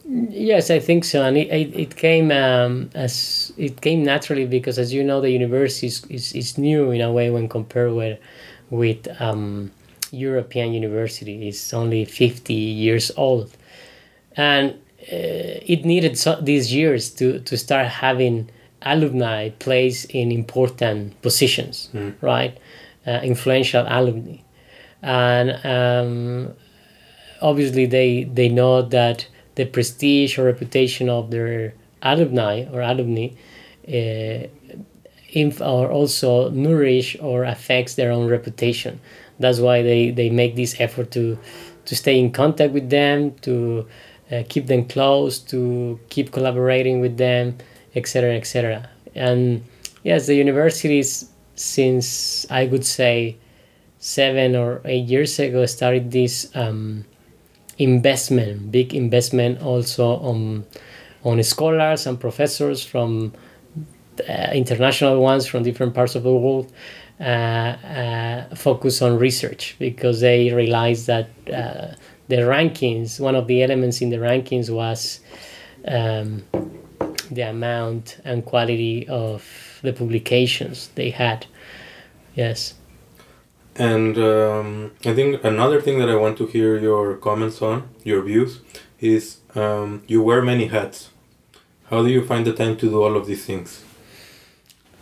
Yes, 0.06 0.70
I 0.70 0.80
think 0.80 1.06
so, 1.06 1.24
and 1.24 1.38
it, 1.38 1.48
it, 1.48 1.74
it 1.80 1.96
came 1.96 2.30
um, 2.32 2.90
as 2.94 3.54
it 3.58 3.80
came 3.80 4.04
naturally 4.04 4.46
because, 4.46 4.78
as 4.78 4.94
you 4.94 5.02
know, 5.04 5.22
the 5.22 5.30
university 5.30 5.88
is, 5.88 6.06
is, 6.10 6.34
is 6.34 6.58
new 6.58 6.92
in 6.92 7.00
a 7.00 7.10
way 7.12 7.30
when 7.30 7.48
compared 7.48 7.94
with 7.94 8.20
with 8.70 9.08
um, 9.22 9.72
European 10.12 10.74
university. 10.74 11.48
It's 11.48 11.74
only 11.74 12.04
fifty 12.04 12.54
years 12.54 13.12
old, 13.16 13.56
and 14.36 14.72
uh, 14.72 15.64
it 15.74 15.86
needed 15.86 16.18
so, 16.18 16.36
these 16.42 16.74
years 16.74 17.10
to 17.12 17.40
to 17.40 17.58
start 17.58 17.88
having 17.88 18.50
alumni 18.82 19.50
place 19.52 20.04
in 20.06 20.32
important 20.34 21.22
positions, 21.22 21.90
Mm. 21.94 22.14
right? 22.22 22.58
Uh, 23.08 23.22
influential 23.24 23.86
alumni, 23.88 24.38
and 25.02 25.50
um, 25.66 26.54
obviously 27.42 27.86
they 27.86 28.24
they 28.26 28.50
know 28.50 28.82
that 28.82 29.28
the 29.56 29.66
prestige 29.66 30.38
or 30.38 30.46
reputation 30.46 31.10
of 31.10 31.32
their 31.32 31.74
alumni 32.02 32.66
or 32.72 32.82
alumni 32.82 33.30
uh, 33.88 34.48
inf- 35.34 35.62
or 35.62 35.92
also 35.92 36.50
nourish 36.50 37.18
or 37.20 37.44
affects 37.44 37.96
their 37.96 38.12
own 38.12 38.28
reputation. 38.30 39.00
That's 39.40 39.60
why 39.60 39.82
they, 39.82 40.12
they 40.12 40.30
make 40.30 40.56
this 40.56 40.80
effort 40.80 41.12
to 41.12 41.38
to 41.86 41.96
stay 41.98 42.18
in 42.18 42.32
contact 42.32 42.72
with 42.72 42.90
them, 42.90 43.34
to 43.42 43.86
uh, 44.32 44.44
keep 44.48 44.68
them 44.68 44.86
close, 44.86 45.38
to 45.38 46.00
keep 46.10 46.32
collaborating 46.32 47.02
with 47.02 47.18
them, 47.18 47.58
etc., 47.94 48.36
etc. 48.36 48.90
And 49.16 49.64
yes, 50.04 50.28
the 50.28 50.36
universities, 50.36 51.30
since 51.56 52.50
I 52.50 52.68
would 52.68 52.86
say 52.86 53.36
seven 54.00 54.56
or 54.56 54.82
eight 54.86 55.06
years 55.06 55.38
ago, 55.40 55.66
started 55.66 56.12
this 56.12 56.50
um, 56.56 57.04
investment, 57.84 58.72
big 58.72 58.94
investment 58.94 59.62
also 59.62 60.18
on 60.18 60.66
on 61.24 61.42
scholars 61.44 62.06
and 62.06 62.20
professors 62.20 62.84
from 62.84 63.34
uh, 64.30 64.50
international 64.54 65.22
ones 65.22 65.48
from 65.48 65.64
different 65.64 65.94
parts 65.94 66.16
of 66.16 66.24
the 66.24 66.34
world 66.34 66.72
uh, 67.20 67.24
uh, 67.24 68.56
focus 68.56 69.02
on 69.02 69.18
research 69.18 69.76
because 69.80 70.20
they 70.20 70.52
realized 70.52 71.08
that 71.08 71.30
uh, 71.48 71.96
the 72.28 72.38
rankings, 72.38 73.20
one 73.20 73.36
of 73.36 73.48
the 73.48 73.64
elements 73.64 74.02
in 74.02 74.10
the 74.10 74.18
rankings 74.18 74.70
was 74.70 75.20
um, 75.88 76.44
the 77.32 77.42
amount 77.42 78.20
and 78.26 78.46
quality 78.46 79.08
of 79.08 79.80
the 79.84 79.94
publications 79.94 80.90
they 80.96 81.10
had. 81.10 81.46
Yes. 82.36 82.74
And 83.76 84.18
um, 84.18 84.92
I 85.06 85.14
think 85.14 85.44
another 85.44 85.82
thing 85.82 85.98
that 86.00 86.10
I 86.10 86.16
want 86.16 86.38
to 86.38 86.46
hear 86.46 86.78
your 86.78 87.16
comments 87.18 87.62
on, 87.62 87.90
your 88.04 88.22
views, 88.22 88.62
is 89.00 89.40
um, 89.56 90.04
you 90.08 90.22
wear 90.22 90.42
many 90.42 90.68
hats. 90.68 91.10
How 91.90 92.04
do 92.04 92.10
you 92.10 92.26
find 92.26 92.46
the 92.46 92.54
time 92.54 92.78
to 92.78 92.90
do 92.90 93.02
all 93.02 93.18
of 93.18 93.26
these 93.26 93.46
things? 93.46 93.84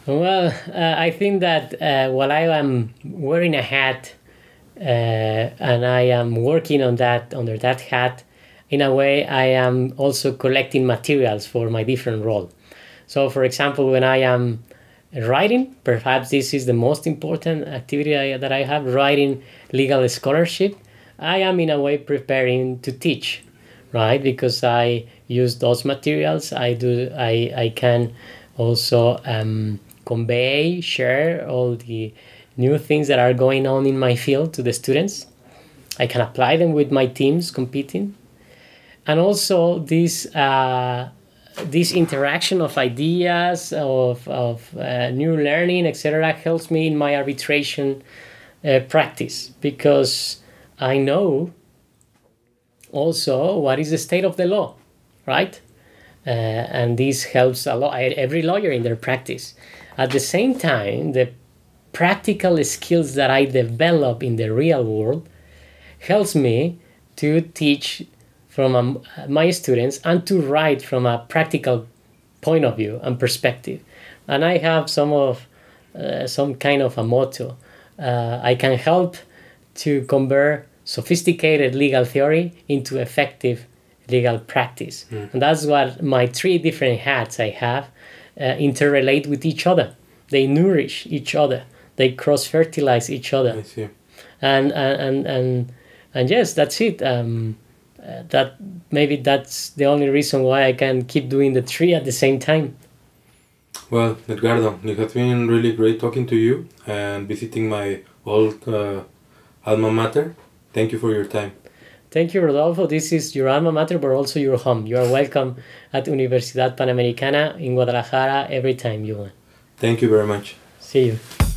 Well, 0.06 0.48
uh, 0.74 0.96
I 0.98 1.12
think 1.12 1.42
that 1.42 1.80
uh, 1.82 2.10
while 2.12 2.32
I 2.32 2.42
am 2.42 2.94
wearing 3.04 3.56
a 3.56 3.62
hat 3.62 4.16
uh, 4.78 4.84
and 4.84 5.86
I 5.86 6.02
am 6.02 6.36
working 6.36 6.82
on 6.82 6.96
that 6.96 7.34
under 7.34 7.58
that 7.58 7.82
hat, 7.82 8.24
in 8.70 8.82
a 8.82 8.94
way 8.94 9.28
I 9.28 9.46
am 9.46 9.94
also 9.98 10.34
collecting 10.34 10.86
materials 10.86 11.46
for 11.46 11.70
my 11.70 11.84
different 11.84 12.26
role. 12.26 12.50
So, 13.06 13.30
for 13.30 13.44
example, 13.44 13.92
when 13.92 14.04
I 14.04 14.18
am 14.18 14.64
writing, 15.14 15.76
perhaps 15.84 16.30
this 16.30 16.54
is 16.54 16.66
the 16.66 16.74
most 16.74 17.06
important 17.06 17.68
activity 17.68 18.18
I, 18.18 18.38
that 18.38 18.52
I 18.52 18.64
have 18.64 18.94
writing 18.94 19.44
legal 19.72 20.08
scholarship. 20.08 20.78
I 21.20 21.38
am 21.38 21.60
in 21.60 21.70
a 21.70 21.80
way 21.80 21.98
preparing 21.98 22.80
to 22.80 22.92
teach, 22.92 23.44
right? 23.92 24.22
Because 24.22 24.64
I 24.64 25.06
use 25.28 25.60
those 25.60 25.86
materials. 25.86 26.52
I 26.54 26.74
do. 26.74 27.12
I 27.16 27.54
I 27.56 27.70
can 27.76 28.14
also 28.58 29.20
um, 29.26 29.80
convey, 30.06 30.82
share 30.82 31.48
all 31.48 31.76
the 31.76 32.14
new 32.58 32.78
things 32.78 33.08
that 33.08 33.20
are 33.20 33.34
going 33.34 33.68
on 33.68 33.86
in 33.86 34.00
my 34.00 34.16
field 34.16 34.54
to 34.54 34.64
the 34.64 34.74
students. 34.74 35.28
I 36.00 36.08
can 36.08 36.22
apply 36.22 36.58
them 36.58 36.74
with 36.74 36.92
my 36.92 37.06
teams 37.06 37.52
competing, 37.52 38.16
and 39.06 39.20
also 39.20 39.80
this. 39.80 40.26
Uh, 40.36 41.10
this 41.66 41.92
interaction 41.92 42.62
of 42.62 42.78
ideas 42.78 43.74
of, 43.74 44.28
of 44.28 44.76
uh, 44.78 45.10
new 45.12 45.36
learning 45.36 45.86
etc 45.86 46.32
helps 46.32 46.72
me 46.72 46.88
in 46.88 46.98
my 46.98 47.16
arbitration 47.16 48.02
uh, 48.64 48.80
practice. 48.88 49.50
Because 49.62 50.42
i 50.80 50.98
know 50.98 51.52
also 52.92 53.58
what 53.58 53.80
is 53.80 53.92
the 53.92 53.98
state 53.98 54.26
of 54.26 54.38
the 54.38 54.46
law 54.46 54.76
right? 55.26 55.62
Uh, 56.26 56.30
and 56.30 56.98
this 56.98 57.24
helps 57.26 57.66
a 57.66 57.76
lot 57.76 58.00
every 58.00 58.42
lawyer 58.42 58.72
in 58.72 58.84
their 58.84 58.96
practice. 58.96 59.56
At 59.98 60.12
the 60.12 60.20
same 60.20 60.58
time 60.58 61.14
the 61.14 61.32
practical 61.94 62.64
skills 62.64 63.16
that 63.16 63.30
i 63.30 63.44
develop 63.46 64.24
in 64.24 64.38
the 64.38 64.50
real 64.50 64.84
world 64.84 65.28
helps 66.00 66.34
me 66.36 66.80
to 67.18 67.42
teach 67.42 68.08
from 68.56 68.76
um, 68.76 69.02
my 69.28 69.50
students 69.52 70.00
and 70.04 70.28
to 70.28 70.36
write 70.42 70.82
from 70.82 71.06
a 71.06 71.26
practical 71.30 71.88
point 72.42 72.66
of 72.66 72.76
view 72.78 73.00
and 73.04 73.18
perspective. 73.20 73.80
And 74.28 74.44
I 74.44 74.58
have 74.58 74.90
some 74.90 75.12
of 75.14 75.48
uh, 75.96 76.28
some 76.28 76.56
kind 76.56 76.82
of 76.82 76.98
a 76.98 77.04
motto. 77.04 77.58
Uh, 78.00 78.40
I 78.52 78.56
can 78.56 78.78
help 78.78 79.16
to 79.84 80.04
convert 80.06 80.68
sophisticated 80.86 81.76
legal 81.76 82.06
theory 82.06 82.52
into 82.68 82.98
effective 83.00 83.58
legal 84.10 84.40
practice, 84.40 85.06
Mm. 85.12 85.34
and 85.34 85.42
that's 85.42 85.66
what 85.66 86.02
my 86.04 86.28
three 86.28 86.58
different 86.58 87.00
hats 87.00 87.40
I 87.40 87.50
have 87.50 87.84
uh, 88.40 88.56
interrelate 88.60 89.28
with 89.28 89.46
each 89.46 89.66
other. 89.68 89.96
They 90.30 90.48
nourish 90.48 91.06
each 91.10 91.36
other. 91.36 91.64
They 91.96 92.12
cross 92.14 92.46
fertilize 92.48 93.10
each 93.10 93.34
other 93.34 93.54
I 93.60 93.64
see. 93.64 93.88
and 94.42 94.72
and 94.72 95.02
and 95.02 95.28
and, 95.28 95.72
and 96.14 96.30
yes 96.30 96.54
that's 96.54 96.82
it 96.82 97.02
um, 97.02 97.56
uh, 98.04 98.24
that 98.30 98.56
maybe 98.92 99.16
that's 99.18 99.70
the 99.72 99.86
only 99.86 100.10
reason 100.10 100.44
why 100.44 100.66
i 100.66 100.74
can 100.74 101.04
keep 101.06 101.30
doing 101.30 101.54
the 101.54 101.62
three 101.62 101.94
at 101.94 102.04
the 102.06 102.12
same 102.12 102.40
time 102.40 102.76
Well, 103.92 104.16
Edgardo, 104.28 104.80
it 104.84 104.98
has 104.98 105.14
been 105.14 105.48
really 105.48 105.72
great 105.76 106.00
talking 106.00 106.26
to 106.28 106.36
you 106.36 106.68
and 106.88 107.28
visiting 107.28 107.68
my 107.70 107.86
old 108.26 108.60
uh, 108.68 109.04
alma 109.66 109.92
mater. 109.92 110.26
Thank 110.74 110.92
you 110.94 111.00
for 111.04 111.12
your 111.18 111.26
time. 111.38 111.52
thank 112.16 112.34
you 112.34 112.42
rodolfo 112.42 112.88
this 112.88 113.12
is 113.18 113.36
your 113.38 113.48
alma 113.56 113.72
mater 113.72 113.98
but 114.04 114.12
also 114.20 114.38
your 114.40 114.58
home 114.66 114.82
you 114.90 114.98
are 115.02 115.10
welcome 115.20 115.50
at 115.94 116.04
universidad 116.18 116.72
panamericana 116.80 117.44
in 117.66 117.72
guadalajara 117.78 118.40
every 118.58 118.76
time 118.76 119.00
you 119.10 119.16
want 119.22 119.32
Thank 119.84 120.02
you 120.02 120.10
very 120.16 120.28
much. 120.34 120.56
see 120.80 121.06
you 121.10 121.16
you 121.16 121.51